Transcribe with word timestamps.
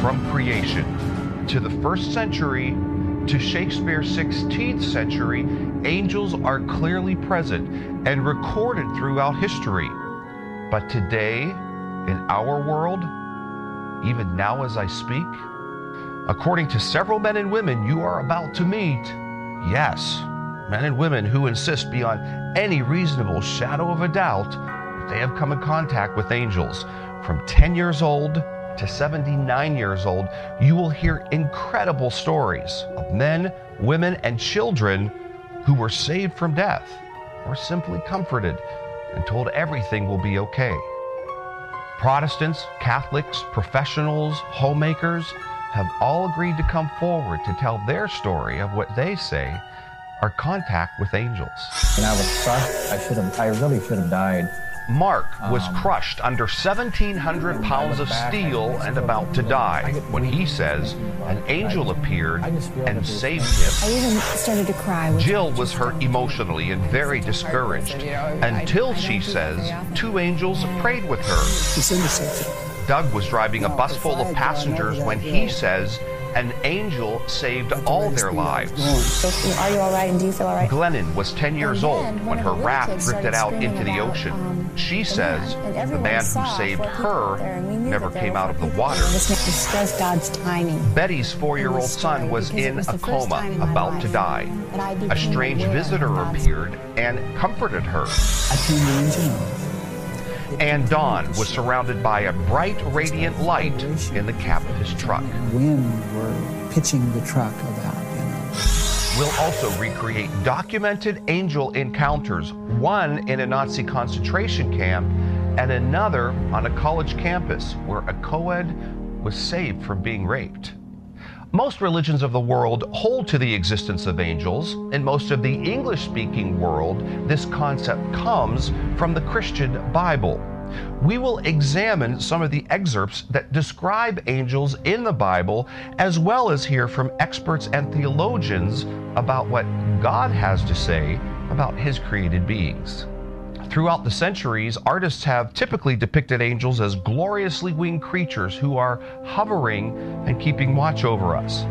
from 0.00 0.30
creation 0.30 1.46
to 1.48 1.58
the 1.58 1.70
first 1.82 2.12
century 2.12 2.70
to 3.26 3.38
Shakespeare's 3.38 4.16
16th 4.16 4.82
century, 4.82 5.40
angels 5.84 6.34
are 6.34 6.60
clearly 6.60 7.16
present 7.16 7.68
and 8.06 8.24
recorded 8.24 8.86
throughout 8.96 9.32
history. 9.38 9.88
But 10.70 10.88
today, 10.88 11.42
in 11.42 12.26
our 12.28 12.62
world, 12.62 13.00
even 14.06 14.36
now 14.36 14.62
as 14.62 14.76
I 14.76 14.86
speak, 14.86 15.26
according 16.28 16.68
to 16.68 16.78
several 16.80 17.18
men 17.18 17.36
and 17.36 17.50
women 17.50 17.84
you 17.84 18.00
are 18.00 18.20
about 18.20 18.54
to 18.54 18.64
meet, 18.64 19.04
yes, 19.70 20.20
men 20.70 20.84
and 20.84 20.96
women 20.96 21.24
who 21.24 21.48
insist 21.48 21.90
beyond 21.90 22.56
any 22.56 22.82
reasonable 22.82 23.40
shadow 23.40 23.90
of 23.90 24.02
a 24.02 24.08
doubt 24.08 24.52
that 24.52 25.08
they 25.10 25.18
have 25.18 25.34
come 25.34 25.50
in 25.50 25.60
contact 25.60 26.16
with 26.16 26.30
angels 26.30 26.84
from 27.24 27.44
10 27.46 27.74
years 27.74 28.00
old 28.00 28.42
to 28.78 28.86
79 28.86 29.76
years 29.76 30.06
old, 30.06 30.28
you 30.60 30.74
will 30.74 30.90
hear 30.90 31.26
incredible 31.30 32.10
stories 32.10 32.84
of 32.96 33.12
men, 33.12 33.52
women, 33.80 34.16
and 34.22 34.38
children 34.38 35.10
who 35.64 35.74
were 35.74 35.88
saved 35.88 36.34
from 36.34 36.54
death 36.54 36.88
or 37.46 37.54
simply 37.54 38.00
comforted 38.06 38.56
and 39.14 39.26
told 39.26 39.48
everything 39.48 40.06
will 40.06 40.22
be 40.22 40.38
okay. 40.38 40.76
Protestants, 41.98 42.64
Catholics, 42.80 43.42
professionals, 43.52 44.38
homemakers 44.38 45.24
have 45.72 45.88
all 46.00 46.30
agreed 46.30 46.56
to 46.56 46.62
come 46.64 46.90
forward 47.00 47.40
to 47.44 47.52
tell 47.54 47.82
their 47.86 48.08
story 48.08 48.60
of 48.60 48.72
what 48.72 48.94
they 48.94 49.16
say 49.16 49.60
are 50.22 50.30
contact 50.30 50.98
with 51.00 51.12
angels. 51.14 51.50
When 51.96 52.06
I 52.06 52.12
was 52.12 52.44
crushed, 52.44 52.92
I 52.92 52.98
should 52.98 53.16
have, 53.16 53.38
I 53.38 53.48
really 53.60 53.80
should 53.80 53.98
have 53.98 54.10
died. 54.10 54.48
Mark 54.88 55.26
was 55.50 55.62
crushed 55.76 56.18
under 56.24 56.44
1,700 56.44 57.62
pounds 57.62 58.00
of 58.00 58.10
steel 58.10 58.70
and 58.80 58.96
about 58.96 59.34
to 59.34 59.42
die 59.42 59.92
when 60.10 60.24
he 60.24 60.46
says 60.46 60.94
an 61.26 61.42
angel 61.46 61.90
appeared 61.90 62.42
and 62.42 63.06
saved 63.06 63.44
him. 63.44 63.70
I 63.82 63.92
even 63.92 64.18
started 64.18 64.66
to 64.66 64.72
cry. 64.72 65.14
Jill 65.18 65.52
was 65.52 65.74
hurt 65.74 66.02
emotionally 66.02 66.70
and 66.70 66.82
very 66.90 67.20
discouraged 67.20 68.02
until 68.02 68.94
she 68.94 69.20
says 69.20 69.70
two 69.94 70.18
angels 70.18 70.64
prayed 70.78 71.06
with 71.06 71.20
her. 71.20 71.44
He's 71.74 71.92
innocent. 71.92 72.48
Doug 72.86 73.12
was 73.12 73.28
driving 73.28 73.64
a 73.64 73.68
bus 73.68 73.94
full 73.94 74.16
of 74.16 74.34
passengers 74.34 74.98
when 75.00 75.20
he 75.20 75.50
says 75.50 76.00
an 76.34 76.52
angel 76.64 77.20
saved 77.26 77.72
all 77.86 78.10
their 78.10 78.32
lives. 78.32 78.72
So, 79.04 79.28
Are 79.60 79.70
you 79.70 79.78
all 79.78 79.92
right? 79.92 80.10
And 80.10 80.18
do 80.20 80.26
you 80.26 80.32
feel 80.32 80.46
all 80.46 80.54
right? 80.54 80.68
Glennon 80.70 81.14
was 81.14 81.32
10 81.32 81.56
years 81.56 81.82
And 81.84 81.92
old 81.92 82.04
then 82.04 82.26
when 82.26 82.38
her 82.38 82.52
raft 82.52 83.04
drifted 83.04 83.34
out 83.34 83.52
into 83.54 83.84
the 83.84 83.92
about, 83.92 84.10
ocean. 84.10 84.32
um, 84.32 84.76
She 84.76 85.02
says 85.04 85.54
man, 85.56 85.88
the 85.90 85.98
man 85.98 86.24
who 86.24 86.56
saved 86.56 86.80
four 86.82 86.90
people 86.90 87.06
out 87.06 87.38
there, 87.38 87.48
her 87.48 87.54
and 87.58 87.68
we 87.68 87.76
knew 87.76 87.90
never 87.90 88.10
came 88.10 88.36
out 88.36 88.50
of 88.50 88.60
the 88.60 88.66
water. 88.78 89.00
This 89.00 89.30
is 89.30 89.72
just 89.72 89.98
God's 89.98 90.28
timing. 90.30 90.78
Betty's 90.94 91.32
four-year-old 91.32 91.82
son 91.82 92.30
was 92.30 92.50
in 92.50 92.76
was 92.76 92.88
a 92.88 92.98
coma, 92.98 93.36
time 93.36 93.52
in 93.52 93.58
my 93.58 93.70
about 93.72 94.00
to 94.02 94.08
die. 94.08 94.44
that 94.72 94.80
I 94.80 94.92
A 94.92 94.96
became 94.96 95.32
strange 95.32 95.62
visitor 95.64 96.14
appeared 96.20 96.78
and 96.96 97.18
comforted 97.36 97.82
her. 97.82 98.04
I 98.06 98.56
turned 98.66 98.80
the 98.80 98.92
engine 98.92 99.30
on. 99.32 99.67
And 100.60 100.88
Don 100.88 101.28
was 101.30 101.48
surrounded 101.48 102.02
by 102.02 102.20
a 102.22 102.32
bright, 102.32 102.76
radiant 102.92 103.40
light 103.42 103.82
in 104.14 104.26
the 104.26 104.32
cab 104.34 104.62
of 104.68 104.76
his 104.76 104.92
truck. 104.94 105.22
Wind 105.52 106.16
were 106.16 106.70
pitching 106.72 107.12
the 107.12 107.20
truck 107.22 107.54
about, 107.54 108.02
you 108.16 108.24
know. 108.24 108.52
We'll 109.18 109.40
also 109.40 109.70
recreate 109.80 110.30
documented 110.44 111.22
angel 111.28 111.70
encounters, 111.72 112.52
one 112.52 113.28
in 113.28 113.40
a 113.40 113.46
Nazi 113.46 113.84
concentration 113.84 114.76
camp 114.76 115.06
and 115.58 115.72
another 115.72 116.30
on 116.52 116.66
a 116.66 116.70
college 116.76 117.18
campus 117.18 117.72
where 117.86 118.00
a 118.08 118.14
co 118.22 118.50
ed 118.50 119.24
was 119.24 119.34
saved 119.34 119.84
from 119.84 120.00
being 120.00 120.24
raped. 120.24 120.74
Most 121.52 121.80
religions 121.80 122.22
of 122.22 122.32
the 122.32 122.40
world 122.40 122.84
hold 122.92 123.26
to 123.28 123.38
the 123.38 123.54
existence 123.54 124.04
of 124.04 124.20
angels. 124.20 124.74
In 124.92 125.02
most 125.02 125.30
of 125.30 125.42
the 125.42 125.54
English 125.54 126.02
speaking 126.02 126.60
world, 126.60 127.00
this 127.26 127.46
concept 127.46 128.12
comes 128.12 128.70
from 128.98 129.14
the 129.14 129.22
Christian 129.22 129.90
Bible. 129.90 130.38
We 131.02 131.16
will 131.16 131.38
examine 131.38 132.20
some 132.20 132.42
of 132.42 132.50
the 132.50 132.66
excerpts 132.68 133.22
that 133.30 133.50
describe 133.50 134.22
angels 134.26 134.76
in 134.84 135.02
the 135.02 135.12
Bible, 135.12 135.68
as 135.96 136.18
well 136.18 136.50
as 136.50 136.66
hear 136.66 136.86
from 136.86 137.10
experts 137.18 137.70
and 137.72 137.90
theologians 137.94 138.82
about 139.16 139.48
what 139.48 139.64
God 140.02 140.30
has 140.30 140.62
to 140.64 140.74
say 140.74 141.18
about 141.50 141.74
His 141.78 141.98
created 141.98 142.46
beings. 142.46 143.06
Throughout 143.70 144.02
the 144.02 144.10
centuries, 144.10 144.78
artists 144.86 145.22
have 145.24 145.52
typically 145.52 145.94
depicted 145.94 146.40
angels 146.40 146.80
as 146.80 146.94
gloriously 146.94 147.74
winged 147.74 148.00
creatures 148.00 148.56
who 148.56 148.78
are 148.78 148.98
hovering 149.26 149.96
and 150.26 150.40
keeping 150.40 150.74
watch 150.74 151.04
over 151.04 151.36
us. 151.36 151.64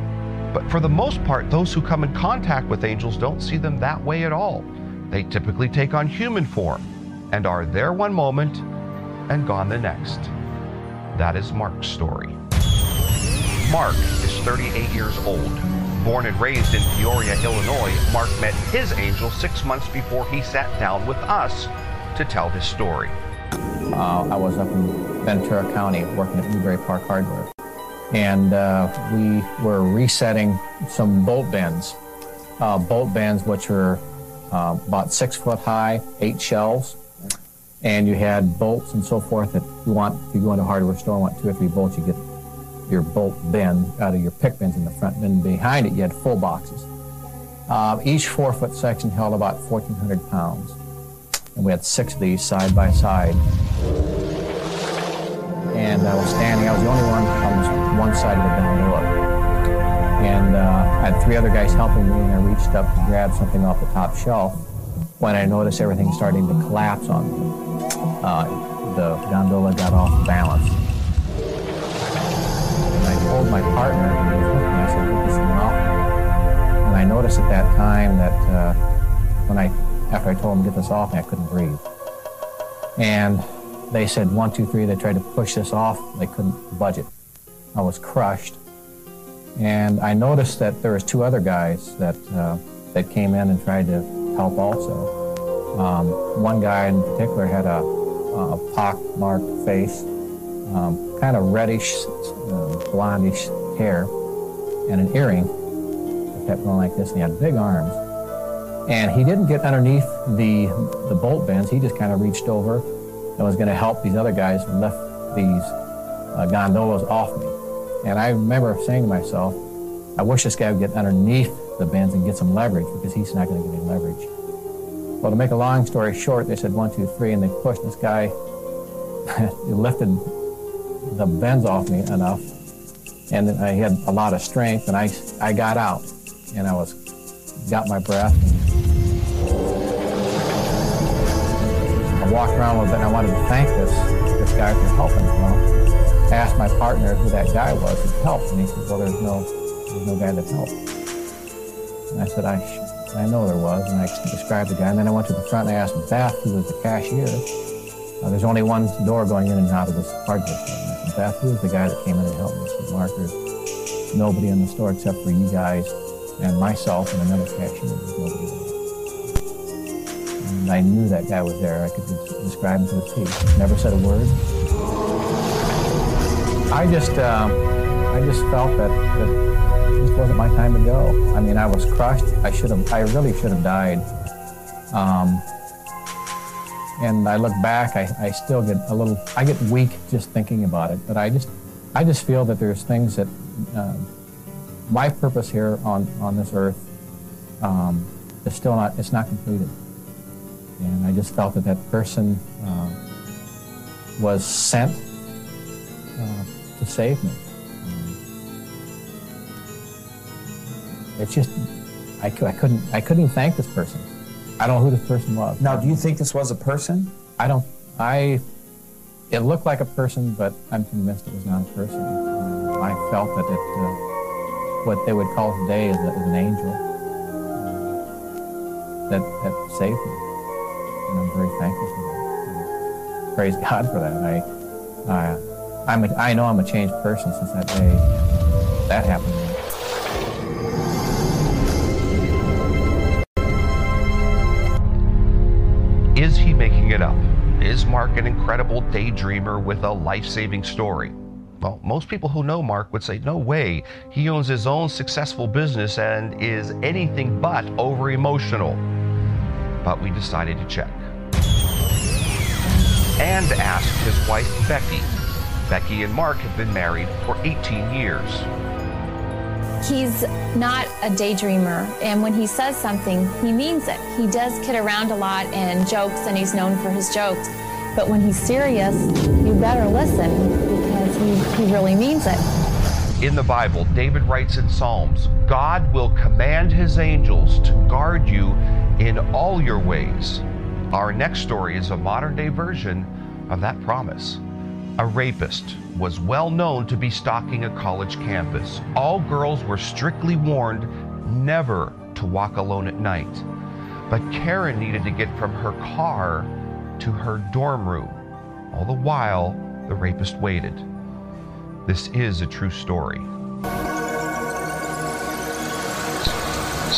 But 0.53 0.69
for 0.69 0.79
the 0.79 0.87
most 0.87 1.23
part, 1.23 1.49
those 1.49 1.73
who 1.73 1.81
come 1.81 2.03
in 2.03 2.13
contact 2.13 2.67
with 2.67 2.83
angels 2.83 3.17
don't 3.17 3.41
see 3.41 3.57
them 3.57 3.79
that 3.79 4.01
way 4.03 4.25
at 4.25 4.31
all. 4.31 4.63
They 5.09 5.23
typically 5.23 5.67
take 5.67 5.95
on 5.95 6.05
human 6.05 6.45
form 6.45 6.83
and 7.31 7.47
are 7.47 7.65
there 7.65 7.93
one 7.93 8.13
moment 8.13 8.57
and 9.31 9.47
gone 9.47 9.67
the 9.67 9.79
next. 9.79 10.21
That 11.17 11.35
is 11.35 11.51
Mark's 11.51 11.87
story. 11.87 12.27
Mark 13.71 13.95
is 13.95 14.37
38 14.45 14.87
years 14.91 15.17
old. 15.25 15.51
Born 16.03 16.27
and 16.27 16.39
raised 16.39 16.75
in 16.75 16.81
Peoria, 16.95 17.41
Illinois, 17.43 17.93
Mark 18.13 18.29
met 18.39 18.53
his 18.71 18.93
angel 18.93 19.31
six 19.31 19.65
months 19.65 19.89
before 19.89 20.29
he 20.29 20.43
sat 20.43 20.79
down 20.79 21.05
with 21.07 21.17
us 21.17 21.67
to 22.17 22.25
tell 22.25 22.49
his 22.49 22.65
story. 22.65 23.09
Uh, 23.51 24.27
I 24.29 24.35
was 24.35 24.57
up 24.57 24.67
in 24.67 25.23
Ventura 25.23 25.71
County 25.73 26.03
working 26.15 26.39
at 26.39 26.49
Newbury 26.51 26.77
Park 26.77 27.03
Hardware. 27.03 27.47
And 28.13 28.53
uh, 28.53 28.91
we 29.13 29.43
were 29.63 29.83
resetting 29.83 30.57
some 30.89 31.25
bolt 31.25 31.51
bends. 31.51 31.95
Uh, 32.59 32.79
bolt 32.79 33.13
bends, 33.13 33.43
which 33.43 33.69
are 33.69 33.99
uh, 34.51 34.77
about 34.87 35.13
six 35.13 35.35
foot 35.35 35.59
high, 35.59 36.01
eight 36.19 36.41
shelves. 36.41 36.95
And 37.83 38.07
you 38.07 38.15
had 38.15 38.57
bolts 38.57 38.93
and 38.93 39.05
so 39.05 39.19
forth 39.19 39.53
that 39.53 39.63
you 39.85 39.93
want, 39.93 40.19
if 40.29 40.35
you 40.35 40.41
go 40.41 40.53
into 40.53 40.63
a 40.63 40.65
hardware 40.65 40.97
store 40.97 41.15
and 41.15 41.21
want 41.21 41.39
two 41.39 41.49
or 41.49 41.53
three 41.53 41.67
bolts, 41.67 41.97
you 41.97 42.05
get 42.05 42.15
your 42.89 43.03
bolt 43.03 43.35
bend 43.51 43.85
out 44.01 44.15
of 44.15 44.21
your 44.21 44.31
pick 44.31 44.57
bends 44.57 44.75
in 44.75 44.85
the 44.85 44.91
front. 44.91 45.17
And 45.17 45.43
behind 45.43 45.85
it, 45.85 45.93
you 45.93 46.01
had 46.01 46.13
full 46.13 46.35
boxes. 46.35 46.83
Uh, 47.69 47.99
each 48.03 48.27
four 48.27 48.53
foot 48.53 48.73
section 48.73 49.11
held 49.11 49.33
about 49.33 49.59
1,400 49.69 50.29
pounds. 50.31 50.71
And 51.57 51.65
we 51.65 51.71
had 51.71 51.83
six 51.83 52.13
of 52.13 52.21
these 52.21 52.41
side 52.41 52.73
by 52.73 52.91
side 52.91 53.35
and 55.77 56.07
I 56.07 56.15
was 56.15 56.29
standing. 56.29 56.67
I 56.67 56.73
was 56.73 56.81
the 56.81 56.89
only 56.89 57.03
one 57.03 57.23
on 57.23 57.97
one 57.97 58.15
side 58.15 58.37
of 58.37 58.43
the 58.43 58.49
gondola. 58.57 59.01
And 60.25 60.55
uh, 60.55 60.59
I 60.59 61.09
had 61.09 61.23
three 61.23 61.35
other 61.35 61.49
guys 61.49 61.73
helping 61.73 62.05
me, 62.07 62.13
and 62.13 62.31
I 62.31 62.37
reached 62.37 62.73
up 62.73 62.91
to 62.95 63.03
grab 63.05 63.33
something 63.33 63.63
off 63.63 63.79
the 63.79 63.85
top 63.87 64.15
shelf 64.15 64.55
when 65.19 65.35
I 65.35 65.45
noticed 65.45 65.79
everything 65.79 66.11
starting 66.13 66.47
to 66.47 66.53
collapse 66.53 67.09
on 67.09 67.31
me. 67.31 67.37
Uh, 68.23 68.45
the 68.95 69.15
gondola 69.29 69.73
got 69.75 69.93
off 69.93 70.25
balance. 70.25 70.67
And 72.97 73.07
I 73.07 73.15
told 73.25 73.49
my 73.49 73.61
partner, 73.61 74.07
who 74.07 74.37
was 74.37 74.55
with 74.55 74.63
me, 74.63 74.69
I 74.69 74.87
said, 74.87 75.27
this. 75.27 75.37
And 75.37 76.95
I 76.95 77.03
noticed 77.03 77.39
at 77.39 77.49
that 77.49 77.77
time 77.77 78.17
that 78.17 78.33
uh, 78.49 78.73
when 79.45 79.59
I, 79.59 79.67
after 80.11 80.29
I 80.29 80.35
told 80.35 80.57
him 80.57 80.63
to 80.63 80.69
get 80.69 80.77
this 80.77 80.89
off 80.89 81.13
I 81.13 81.21
couldn't 81.21 81.47
breathe. 81.47 81.79
And 82.97 83.43
they 83.91 84.07
said 84.07 84.31
one, 84.31 84.51
two, 84.51 84.65
three. 84.65 84.85
They 84.85 84.95
tried 84.95 85.15
to 85.15 85.21
push 85.21 85.55
this 85.55 85.71
off. 85.71 85.99
They 86.19 86.27
couldn't 86.27 86.77
budge 86.77 86.97
it. 86.97 87.05
I 87.75 87.81
was 87.81 87.99
crushed. 87.99 88.55
And 89.59 89.99
I 89.99 90.13
noticed 90.13 90.59
that 90.59 90.81
there 90.81 90.93
was 90.93 91.03
two 91.03 91.23
other 91.23 91.39
guys 91.39 91.95
that 91.97 92.15
uh, 92.33 92.57
that 92.93 93.09
came 93.11 93.33
in 93.33 93.49
and 93.49 93.63
tried 93.63 93.87
to 93.87 94.01
help 94.35 94.57
also. 94.57 95.79
Um, 95.79 96.41
one 96.41 96.59
guy 96.59 96.87
in 96.87 97.01
particular 97.01 97.45
had 97.45 97.65
a, 97.65 97.77
a 97.77 98.73
pock-marked 98.73 99.65
face, 99.65 100.01
um, 100.01 101.17
kind 101.19 101.37
of 101.37 101.45
reddish, 101.45 101.93
uh, 101.93 102.81
blondish 102.91 103.47
hair, 103.77 104.03
and 104.91 105.01
an 105.01 105.15
earring 105.15 105.45
that 105.45 106.47
kept 106.47 106.63
going 106.63 106.77
like 106.77 106.95
this. 106.95 107.09
And 107.09 107.17
he 107.17 107.21
had 107.21 107.39
big 107.39 107.55
arms. 107.55 108.06
And 108.87 109.11
he 109.11 109.23
didn't 109.23 109.47
get 109.47 109.61
underneath 109.61 110.05
the 110.37 110.67
the 111.09 111.15
bolt 111.15 111.45
bends. 111.45 111.69
He 111.69 111.79
just 111.79 111.97
kind 111.97 112.11
of 112.13 112.21
reached 112.21 112.47
over 112.47 112.77
and 112.77 113.39
was 113.39 113.55
going 113.55 113.67
to 113.67 113.75
help 113.75 114.01
these 114.03 114.15
other 114.15 114.31
guys 114.31 114.67
lift 114.69 114.97
these 115.35 115.63
uh, 116.35 116.47
gondolas 116.49 117.03
off 117.03 117.37
me. 117.37 118.09
And 118.09 118.17
I 118.17 118.29
remember 118.29 118.77
saying 118.85 119.03
to 119.03 119.07
myself, 119.07 119.53
I 120.17 120.23
wish 120.23 120.43
this 120.43 120.55
guy 120.55 120.71
would 120.71 120.79
get 120.79 120.93
underneath 120.93 121.53
the 121.77 121.85
bends 121.85 122.13
and 122.13 122.25
get 122.25 122.37
some 122.37 122.53
leverage 122.53 122.87
because 122.95 123.13
he's 123.13 123.35
not 123.35 123.47
going 123.47 123.61
to 123.61 123.67
get 123.69 123.77
any 123.77 123.85
leverage. 123.85 124.25
Well, 125.21 125.31
to 125.31 125.35
make 125.35 125.51
a 125.51 125.55
long 125.55 125.85
story 125.85 126.17
short, 126.17 126.47
they 126.47 126.55
said 126.55 126.73
one, 126.73 126.95
two, 126.95 127.07
three, 127.17 127.33
and 127.33 127.43
they 127.43 127.49
pushed 127.61 127.83
this 127.83 127.95
guy. 127.95 128.27
he 129.37 129.73
lifted 129.73 130.09
the 131.17 131.25
bends 131.25 131.65
off 131.65 131.89
me 131.89 131.99
enough, 131.99 132.39
and 133.31 133.49
I 133.49 133.71
had 133.71 133.91
a 134.07 134.11
lot 134.11 134.33
of 134.33 134.41
strength, 134.41 134.87
and 134.87 134.95
I, 134.95 135.09
I 135.41 135.53
got 135.53 135.77
out, 135.77 136.03
and 136.55 136.67
I 136.67 136.73
was 136.73 136.93
got 137.69 137.87
my 137.87 137.99
breath. 137.99 138.56
I 142.27 142.31
walked 142.31 142.51
around 142.59 142.75
a 142.75 142.79
little 142.81 142.93
bit 142.93 142.99
and 142.99 143.07
I 143.07 143.11
wanted 143.11 143.31
to 143.31 143.47
thank 143.47 143.69
this 143.69 143.89
this 144.37 144.51
guy 144.51 144.73
for 144.73 144.87
helping. 144.99 145.23
Well, 145.23 146.27
I 146.27 146.35
asked 146.35 146.57
my 146.57 146.67
partner, 146.67 147.15
who 147.15 147.29
that 147.29 147.53
guy 147.53 147.71
was, 147.71 148.03
who 148.03 148.21
helped. 148.21 148.51
And 148.51 148.59
he 148.59 148.67
said, 148.67 148.83
well, 148.89 148.99
there's 148.99 149.21
no, 149.21 149.43
there's 149.87 150.05
no 150.05 150.15
guy 150.17 150.33
that 150.33 150.45
helped. 150.51 150.71
And 152.11 152.21
I 152.21 152.25
said, 152.25 152.43
I, 152.43 152.59
I 153.15 153.25
know 153.27 153.47
there 153.47 153.55
was. 153.55 153.89
And 153.89 154.01
I 154.01 154.07
described 154.29 154.71
the 154.71 154.75
guy. 154.75 154.89
And 154.89 154.99
then 154.99 155.07
I 155.07 155.11
went 155.11 155.27
to 155.27 155.33
the 155.33 155.43
front 155.43 155.69
and 155.69 155.77
I 155.77 155.79
asked 155.79 155.95
Beth, 156.09 156.37
who 156.43 156.55
was 156.55 156.67
the 156.67 156.77
cashier, 156.83 157.31
uh, 158.21 158.29
there's 158.29 158.43
only 158.43 158.61
one 158.61 158.87
door 159.05 159.25
going 159.25 159.47
in 159.47 159.57
and 159.57 159.69
out 159.69 159.87
of 159.87 159.95
this 159.95 160.11
hardware 160.25 160.47
store. 160.47 160.83
And 160.83 160.91
I 160.91 161.05
said, 161.05 161.15
Beth, 161.15 161.39
who 161.39 161.47
was 161.51 161.61
the 161.61 161.69
guy 161.69 161.87
that 161.87 162.03
came 162.03 162.19
in 162.19 162.25
and 162.25 162.35
helped 162.35 162.57
me? 162.57 162.63
I 162.63 162.67
said, 162.67 162.91
Mark, 162.91 163.11
there's 163.15 164.15
nobody 164.15 164.49
in 164.49 164.59
the 164.59 164.67
store 164.67 164.91
except 164.91 165.23
for 165.23 165.31
you 165.31 165.49
guys 165.49 165.87
and 166.41 166.59
myself 166.59 167.13
and 167.13 167.21
another 167.31 167.45
cashier. 167.55 167.87
There's 167.87 168.19
nobody 168.19 168.45
there. 168.47 168.76
I 170.69 170.81
knew 170.81 171.07
that 171.09 171.29
guy 171.29 171.41
was 171.41 171.59
there. 171.61 171.85
I 171.85 171.89
could 171.89 172.05
describe 172.43 172.81
him 172.81 172.87
to 172.87 172.95
the 172.95 173.01
T. 173.13 173.57
Never 173.57 173.77
said 173.77 173.93
a 173.93 173.97
word. 173.97 174.27
I 176.71 176.85
just, 176.91 177.11
uh, 177.13 177.47
I 178.13 178.21
just 178.25 178.41
felt 178.51 178.75
that, 178.77 178.89
that 178.89 180.01
this 180.01 180.11
wasn't 180.11 180.37
my 180.37 180.47
time 180.49 180.73
to 180.73 180.79
go. 180.79 181.35
I 181.35 181.39
mean, 181.39 181.57
I 181.57 181.65
was 181.65 181.85
crushed. 181.85 182.25
I 182.43 182.51
should 182.51 182.71
have, 182.71 182.91
I 182.91 183.01
really 183.01 183.33
should 183.39 183.51
have 183.51 183.63
died. 183.63 183.99
Um, 184.93 185.41
and 187.01 187.29
I 187.29 187.37
look 187.37 187.53
back, 187.61 187.95
I, 187.95 188.09
I 188.19 188.31
still 188.31 188.61
get 188.61 188.77
a 188.89 188.95
little, 188.95 189.17
I 189.35 189.45
get 189.45 189.59
weak 189.63 189.91
just 190.09 190.29
thinking 190.31 190.63
about 190.65 190.91
it. 190.91 190.99
But 191.07 191.15
I 191.15 191.29
just, 191.29 191.49
I 191.95 192.03
just 192.03 192.25
feel 192.25 192.43
that 192.45 192.59
there's 192.59 192.83
things 192.83 193.15
that 193.15 193.27
uh, 193.75 193.95
my 194.89 195.09
purpose 195.09 195.49
here 195.49 195.79
on, 195.83 196.07
on 196.19 196.35
this 196.35 196.51
earth 196.53 196.77
um, 197.61 198.05
is 198.45 198.55
still 198.55 198.75
not, 198.75 198.97
it's 198.97 199.13
not 199.13 199.27
completed. 199.27 199.69
And 200.79 201.05
I 201.05 201.11
just 201.11 201.33
felt 201.33 201.55
that 201.55 201.63
that 201.63 201.77
person 201.89 202.39
uh, 202.63 202.89
was 204.19 204.45
sent 204.45 204.91
uh, 206.19 206.43
to 206.79 206.85
save 206.85 207.23
me. 207.23 207.31
Um, 207.83 208.15
it's 211.19 211.33
just, 211.33 211.49
I, 212.21 212.27
I, 212.27 212.51
couldn't, 212.51 212.93
I 212.93 213.01
couldn't 213.01 213.23
even 213.23 213.33
thank 213.33 213.55
this 213.55 213.65
person. 213.73 213.99
I 214.59 214.67
don't 214.67 214.79
know 214.79 214.89
who 214.89 214.95
this 214.95 215.07
person 215.07 215.35
was. 215.35 215.59
Now, 215.61 215.77
do 215.77 215.87
you 215.87 215.95
think 215.95 216.17
this 216.17 216.33
was 216.33 216.49
a 216.51 216.55
person? 216.55 217.09
I 217.39 217.47
don't, 217.47 217.63
I, 217.99 218.41
it 219.31 219.39
looked 219.39 219.65
like 219.65 219.79
a 219.81 219.85
person, 219.85 220.33
but 220.33 220.53
I'm 220.71 220.85
convinced 220.85 221.27
it 221.27 221.33
was 221.33 221.45
not 221.45 221.61
a 221.61 221.65
person. 221.73 221.99
Uh, 221.99 222.79
I 222.81 222.93
felt 223.11 223.35
that 223.35 223.45
it, 223.45 223.59
uh, 223.77 223.91
what 224.85 225.05
they 225.05 225.13
would 225.13 225.27
call 225.35 225.57
today 225.63 225.89
is, 225.89 225.97
a, 225.97 226.11
is 226.11 226.21
an 226.21 226.35
angel 226.35 226.69
uh, 226.69 226.73
that, 229.09 229.19
that 229.19 229.75
saved 229.77 229.99
me 230.05 230.26
and 231.09 231.19
I'm 231.19 231.31
very 231.35 231.49
thankful 231.59 231.87
for 231.87 232.01
that. 232.01 233.35
praise 233.35 233.55
God 233.57 233.85
for 233.87 233.99
that. 233.99 234.13
I, 234.23 234.43
I, 235.11 235.93
I'm 235.93 236.03
a, 236.03 236.13
I 236.15 236.33
know 236.33 236.45
I'm 236.45 236.59
a 236.59 236.63
changed 236.63 236.93
person 237.01 237.31
since 237.33 237.51
that 237.51 237.67
day 237.67 237.95
that 238.89 239.05
happened. 239.05 239.33
Is 246.17 246.35
he 246.35 246.53
making 246.53 246.91
it 246.91 247.01
up? 247.01 247.15
Is 247.61 247.85
Mark 247.85 248.17
an 248.17 248.27
incredible 248.27 248.81
daydreamer 248.83 249.63
with 249.63 249.83
a 249.83 249.91
life 249.91 250.25
saving 250.25 250.63
story? 250.63 251.11
Well, 251.61 251.79
most 251.83 252.07
people 252.07 252.29
who 252.29 252.43
know 252.43 252.61
Mark 252.61 252.91
would 252.93 253.03
say, 253.03 253.19
no 253.19 253.37
way. 253.37 253.83
He 254.11 254.29
owns 254.29 254.47
his 254.47 254.67
own 254.67 254.89
successful 254.89 255.47
business 255.47 255.97
and 255.97 256.39
is 256.41 256.71
anything 256.83 257.41
but 257.41 257.65
over 257.79 258.11
emotional. 258.11 258.75
But 259.87 260.01
we 260.01 260.09
decided 260.09 260.57
to 260.57 260.65
check 260.65 260.89
and 263.21 263.49
asked 263.53 263.97
his 264.03 264.27
wife, 264.27 264.45
Becky. 264.67 264.99
Becky 265.69 266.03
and 266.03 266.13
Mark 266.13 266.35
have 266.39 266.57
been 266.57 266.73
married 266.73 267.07
for 267.25 267.37
18 267.45 267.93
years. 267.93 268.29
He's 269.87 270.23
not 270.57 270.87
a 271.03 271.09
daydreamer, 271.09 271.87
and 272.01 272.21
when 272.21 272.33
he 272.33 272.45
says 272.45 272.75
something, 272.75 273.29
he 273.39 273.53
means 273.53 273.87
it. 273.87 273.97
He 274.17 274.27
does 274.27 274.51
kid 274.65 274.75
around 274.75 275.11
a 275.11 275.15
lot 275.15 275.45
and 275.53 275.87
jokes, 275.87 276.27
and 276.27 276.37
he's 276.37 276.53
known 276.53 276.77
for 276.83 276.89
his 276.89 277.13
jokes. 277.13 277.47
But 277.95 278.09
when 278.09 278.19
he's 278.19 278.37
serious, 278.37 278.93
you 279.25 279.53
better 279.53 279.87
listen 279.87 280.29
because 280.83 281.15
he, 281.15 281.63
he 281.63 281.71
really 281.71 281.95
means 281.95 282.25
it. 282.27 283.23
In 283.23 283.35
the 283.35 283.43
Bible, 283.43 283.85
David 283.95 284.23
writes 284.23 284.57
in 284.57 284.67
Psalms 284.69 285.29
God 285.47 285.93
will 285.93 286.09
command 286.09 286.73
his 286.73 286.97
angels 286.97 287.59
to 287.59 287.71
guard 287.87 288.27
you 288.27 288.53
in 288.99 289.19
all 289.33 289.61
your 289.61 289.79
ways. 289.79 290.41
Our 290.91 291.13
next 291.13 291.41
story 291.41 291.77
is 291.77 291.91
a 291.91 291.97
modern 291.97 292.35
day 292.35 292.47
version 292.49 293.05
of 293.49 293.61
that 293.61 293.79
promise. 293.81 294.39
A 294.99 295.05
rapist 295.05 295.75
was 295.97 296.19
well 296.19 296.49
known 296.49 296.87
to 296.87 296.97
be 296.97 297.09
stalking 297.09 297.65
a 297.65 297.75
college 297.75 298.15
campus. 298.15 298.81
All 298.95 299.19
girls 299.19 299.63
were 299.63 299.77
strictly 299.77 300.35
warned 300.35 300.87
never 301.45 301.93
to 302.15 302.25
walk 302.25 302.57
alone 302.57 302.87
at 302.87 302.99
night. 302.99 303.43
But 304.09 304.21
Karen 304.31 304.79
needed 304.79 305.03
to 305.03 305.11
get 305.11 305.35
from 305.37 305.53
her 305.53 305.73
car 305.95 306.45
to 306.99 307.11
her 307.11 307.37
dorm 307.51 307.87
room. 307.87 308.09
All 308.73 308.85
the 308.85 308.93
while, 308.93 309.51
the 309.87 309.95
rapist 309.95 310.37
waited. 310.37 310.73
This 311.85 312.07
is 312.09 312.41
a 312.41 312.47
true 312.47 312.71
story. 312.71 313.19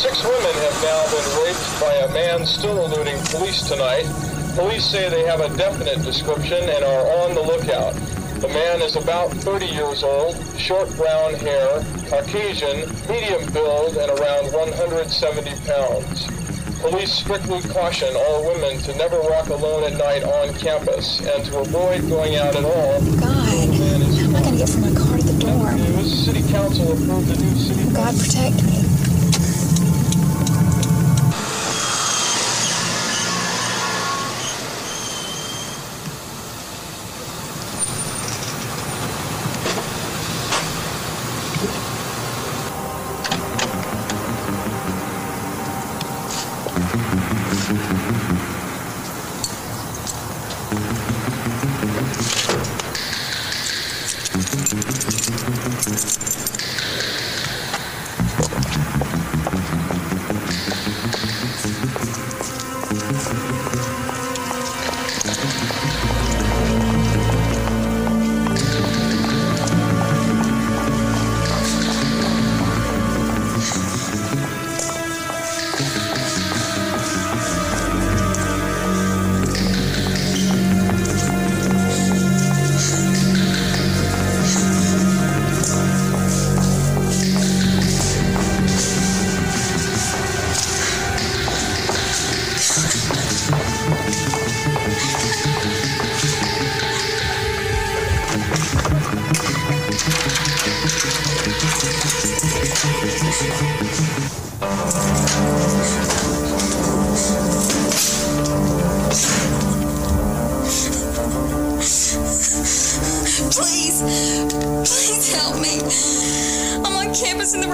Six 0.00 0.24
women 0.24 0.54
have 0.64 0.82
now 0.82 1.04
been 1.12 1.44
raped 1.44 1.78
by 1.78 1.92
a 1.92 2.08
man 2.14 2.46
still 2.46 2.86
eluding 2.86 3.20
police 3.24 3.68
tonight. 3.68 4.08
Police 4.56 4.86
say 4.86 5.10
they 5.10 5.24
have 5.24 5.40
a 5.40 5.54
definite 5.58 6.02
description 6.02 6.56
and 6.56 6.82
are 6.82 7.06
on 7.20 7.34
the 7.34 7.42
lookout. 7.42 7.92
The 8.40 8.48
man 8.48 8.80
is 8.80 8.96
about 8.96 9.28
30 9.28 9.66
years 9.66 10.02
old, 10.02 10.40
short 10.56 10.88
brown 10.96 11.34
hair, 11.34 11.84
Caucasian, 12.08 12.88
medium 13.10 13.44
build, 13.52 13.98
and 13.98 14.10
around 14.18 14.50
170 14.54 15.50
pounds. 15.68 16.24
Police 16.80 17.12
strictly 17.12 17.60
caution 17.68 18.08
all 18.16 18.48
women 18.48 18.80
to 18.84 18.96
never 18.96 19.20
walk 19.20 19.48
alone 19.50 19.84
at 19.84 19.98
night 19.98 20.24
on 20.24 20.54
campus 20.54 21.20
and 21.20 21.44
to 21.44 21.58
avoid 21.58 22.08
going 22.08 22.36
out 22.36 22.56
at 22.56 22.64
all. 22.64 22.96
Oh, 23.04 23.20
God, 23.20 23.28
how 23.28 24.24
am 24.24 24.36
I 24.36 24.40
going 24.40 24.52
to 24.52 24.64
get 24.64 24.70
from 24.70 24.80
my 24.80 24.98
car 24.98 25.18
to 25.18 25.22
the 25.22 25.38
door? 25.44 25.76
City 26.08 26.40
Council 26.50 26.90
approved 26.90 27.28
the 27.28 27.36
new 27.44 27.54
city. 27.54 27.92
God 27.92 28.16
protect 28.16 28.64
me. 28.64 28.89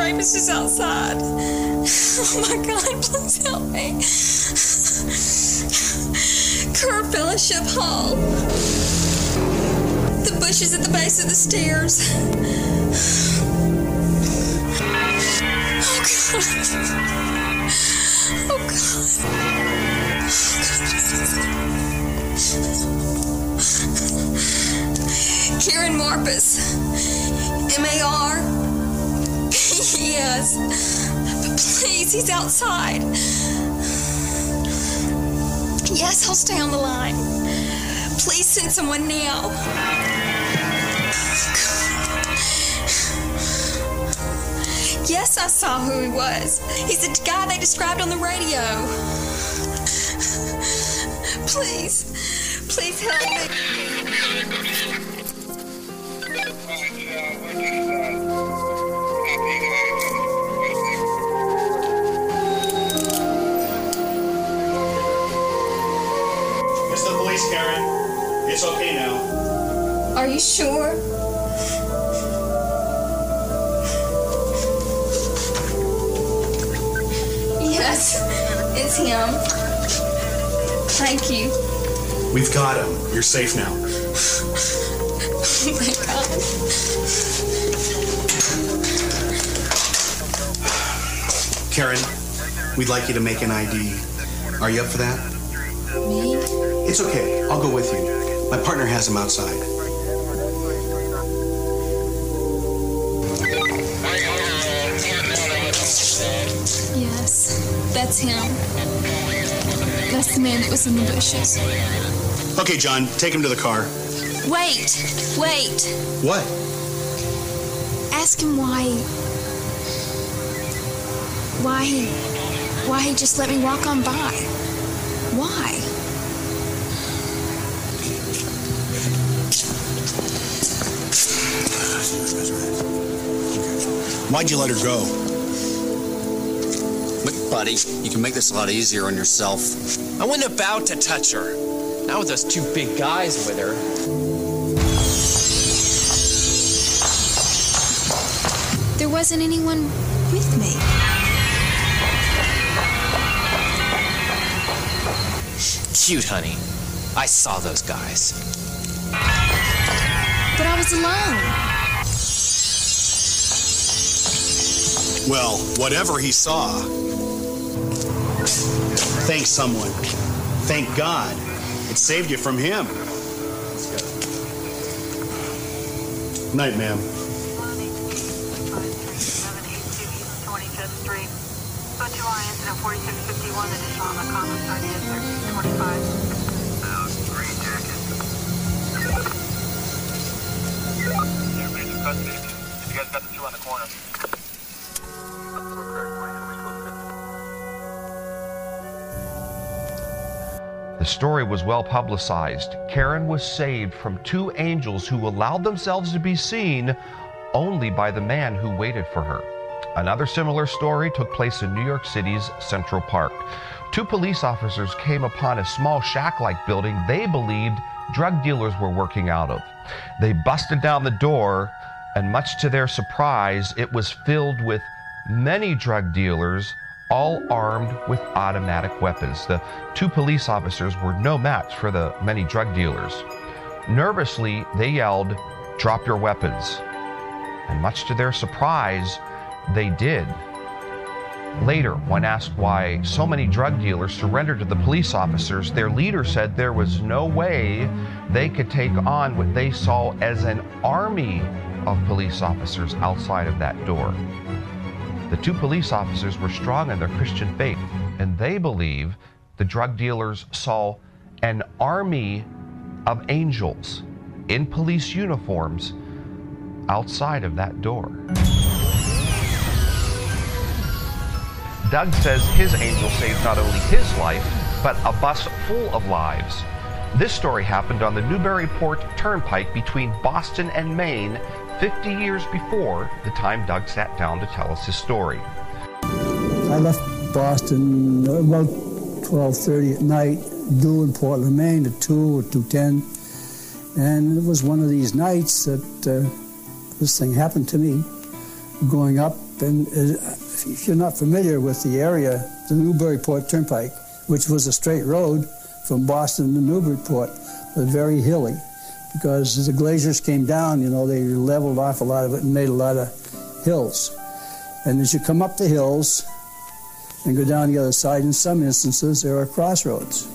rapist 0.06 0.36
is 0.36 0.48
outside. 0.48 1.16
Oh 1.20 1.80
my 2.42 2.56
God, 2.64 3.02
please 3.02 3.38
help 3.44 3.62
me. 3.64 3.92
Kerr 6.74 7.02
Fellowship 7.10 7.64
Hall. 7.74 8.14
The 10.24 10.32
bushes 10.38 10.74
at 10.74 10.82
the 10.84 10.90
base 10.92 11.18
of 11.22 11.28
the 11.28 11.34
stairs. 11.34 12.12
Oh 15.82 15.98
God. 15.98 16.46
Oh 18.48 18.58
God. 18.68 18.68
Oh 18.68 18.68
God. 18.68 19.26
Karen 25.62 25.94
Marpus. 25.98 26.46
M 27.76 27.84
A 27.84 28.00
R 28.04 28.65
yes. 30.06 30.56
But 31.42 31.58
please, 31.58 32.12
he's 32.12 32.30
outside. 32.30 33.02
Yes, 35.92 36.28
I'll 36.28 36.34
stay 36.34 36.60
on 36.60 36.70
the 36.70 36.78
line. 36.78 37.14
Please 38.18 38.46
send 38.46 38.70
someone 38.72 39.08
now. 39.08 39.50
Yes, 45.08 45.38
I 45.38 45.46
saw 45.46 45.78
who 45.78 46.00
he 46.02 46.08
was. 46.08 46.60
He's 46.86 47.06
the 47.06 47.20
guy 47.24 47.46
they 47.46 47.58
described 47.58 48.00
on 48.00 48.08
the 48.08 48.16
radio. 48.16 48.60
Please, 51.46 52.04
please 52.68 53.00
help 53.00 53.22
me. 53.30 54.75
Are 70.26 70.28
you 70.28 70.40
sure? 70.40 70.92
Yes, 77.62 78.18
it's 78.74 78.96
him. 78.96 79.28
Thank 80.98 81.30
you. 81.30 81.52
We've 82.34 82.52
got 82.52 82.76
him. 82.76 82.90
You're 83.14 83.22
safe 83.22 83.54
now. 83.54 83.70
Oh 85.68 85.72
my 85.78 85.94
God. 86.06 86.26
Karen, 91.70 92.00
we'd 92.76 92.88
like 92.88 93.06
you 93.06 93.14
to 93.14 93.20
make 93.20 93.42
an 93.42 93.52
ID. 93.52 93.94
Are 94.60 94.70
you 94.70 94.80
up 94.80 94.88
for 94.88 94.98
that? 94.98 95.20
Me? 96.08 96.34
It's 96.88 97.00
okay. 97.00 97.44
I'll 97.48 97.62
go 97.62 97.72
with 97.72 97.92
you. 97.92 98.50
My 98.50 98.58
partner 98.60 98.86
has 98.86 99.06
him 99.08 99.16
outside. 99.16 99.75
That's 110.10 110.34
the 110.34 110.40
man 110.40 110.62
that 110.62 110.70
was 110.70 110.86
in 110.86 110.96
the 110.96 111.02
bushes. 111.12 111.58
Okay, 112.58 112.78
John, 112.78 113.06
take 113.18 113.34
him 113.34 113.42
to 113.42 113.48
the 113.48 113.56
car. 113.56 113.82
Wait, 114.48 115.36
wait. 115.36 115.82
What? 116.22 116.40
Ask 118.14 118.40
him 118.40 118.56
why. 118.56 118.84
Why 121.62 121.84
he. 121.84 122.06
Why 122.88 123.02
he 123.02 123.14
just 123.14 123.38
let 123.38 123.50
me 123.50 123.58
walk 123.62 123.86
on 123.86 124.02
by. 124.02 124.32
Why? 125.36 125.74
Why'd 134.32 134.50
you 134.50 134.56
let 134.56 134.70
her 134.70 134.82
go? 134.82 135.25
Look, 137.56 137.64
buddy, 137.64 137.78
you 138.04 138.10
can 138.10 138.20
make 138.20 138.34
this 138.34 138.50
a 138.50 138.54
lot 138.54 138.68
easier 138.68 139.06
on 139.06 139.16
yourself. 139.16 139.62
I 140.20 140.26
wasn't 140.26 140.52
about 140.52 140.84
to 140.88 140.96
touch 140.96 141.32
her. 141.32 141.56
Not 142.06 142.18
with 142.18 142.28
those 142.28 142.44
two 142.44 142.62
big 142.74 142.98
guys 142.98 143.46
with 143.46 143.58
her. 143.58 143.72
There 148.98 149.08
wasn't 149.08 149.42
anyone 149.42 149.84
with 150.32 150.58
me. 150.58 150.76
Cute, 155.94 156.28
honey. 156.28 156.56
I 157.16 157.24
saw 157.24 157.58
those 157.60 157.80
guys. 157.80 158.34
But 160.58 160.66
I 160.66 160.76
was 160.76 160.92
alone. 160.92 161.72
Well, 165.30 165.56
whatever 165.78 166.18
he 166.18 166.32
saw. 166.32 167.05
Someone. 169.46 169.92
Thank 170.66 170.94
God. 170.96 171.32
It 171.88 171.96
saved 171.96 172.32
you 172.32 172.36
from 172.36 172.58
him. 172.58 172.84
Night, 176.56 176.76
ma'am. 176.76 176.98
You 192.88 192.94
guys 192.94 193.10
got 193.12 193.22
the 193.22 193.32
two 193.32 193.44
on 193.44 193.52
the 193.52 193.58
corner. 193.58 194.05
The 200.98 201.04
story 201.04 201.44
was 201.44 201.62
well 201.62 201.84
publicized. 201.84 202.76
Karen 202.88 203.28
was 203.28 203.44
saved 203.44 203.92
from 203.92 204.22
two 204.24 204.50
angels 204.56 205.06
who 205.06 205.28
allowed 205.28 205.62
themselves 205.62 206.10
to 206.12 206.18
be 206.18 206.34
seen 206.34 206.96
only 207.52 207.90
by 207.90 208.10
the 208.10 208.20
man 208.20 208.54
who 208.54 208.70
waited 208.70 209.06
for 209.08 209.22
her. 209.22 209.42
Another 209.96 210.24
similar 210.24 210.66
story 210.66 211.10
took 211.14 211.30
place 211.34 211.62
in 211.62 211.74
New 211.74 211.84
York 211.84 212.06
City's 212.06 212.50
Central 212.60 213.02
Park. 213.02 213.32
Two 213.92 214.06
police 214.06 214.42
officers 214.42 214.94
came 214.96 215.24
upon 215.24 215.58
a 215.58 215.64
small 215.66 216.00
shack 216.00 216.40
like 216.40 216.66
building 216.66 216.98
they 217.06 217.26
believed 217.26 217.78
drug 218.14 218.42
dealers 218.42 218.74
were 218.80 218.90
working 218.90 219.28
out 219.28 219.50
of. 219.50 219.60
They 220.20 220.32
busted 220.32 220.80
down 220.80 221.04
the 221.04 221.10
door, 221.10 221.70
and 222.14 222.32
much 222.32 222.58
to 222.60 222.70
their 222.70 222.88
surprise, 222.88 223.74
it 223.76 223.92
was 223.92 224.10
filled 224.10 224.60
with 224.62 224.80
many 225.28 225.74
drug 225.74 226.14
dealers, 226.14 226.74
all 227.10 227.42
armed 227.50 227.96
with 228.08 228.20
automatic 228.34 229.00
weapons. 229.00 229.46
The 229.46 229.62
two 229.94 230.08
police 230.08 230.48
officers 230.48 230.94
were 231.02 231.12
no 231.14 231.38
match 231.38 231.76
for 231.76 231.90
the 231.90 232.14
many 232.22 232.44
drug 232.44 232.74
dealers. 232.74 233.12
Nervously, 233.88 234.64
they 234.76 234.88
yelled, 234.88 235.36
Drop 235.78 236.06
your 236.06 236.16
weapons. 236.16 236.78
And 237.68 237.80
much 237.80 238.06
to 238.06 238.14
their 238.14 238.32
surprise, 238.32 239.18
they 239.74 239.90
did. 239.90 240.26
Later, 241.62 241.94
when 241.94 242.24
asked 242.24 242.56
why 242.56 243.00
so 243.02 243.26
many 243.26 243.46
drug 243.46 243.80
dealers 243.80 244.12
surrendered 244.12 244.58
to 244.58 244.64
the 244.64 244.76
police 244.76 245.14
officers, 245.14 245.72
their 245.72 245.90
leader 245.90 246.22
said 246.22 246.56
there 246.56 246.72
was 246.72 247.00
no 247.00 247.24
way 247.24 247.88
they 248.30 248.48
could 248.48 248.70
take 248.70 248.92
on 249.06 249.36
what 249.36 249.54
they 249.54 249.70
saw 249.70 250.12
as 250.20 250.44
an 250.44 250.60
army 250.84 251.40
of 251.86 251.98
police 252.06 252.42
officers 252.42 252.94
outside 252.96 253.46
of 253.46 253.58
that 253.58 253.86
door. 253.86 254.14
The 255.30 255.36
two 255.38 255.52
police 255.54 255.90
officers 255.90 256.38
were 256.38 256.48
strong 256.48 256.90
in 256.92 257.00
their 257.00 257.08
Christian 257.08 257.56
faith, 257.58 257.78
and 258.20 258.38
they 258.38 258.58
believe 258.58 259.16
the 259.56 259.64
drug 259.64 259.96
dealers 259.96 260.46
saw 260.52 260.96
an 261.42 261.64
army 261.80 262.44
of 263.06 263.24
angels 263.28 264.04
in 264.48 264.66
police 264.66 265.14
uniforms 265.14 265.94
outside 266.88 267.42
of 267.42 267.56
that 267.56 267.80
door. 267.82 268.12
Doug 271.90 272.12
says 272.14 272.44
his 272.50 272.74
angel 272.74 273.10
saved 273.10 273.42
not 273.42 273.58
only 273.58 273.78
his 273.90 274.18
life, 274.18 274.44
but 274.82 274.96
a 275.04 275.12
bus 275.20 275.48
full 275.66 275.92
of 275.94 276.06
lives. 276.06 276.62
This 277.16 277.32
story 277.32 277.64
happened 277.64 278.02
on 278.02 278.14
the 278.14 278.22
Newburyport 278.22 279.00
Turnpike 279.16 279.72
between 279.74 280.10
Boston 280.22 280.70
and 280.70 280.96
Maine 280.96 281.40
50 281.80 282.10
years 282.10 282.42
before 282.46 283.10
the 283.24 283.30
time 283.32 283.66
Doug 283.66 283.86
sat 283.86 284.16
down 284.16 284.40
to 284.40 284.46
tell 284.46 284.72
us 284.72 284.86
his 284.86 284.96
story. 284.96 285.38
I 286.02 286.78
left 286.78 287.00
Boston 287.34 288.26
about 288.26 288.66
12:30 289.24 289.96
at 289.96 290.00
night, 290.00 290.38
due 290.80 291.04
in 291.04 291.12
Portland, 291.12 291.56
Maine 291.56 291.84
at 291.84 292.00
2 292.00 292.38
or 292.38 292.42
2:10, 292.42 293.02
and 293.98 294.38
it 294.38 294.44
was 294.44 294.62
one 294.62 294.82
of 294.82 294.88
these 294.88 295.14
nights 295.14 295.66
that 295.66 295.84
uh, 296.06 296.26
this 296.98 297.18
thing 297.18 297.34
happened 297.34 297.68
to 297.68 297.78
me. 297.78 298.02
Going 298.90 299.18
up, 299.18 299.36
and 299.60 299.86
uh, 299.88 300.16
if 300.66 300.86
you're 300.86 300.96
not 300.96 301.18
familiar 301.18 301.60
with 301.60 301.82
the 301.82 302.00
area, 302.00 302.50
the 302.68 302.74
Newburyport 302.74 303.48
Turnpike, 303.50 303.92
which 304.28 304.48
was 304.48 304.66
a 304.66 304.72
straight 304.72 305.04
road 305.04 305.46
from 305.86 306.06
Boston 306.06 306.54
to 306.54 306.60
Newburyport, 306.60 307.30
was 307.76 307.88
very 307.92 308.20
hilly, 308.20 308.56
because 309.18 309.56
as 309.56 309.66
the 309.66 309.72
glaciers 309.72 310.20
came 310.20 310.44
down, 310.44 310.82
you 310.82 310.90
know, 310.90 311.06
they 311.06 311.22
leveled 311.22 311.78
off 311.78 312.00
a 312.00 312.04
lot 312.04 312.24
of 312.24 312.34
it 312.34 312.42
and 312.42 312.52
made 312.52 312.68
a 312.68 312.72
lot 312.72 312.96
of 312.96 313.08
hills. 313.64 314.16
And 314.84 315.00
as 315.00 315.14
you 315.14 315.20
come 315.20 315.42
up 315.42 315.56
the 315.56 315.68
hills 315.68 316.24
and 317.24 317.36
go 317.36 317.44
down 317.44 317.72
the 317.72 317.78
other 317.78 317.92
side, 317.92 318.22
in 318.22 318.32
some 318.32 318.62
instances, 318.62 319.22
there 319.22 319.38
are 319.38 319.46
crossroads. 319.46 320.28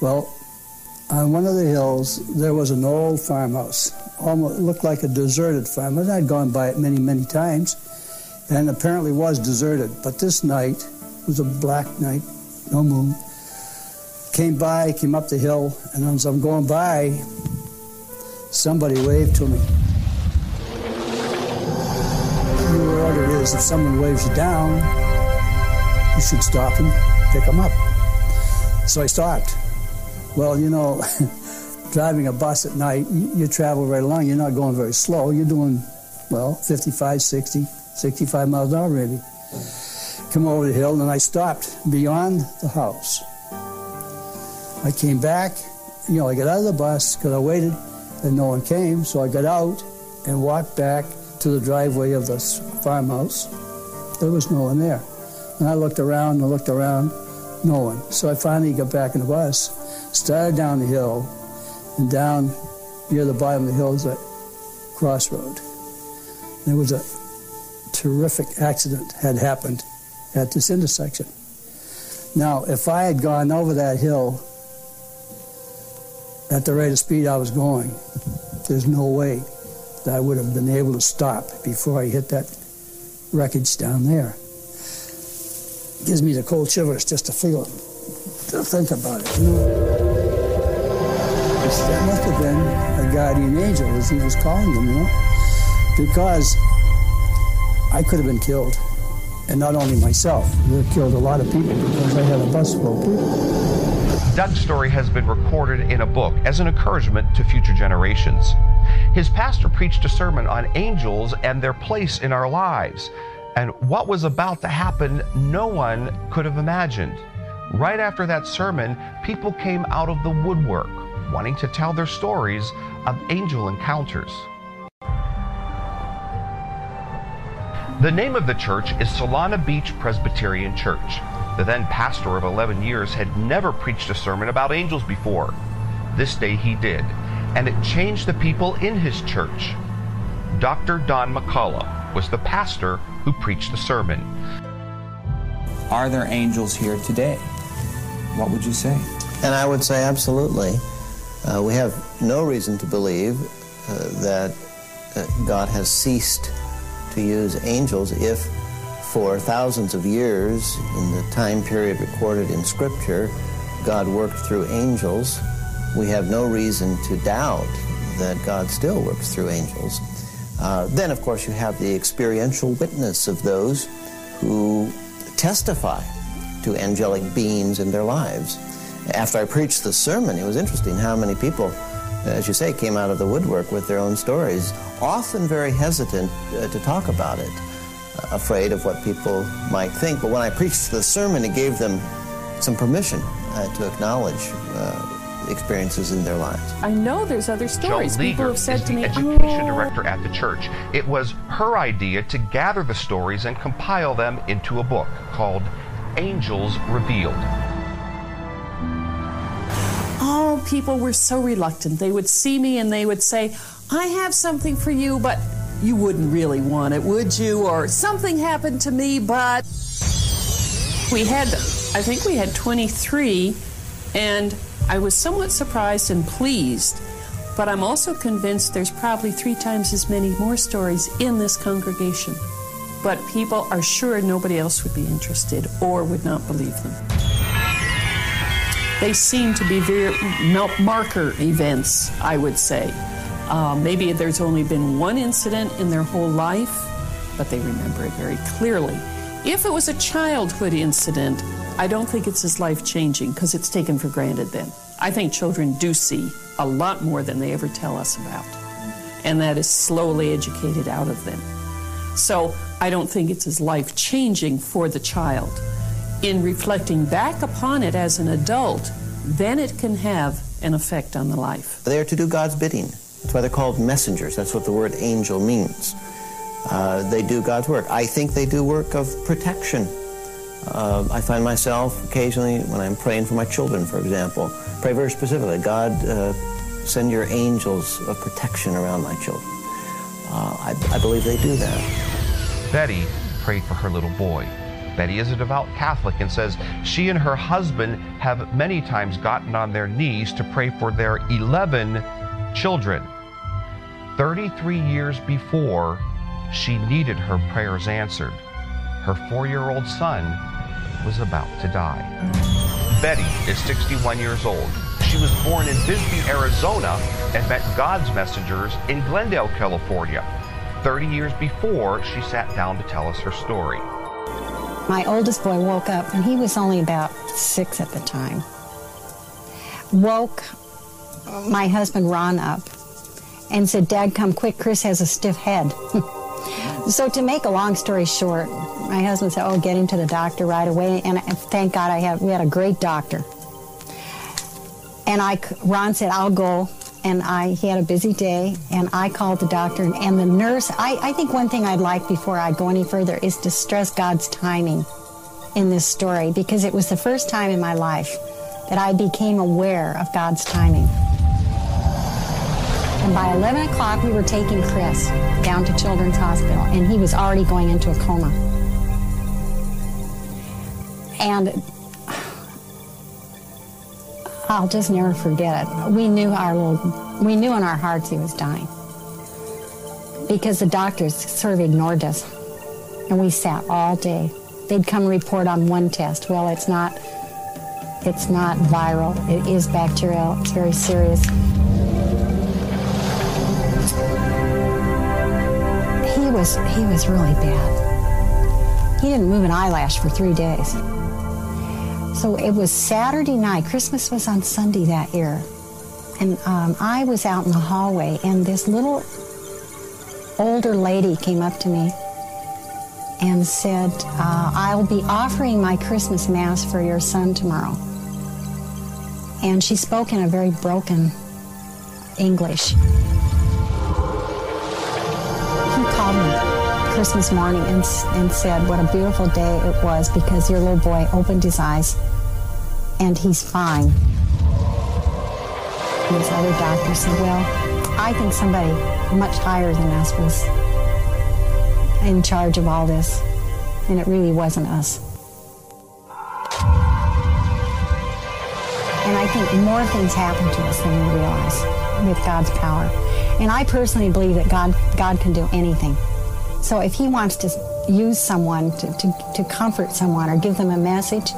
Well, 0.00 0.34
on 1.10 1.32
one 1.32 1.46
of 1.46 1.54
the 1.54 1.64
hills, 1.64 2.36
there 2.36 2.54
was 2.54 2.70
an 2.70 2.84
old 2.84 3.20
farmhouse. 3.20 3.92
Almost 4.20 4.60
looked 4.60 4.84
like 4.84 5.02
a 5.02 5.08
deserted 5.08 5.68
farmhouse. 5.68 6.08
I'd 6.08 6.26
gone 6.26 6.50
by 6.50 6.70
it 6.70 6.78
many, 6.78 6.98
many 6.98 7.24
times, 7.24 7.76
and 8.50 8.68
apparently 8.70 9.12
was 9.12 9.38
deserted. 9.38 9.90
But 10.02 10.18
this 10.18 10.42
night 10.42 10.86
was 11.26 11.40
a 11.40 11.44
black 11.44 11.86
night, 12.00 12.22
no 12.72 12.82
moon. 12.82 13.14
Came 14.32 14.56
by, 14.56 14.92
came 14.92 15.14
up 15.14 15.28
the 15.28 15.38
hill, 15.38 15.76
and 15.94 16.04
as 16.04 16.26
I'm 16.26 16.40
going 16.40 16.66
by, 16.66 17.18
somebody 18.50 18.94
waved 19.06 19.36
to 19.36 19.46
me. 19.46 19.58
You 22.72 23.00
order 23.00 23.24
is 23.40 23.54
if 23.54 23.60
someone 23.60 24.00
waves 24.00 24.26
you 24.28 24.34
down, 24.34 24.76
you 26.16 26.22
should 26.22 26.42
stop 26.42 26.78
and 26.80 26.92
pick 27.32 27.44
them 27.44 27.60
up. 27.60 27.72
So 28.88 29.02
I 29.02 29.06
stopped. 29.06 29.56
Well, 30.36 30.58
you 30.58 30.70
know, 30.70 31.02
driving 31.92 32.26
a 32.26 32.32
bus 32.32 32.64
at 32.66 32.76
night, 32.76 33.06
you, 33.10 33.30
you, 33.34 33.48
travel 33.48 33.86
right 33.86 34.02
along. 34.02 34.26
You're 34.26 34.36
not 34.36 34.54
going 34.54 34.74
very 34.76 34.92
slow. 34.92 35.30
You're 35.30 35.46
doing, 35.46 35.82
well, 36.30 36.54
55, 36.54 37.20
60, 37.22 37.64
65 37.64 38.48
miles 38.48 38.72
an 38.72 38.78
hour 38.78 38.88
maybe. 38.88 39.20
Come 40.32 40.46
over 40.46 40.66
the 40.68 40.72
hill, 40.72 41.00
and 41.00 41.10
I 41.10 41.18
stopped 41.18 41.76
beyond 41.90 42.42
the 42.60 42.68
house. 42.68 43.22
I 44.84 44.92
came 44.92 45.20
back. 45.20 45.52
You 46.08 46.18
know, 46.18 46.28
I 46.28 46.34
got 46.34 46.46
out 46.46 46.58
of 46.58 46.64
the 46.64 46.72
bus 46.72 47.16
because 47.16 47.32
I 47.32 47.38
waited 47.38 47.74
and 48.22 48.36
no 48.36 48.46
one 48.46 48.62
came. 48.62 49.04
So 49.04 49.22
I 49.22 49.28
got 49.28 49.44
out 49.44 49.82
and 50.26 50.42
walked 50.42 50.76
back 50.76 51.04
to 51.40 51.50
the 51.50 51.60
driveway 51.60 52.12
of 52.12 52.26
the 52.26 52.38
farmhouse. 52.82 53.46
There 54.18 54.30
was 54.30 54.50
no 54.50 54.62
one 54.62 54.78
there. 54.78 55.00
And 55.60 55.68
I 55.68 55.74
looked 55.74 55.98
around 55.98 56.40
and 56.40 56.50
looked 56.50 56.68
around, 56.68 57.10
no 57.64 57.78
one. 57.78 58.12
So 58.12 58.30
I 58.30 58.34
finally 58.34 58.72
got 58.72 58.92
back 58.92 59.14
in 59.14 59.20
the 59.20 59.26
bus, 59.26 59.70
started 60.16 60.56
down 60.56 60.80
the 60.80 60.86
hill, 60.86 61.28
and 61.98 62.10
down 62.10 62.50
near 63.10 63.24
the 63.24 63.34
bottom 63.34 63.62
of 63.62 63.68
the 63.68 63.74
hill 63.74 63.94
is 63.94 64.06
a 64.06 64.16
crossroad. 64.96 65.58
There 66.66 66.76
was 66.76 66.92
a 66.92 67.02
terrific 67.92 68.46
accident 68.60 69.12
had 69.12 69.36
happened 69.36 69.82
at 70.34 70.52
this 70.52 70.70
intersection. 70.70 71.26
Now, 72.36 72.64
if 72.64 72.88
I 72.88 73.04
had 73.04 73.22
gone 73.22 73.50
over 73.50 73.74
that 73.74 73.98
hill 73.98 74.40
at 76.50 76.64
the 76.64 76.74
rate 76.74 76.92
of 76.92 76.98
speed 76.98 77.26
I 77.26 77.36
was 77.36 77.50
going, 77.50 77.90
there's 78.68 78.86
no 78.86 79.06
way 79.06 79.42
that 80.04 80.14
I 80.14 80.20
would 80.20 80.36
have 80.38 80.54
been 80.54 80.68
able 80.68 80.92
to 80.94 81.00
stop 81.00 81.44
before 81.64 82.00
I 82.00 82.06
hit 82.06 82.28
that 82.30 82.48
wreckage 83.32 83.76
down 83.76 84.04
there. 84.04 84.34
It 86.00 86.06
gives 86.06 86.22
me 86.22 86.32
the 86.32 86.42
cold 86.42 86.70
shivers 86.70 87.04
just 87.04 87.26
to 87.26 87.32
feel 87.32 87.62
it, 87.62 87.68
to 88.50 88.64
think 88.64 88.90
about 88.90 89.20
it. 89.20 89.38
You 89.38 89.44
know? 89.44 89.98
That 91.68 92.06
must 92.06 92.22
have 92.24 92.40
been 92.40 92.56
a 92.56 93.12
guardian 93.12 93.58
angel, 93.58 93.86
as 93.90 94.08
he 94.08 94.16
was 94.16 94.34
calling 94.36 94.72
them, 94.72 94.88
you 94.88 94.94
know, 94.94 95.08
because 95.98 96.56
I 97.92 98.02
could 98.02 98.18
have 98.18 98.26
been 98.26 98.38
killed, 98.38 98.78
and 99.50 99.60
not 99.60 99.74
only 99.74 100.00
myself. 100.00 100.50
Have 100.54 100.90
killed 100.94 101.12
a 101.12 101.18
lot 101.18 101.40
of 101.40 101.46
people 101.46 101.74
because 101.74 102.16
I 102.16 102.22
had 102.22 102.40
a 102.40 102.46
bus 102.50 102.72
full 102.72 102.98
of 102.98 103.04
people. 103.04 103.77
Doug's 104.38 104.60
story 104.60 104.88
has 104.88 105.10
been 105.10 105.26
recorded 105.26 105.90
in 105.90 106.02
a 106.02 106.06
book 106.06 106.32
as 106.44 106.60
an 106.60 106.68
encouragement 106.68 107.34
to 107.34 107.42
future 107.42 107.74
generations. 107.74 108.54
His 109.12 109.28
pastor 109.28 109.68
preached 109.68 110.04
a 110.04 110.08
sermon 110.08 110.46
on 110.46 110.70
angels 110.76 111.34
and 111.42 111.60
their 111.60 111.72
place 111.72 112.20
in 112.20 112.30
our 112.30 112.48
lives. 112.48 113.10
And 113.56 113.70
what 113.88 114.06
was 114.06 114.22
about 114.22 114.60
to 114.60 114.68
happen, 114.68 115.22
no 115.34 115.66
one 115.66 116.16
could 116.30 116.44
have 116.44 116.56
imagined. 116.56 117.18
Right 117.74 117.98
after 117.98 118.26
that 118.26 118.46
sermon, 118.46 118.96
people 119.24 119.50
came 119.54 119.84
out 119.86 120.08
of 120.08 120.22
the 120.22 120.30
woodwork 120.30 121.32
wanting 121.32 121.56
to 121.56 121.66
tell 121.66 121.92
their 121.92 122.06
stories 122.06 122.70
of 123.06 123.20
angel 123.30 123.68
encounters. 123.68 124.30
The 128.02 128.12
name 128.12 128.36
of 128.36 128.46
the 128.46 128.54
church 128.54 128.92
is 129.00 129.08
Solana 129.08 129.66
Beach 129.66 129.92
Presbyterian 129.98 130.76
Church. 130.76 131.18
The 131.58 131.64
then 131.64 131.86
pastor 131.86 132.36
of 132.36 132.44
11 132.44 132.84
years 132.84 133.12
had 133.12 133.36
never 133.36 133.72
preached 133.72 134.10
a 134.10 134.14
sermon 134.14 134.48
about 134.48 134.70
angels 134.70 135.02
before. 135.02 135.52
This 136.16 136.36
day 136.36 136.54
he 136.54 136.76
did, 136.76 137.04
and 137.56 137.68
it 137.68 137.74
changed 137.82 138.26
the 138.26 138.34
people 138.34 138.76
in 138.76 138.96
his 138.96 139.22
church. 139.22 139.74
Dr. 140.60 140.98
Don 140.98 141.34
McCullough 141.34 142.14
was 142.14 142.30
the 142.30 142.38
pastor 142.38 142.98
who 143.24 143.32
preached 143.32 143.72
the 143.72 143.76
sermon. 143.76 144.20
Are 145.90 146.08
there 146.08 146.26
angels 146.26 146.76
here 146.76 146.96
today? 146.98 147.34
What 148.36 148.52
would 148.52 148.64
you 148.64 148.72
say? 148.72 148.96
And 149.42 149.52
I 149.52 149.66
would 149.66 149.82
say 149.82 150.04
absolutely. 150.04 150.76
Uh, 151.44 151.60
we 151.60 151.74
have 151.74 152.22
no 152.22 152.44
reason 152.44 152.78
to 152.78 152.86
believe 152.86 153.34
uh, 153.88 154.08
that 154.22 154.54
uh, 155.16 155.26
God 155.44 155.68
has 155.70 155.90
ceased 155.90 156.52
to 157.14 157.20
use 157.20 157.64
angels 157.64 158.12
if 158.12 158.48
for 159.18 159.36
thousands 159.36 159.94
of 159.94 160.06
years 160.06 160.76
in 160.96 161.10
the 161.10 161.26
time 161.32 161.60
period 161.60 161.98
recorded 161.98 162.52
in 162.52 162.62
Scripture, 162.62 163.28
God 163.84 164.06
worked 164.06 164.38
through 164.46 164.66
angels. 164.66 165.40
We 165.96 166.06
have 166.06 166.30
no 166.30 166.44
reason 166.44 166.96
to 167.08 167.16
doubt 167.24 167.66
that 168.18 168.40
God 168.46 168.70
still 168.70 169.02
works 169.02 169.34
through 169.34 169.48
angels. 169.48 170.00
Uh, 170.60 170.86
then, 170.90 171.10
of 171.10 171.20
course, 171.20 171.48
you 171.48 171.52
have 171.52 171.76
the 171.80 171.92
experiential 171.92 172.74
witness 172.74 173.26
of 173.26 173.42
those 173.42 173.88
who 174.38 174.88
testify 175.36 176.00
to 176.62 176.76
angelic 176.76 177.34
beings 177.34 177.80
in 177.80 177.90
their 177.90 178.04
lives. 178.04 178.56
After 179.14 179.38
I 179.38 179.46
preached 179.46 179.82
the 179.82 179.92
sermon, 179.92 180.38
it 180.38 180.46
was 180.46 180.54
interesting 180.54 180.94
how 180.94 181.16
many 181.16 181.34
people, 181.34 181.72
as 182.24 182.46
you 182.46 182.54
say, 182.54 182.72
came 182.72 182.96
out 182.96 183.10
of 183.10 183.18
the 183.18 183.26
woodwork 183.26 183.72
with 183.72 183.88
their 183.88 183.98
own 183.98 184.16
stories, 184.16 184.72
often 185.02 185.48
very 185.48 185.72
hesitant 185.72 186.30
uh, 186.54 186.68
to 186.68 186.78
talk 186.84 187.08
about 187.08 187.40
it, 187.40 187.50
afraid 188.30 188.72
of 188.72 188.84
what 188.84 189.02
people 189.04 189.44
might 189.70 189.90
think. 189.90 190.20
But 190.20 190.30
when 190.30 190.42
I 190.42 190.50
preached 190.50 190.90
the 190.90 191.02
sermon, 191.02 191.44
it 191.44 191.54
gave 191.54 191.78
them 191.78 192.00
some 192.60 192.76
permission 192.76 193.20
uh, 193.22 193.72
to 193.76 193.86
acknowledge 193.86 194.50
uh, 194.74 195.46
experiences 195.50 196.12
in 196.12 196.24
their 196.24 196.36
lives. 196.36 196.72
I 196.82 196.92
know 196.92 197.24
there's 197.24 197.48
other 197.48 197.68
stories. 197.68 198.16
Joe 198.16 198.22
People 198.22 198.46
have 198.46 198.58
said 198.58 198.80
is 198.80 198.86
to 198.86 198.92
me, 198.92 199.02
the 199.02 199.08
education 199.08 199.60
oh. 199.62 199.66
director 199.66 200.06
at 200.06 200.22
the 200.22 200.28
church. 200.30 200.68
It 200.92 201.06
was 201.06 201.32
her 201.48 201.78
idea 201.78 202.22
to 202.24 202.38
gather 202.38 202.82
the 202.82 202.94
stories 202.94 203.46
and 203.46 203.58
compile 203.58 204.14
them 204.14 204.40
into 204.48 204.80
a 204.80 204.84
book 204.84 205.08
called 205.32 205.62
Angels 206.16 206.76
Revealed. 206.88 207.34
Oh, 210.20 210.62
people 210.68 210.98
were 210.98 211.12
so 211.12 211.40
reluctant. 211.40 211.98
They 211.98 212.10
would 212.10 212.28
see 212.28 212.58
me 212.58 212.78
and 212.78 212.92
they 212.92 213.06
would 213.06 213.22
say, 213.22 213.56
I 213.90 214.06
have 214.06 214.34
something 214.34 214.76
for 214.76 214.90
you, 214.90 215.18
but 215.18 215.38
you 215.82 215.96
wouldn't 215.96 216.32
really 216.32 216.60
want 216.60 216.94
it, 216.94 217.02
would 217.02 217.38
you? 217.38 217.66
Or 217.66 217.88
something 217.88 218.38
happened 218.38 218.80
to 218.82 218.90
me, 218.90 219.18
but. 219.18 219.64
We 221.10 221.24
had, 221.24 221.48
I 221.48 222.02
think 222.02 222.26
we 222.26 222.36
had 222.36 222.54
23, 222.54 223.56
and 224.14 224.54
I 224.90 224.98
was 224.98 225.14
somewhat 225.14 225.50
surprised 225.52 226.10
and 226.10 226.26
pleased, 226.26 227.00
but 227.56 227.66
I'm 227.68 227.82
also 227.82 228.14
convinced 228.14 228.74
there's 228.74 228.90
probably 228.90 229.30
three 229.30 229.54
times 229.54 229.92
as 229.94 230.10
many 230.10 230.30
more 230.38 230.56
stories 230.56 231.08
in 231.20 231.38
this 231.38 231.56
congregation. 231.56 232.34
But 233.02 233.18
people 233.28 233.66
are 233.70 233.80
sure 233.80 234.20
nobody 234.20 234.58
else 234.58 234.84
would 234.84 234.94
be 234.94 235.06
interested 235.06 235.66
or 235.80 236.04
would 236.04 236.24
not 236.24 236.46
believe 236.46 236.74
them. 236.82 236.94
They 239.00 239.12
seem 239.12 239.54
to 239.54 239.68
be 239.68 239.80
very 239.80 240.14
marker 240.80 241.32
events, 241.38 242.10
I 242.20 242.36
would 242.36 242.58
say. 242.58 242.92
Uh, 243.48 243.74
maybe 243.74 244.12
there's 244.12 244.40
only 244.40 244.62
been 244.62 244.98
one 244.98 245.16
incident 245.16 245.72
in 245.80 245.88
their 245.88 246.02
whole 246.02 246.28
life, 246.28 246.84
but 247.38 247.48
they 247.48 247.58
remember 247.58 248.04
it 248.04 248.12
very 248.12 248.36
clearly. 248.58 248.94
If 249.44 249.64
it 249.64 249.72
was 249.72 249.88
a 249.88 249.94
childhood 249.98 250.74
incident, 250.74 251.42
I 251.78 251.86
don't 251.86 252.08
think 252.08 252.26
it's 252.26 252.44
as 252.44 252.60
life 252.60 252.84
changing 252.84 253.32
because 253.32 253.54
it's 253.54 253.70
taken 253.70 253.98
for 253.98 254.08
granted 254.08 254.48
then. 254.48 254.70
I 255.00 255.10
think 255.10 255.32
children 255.32 255.72
do 255.78 255.94
see 255.94 256.30
a 256.58 256.66
lot 256.66 257.02
more 257.02 257.22
than 257.22 257.38
they 257.38 257.52
ever 257.52 257.68
tell 257.68 257.96
us 257.96 258.16
about, 258.16 258.44
and 259.24 259.40
that 259.40 259.56
is 259.56 259.70
slowly 259.70 260.34
educated 260.34 260.88
out 260.88 261.08
of 261.08 261.24
them. 261.24 261.40
So 262.16 262.54
I 262.80 262.90
don't 262.90 263.08
think 263.08 263.30
it's 263.30 263.46
as 263.46 263.60
life 263.60 263.96
changing 263.96 264.58
for 264.58 264.88
the 264.88 265.00
child. 265.00 265.50
In 266.22 266.42
reflecting 266.42 267.04
back 267.04 267.42
upon 267.42 267.82
it 267.82 267.94
as 267.94 268.18
an 268.18 268.28
adult, 268.28 268.90
then 269.24 269.58
it 269.58 269.78
can 269.78 269.94
have 269.96 270.42
an 270.62 270.74
effect 270.74 271.14
on 271.14 271.30
the 271.30 271.36
life. 271.36 271.82
They 271.84 271.98
are 272.00 272.04
to 272.04 272.16
do 272.16 272.26
God's 272.26 272.56
bidding. 272.56 272.92
That's 273.22 273.34
why 273.34 273.40
they're 273.40 273.50
called 273.50 273.80
messengers. 273.80 274.36
That's 274.36 274.54
what 274.54 274.64
the 274.64 274.72
word 274.72 274.94
angel 274.96 275.40
means. 275.40 275.94
Uh, 276.70 277.08
they 277.10 277.22
do 277.22 277.42
God's 277.42 277.68
work. 277.68 277.86
I 277.90 278.04
think 278.04 278.32
they 278.32 278.46
do 278.46 278.62
work 278.62 278.94
of 278.94 279.08
protection. 279.24 279.86
Uh, 280.68 281.06
I 281.10 281.20
find 281.20 281.42
myself 281.42 282.04
occasionally, 282.08 282.60
when 282.60 282.80
I'm 282.80 282.96
praying 282.96 283.26
for 283.26 283.34
my 283.34 283.44
children, 283.44 283.86
for 283.86 283.98
example, 283.98 284.50
pray 284.82 284.92
very 284.92 285.10
specifically 285.10 285.58
God, 285.58 285.92
uh, 286.06 286.32
send 286.84 287.10
your 287.10 287.24
angels 287.24 288.00
of 288.08 288.18
protection 288.20 288.74
around 288.74 289.02
my 289.02 289.14
children. 289.16 289.44
Uh, 290.30 290.56
I, 290.60 290.74
I 290.90 290.98
believe 290.98 291.24
they 291.24 291.36
do 291.38 291.56
that. 291.56 292.70
Betty 292.72 293.04
prayed 293.42 293.62
for 293.64 293.74
her 293.74 293.88
little 293.88 294.10
boy. 294.10 294.46
Betty 294.96 295.20
is 295.20 295.30
a 295.30 295.36
devout 295.36 295.68
Catholic 295.76 296.16
and 296.18 296.30
says 296.30 296.56
she 296.84 297.08
and 297.08 297.18
her 297.18 297.36
husband 297.36 298.02
have 298.20 298.54
many 298.54 298.80
times 298.80 299.16
gotten 299.16 299.54
on 299.54 299.72
their 299.72 299.86
knees 299.86 300.32
to 300.34 300.44
pray 300.52 300.70
for 300.70 300.90
their 300.90 301.18
11 301.30 301.94
children. 302.54 303.02
33 304.16 304.80
years 304.80 305.20
before 305.20 305.98
she 306.52 306.78
needed 306.78 307.16
her 307.16 307.38
prayers 307.52 307.88
answered, 307.88 308.32
her 309.02 309.14
four 309.28 309.46
year 309.46 309.70
old 309.70 309.86
son 309.86 310.24
was 311.04 311.20
about 311.20 311.48
to 311.60 311.68
die. 311.68 312.02
Betty 313.00 313.22
is 313.50 313.58
61 313.60 314.18
years 314.18 314.44
old. 314.44 314.68
She 315.08 315.16
was 315.16 315.32
born 315.44 315.68
in 315.68 315.76
Bisbee, 315.86 316.28
Arizona, 316.28 316.98
and 317.34 317.48
met 317.48 317.62
God's 317.76 318.12
messengers 318.12 318.74
in 318.88 319.00
Glendale, 319.02 319.48
California. 319.56 320.24
30 320.82 321.06
years 321.06 321.32
before 321.34 322.02
she 322.04 322.20
sat 322.22 322.54
down 322.54 322.76
to 322.76 322.82
tell 322.84 323.08
us 323.08 323.18
her 323.20 323.30
story. 323.30 323.78
My 324.88 325.04
oldest 325.06 325.44
boy 325.44 325.58
woke 325.58 325.88
up, 325.88 326.12
and 326.14 326.24
he 326.24 326.36
was 326.36 326.56
only 326.56 326.80
about 326.80 327.10
six 327.30 327.80
at 327.80 327.88
the 327.90 328.00
time. 328.00 328.42
Woke 329.92 330.42
my 331.48 331.68
husband 331.68 332.10
Ron 332.10 332.38
up 332.38 332.62
and 333.50 333.68
said, 333.68 333.88
Dad, 333.88 334.14
come 334.14 334.32
quick, 334.32 334.58
Chris 334.58 334.82
has 334.82 335.00
a 335.00 335.06
stiff 335.06 335.36
head. 335.36 335.70
so 336.88 337.08
to 337.08 337.22
make 337.22 337.44
a 337.44 337.50
long 337.50 337.74
story 337.74 338.04
short, 338.04 338.48
my 338.88 339.02
husband 339.02 339.32
said, 339.32 339.46
"Oh, 339.46 339.58
get 339.58 339.76
him 339.76 339.86
to 339.88 339.96
the 339.96 340.06
doctor 340.06 340.46
right 340.46 340.66
away." 340.66 341.02
And 341.04 341.20
thank 341.22 341.74
God, 341.74 341.90
I 341.90 341.98
had 341.98 342.20
we 342.20 342.32
had 342.32 342.40
a 342.40 342.46
great 342.46 342.80
doctor. 342.80 343.22
And 345.06 345.22
I, 345.22 345.38
Ron 345.64 345.94
said, 345.94 346.10
"I'll 346.10 346.30
go." 346.30 346.68
And 347.04 347.22
I, 347.22 347.50
he 347.50 347.68
had 347.68 347.78
a 347.78 347.84
busy 347.84 348.12
day, 348.12 348.56
and 348.72 348.88
I 348.92 349.08
called 349.08 349.38
the 349.38 349.46
doctor 349.46 349.84
and, 349.84 349.94
and 349.94 350.18
the 350.18 350.26
nurse. 350.26 350.70
I, 350.76 350.98
I 351.00 351.12
think 351.12 351.32
one 351.32 351.48
thing 351.48 351.64
I'd 351.64 351.78
like 351.78 352.08
before 352.08 352.38
I 352.38 352.50
go 352.50 352.68
any 352.68 352.82
further 352.82 353.18
is 353.22 353.36
to 353.38 353.50
stress 353.50 353.90
God's 353.90 354.26
timing 354.28 354.84
in 355.54 355.70
this 355.70 355.86
story 355.86 356.32
because 356.32 356.64
it 356.64 356.74
was 356.74 356.88
the 356.88 356.96
first 356.96 357.28
time 357.28 357.50
in 357.50 357.60
my 357.60 357.74
life 357.74 358.16
that 358.68 358.78
I 358.78 358.92
became 358.92 359.38
aware 359.38 359.96
of 359.96 360.12
God's 360.12 360.44
timing. 360.44 360.88
And 363.08 363.14
by 363.14 363.32
11 363.32 363.68
o'clock, 363.70 364.04
we 364.04 364.10
were 364.10 364.22
taking 364.22 364.62
Chris 364.64 365.08
down 365.42 365.64
to 365.64 365.74
Children's 365.78 366.18
Hospital, 366.18 366.58
and 366.58 366.86
he 366.86 366.98
was 366.98 367.14
already 367.14 367.42
going 367.42 367.70
into 367.70 367.90
a 367.90 367.94
coma. 368.00 368.28
And 371.18 371.62
I'll 374.50 374.68
just 374.68 374.90
never 374.90 375.14
forget 375.14 375.66
it. 375.66 375.90
We 375.90 376.06
knew 376.06 376.28
our 376.28 376.54
little, 376.54 377.24
we 377.24 377.34
knew 377.34 377.54
in 377.54 377.62
our 377.62 377.78
hearts 377.78 378.10
he 378.10 378.18
was 378.18 378.34
dying 378.34 378.68
because 380.28 380.58
the 380.58 380.66
doctors 380.66 381.14
sort 381.14 381.54
of 381.54 381.60
ignored 381.60 382.04
us, 382.04 382.30
and 383.08 383.18
we 383.18 383.30
sat 383.30 383.64
all 383.70 383.96
day. 383.96 384.30
They'd 384.68 384.86
come 384.86 385.06
report 385.06 385.46
on 385.46 385.66
one 385.66 385.88
test. 385.88 386.28
Well, 386.28 386.50
it's 386.50 386.68
not, 386.68 386.92
it's 388.04 388.28
not 388.28 388.58
viral. 388.58 389.16
It 389.30 389.46
is 389.46 389.66
bacterial. 389.66 390.38
It's 390.42 390.52
very 390.52 390.72
serious. 390.72 391.26
He 396.14 396.30
was, 396.30 396.56
he 396.74 396.84
was 396.84 397.08
really 397.08 397.34
bad. 397.34 399.00
He 399.00 399.08
didn't 399.08 399.28
move 399.28 399.44
an 399.44 399.50
eyelash 399.50 399.98
for 399.98 400.08
three 400.08 400.34
days. 400.34 400.72
So 402.20 402.36
it 402.36 402.50
was 402.50 402.72
Saturday 402.72 403.36
night. 403.36 403.64
Christmas 403.66 404.10
was 404.10 404.26
on 404.26 404.42
Sunday 404.42 404.84
that 404.86 405.14
year. 405.14 405.42
And 406.20 406.36
um, 406.46 406.74
I 406.80 407.04
was 407.04 407.24
out 407.24 407.46
in 407.46 407.52
the 407.52 407.58
hallway, 407.58 408.18
and 408.24 408.44
this 408.44 408.66
little 408.66 409.04
older 410.38 410.74
lady 410.74 411.14
came 411.16 411.42
up 411.42 411.58
to 411.60 411.68
me 411.68 411.92
and 413.20 413.46
said, 413.46 413.90
uh, 414.04 414.52
I'll 414.54 414.86
be 414.86 415.02
offering 415.04 415.60
my 415.60 415.76
Christmas 415.76 416.28
Mass 416.28 416.64
for 416.70 416.80
your 416.80 417.00
son 417.00 417.34
tomorrow. 417.34 417.76
And 419.44 419.62
she 419.62 419.76
spoke 419.76 420.12
in 420.12 420.22
a 420.24 420.28
very 420.28 420.50
broken 420.50 421.12
English. 422.18 422.74
Christmas 426.98 427.30
morning 427.30 427.60
and, 427.60 427.84
and 428.16 428.32
said 428.32 428.68
what 428.68 428.80
a 428.80 428.92
beautiful 428.92 429.28
day 429.28 429.56
it 429.58 429.84
was 429.84 430.08
because 430.08 430.50
your 430.50 430.58
little 430.58 430.78
boy 430.78 431.06
opened 431.12 431.44
his 431.44 431.60
eyes 431.60 431.96
and 432.98 433.16
he's 433.16 433.40
fine. 433.40 433.86
This 436.10 436.28
other 436.32 436.50
doctor 436.58 436.96
said, 436.96 437.20
well, 437.20 437.44
I 438.00 438.12
think 438.14 438.32
somebody 438.32 438.72
much 439.14 439.36
higher 439.36 439.72
than 439.72 439.86
us 439.92 440.10
was 440.18 440.42
in 442.04 442.20
charge 442.20 442.58
of 442.58 442.66
all 442.66 442.84
this, 442.84 443.22
and 443.88 444.00
it 444.00 444.08
really 444.08 444.32
wasn't 444.32 444.66
us. 444.66 444.98
And 449.06 449.16
I 449.16 449.28
think 449.32 449.62
more 449.62 449.86
things 449.86 450.14
happen 450.14 450.44
to 450.52 450.62
us 450.62 450.82
than 450.82 450.90
we 450.90 451.14
realize 451.14 451.62
with 452.04 452.18
God's 452.26 452.50
power. 452.58 452.90
And 453.38 453.52
I 453.52 453.62
personally 453.62 454.10
believe 454.10 454.34
that 454.34 454.48
God, 454.48 454.74
God 454.96 455.20
can 455.20 455.32
do 455.32 455.48
anything. 455.52 455.96
So 456.62 456.80
if 456.80 456.94
He 456.94 457.08
wants 457.08 457.36
to 457.36 457.48
use 457.88 458.18
someone 458.18 458.70
to, 458.72 458.92
to, 458.98 459.12
to 459.36 459.44
comfort 459.44 459.92
someone 459.92 460.28
or 460.28 460.38
give 460.38 460.56
them 460.56 460.70
a 460.70 460.76
message 460.76 461.30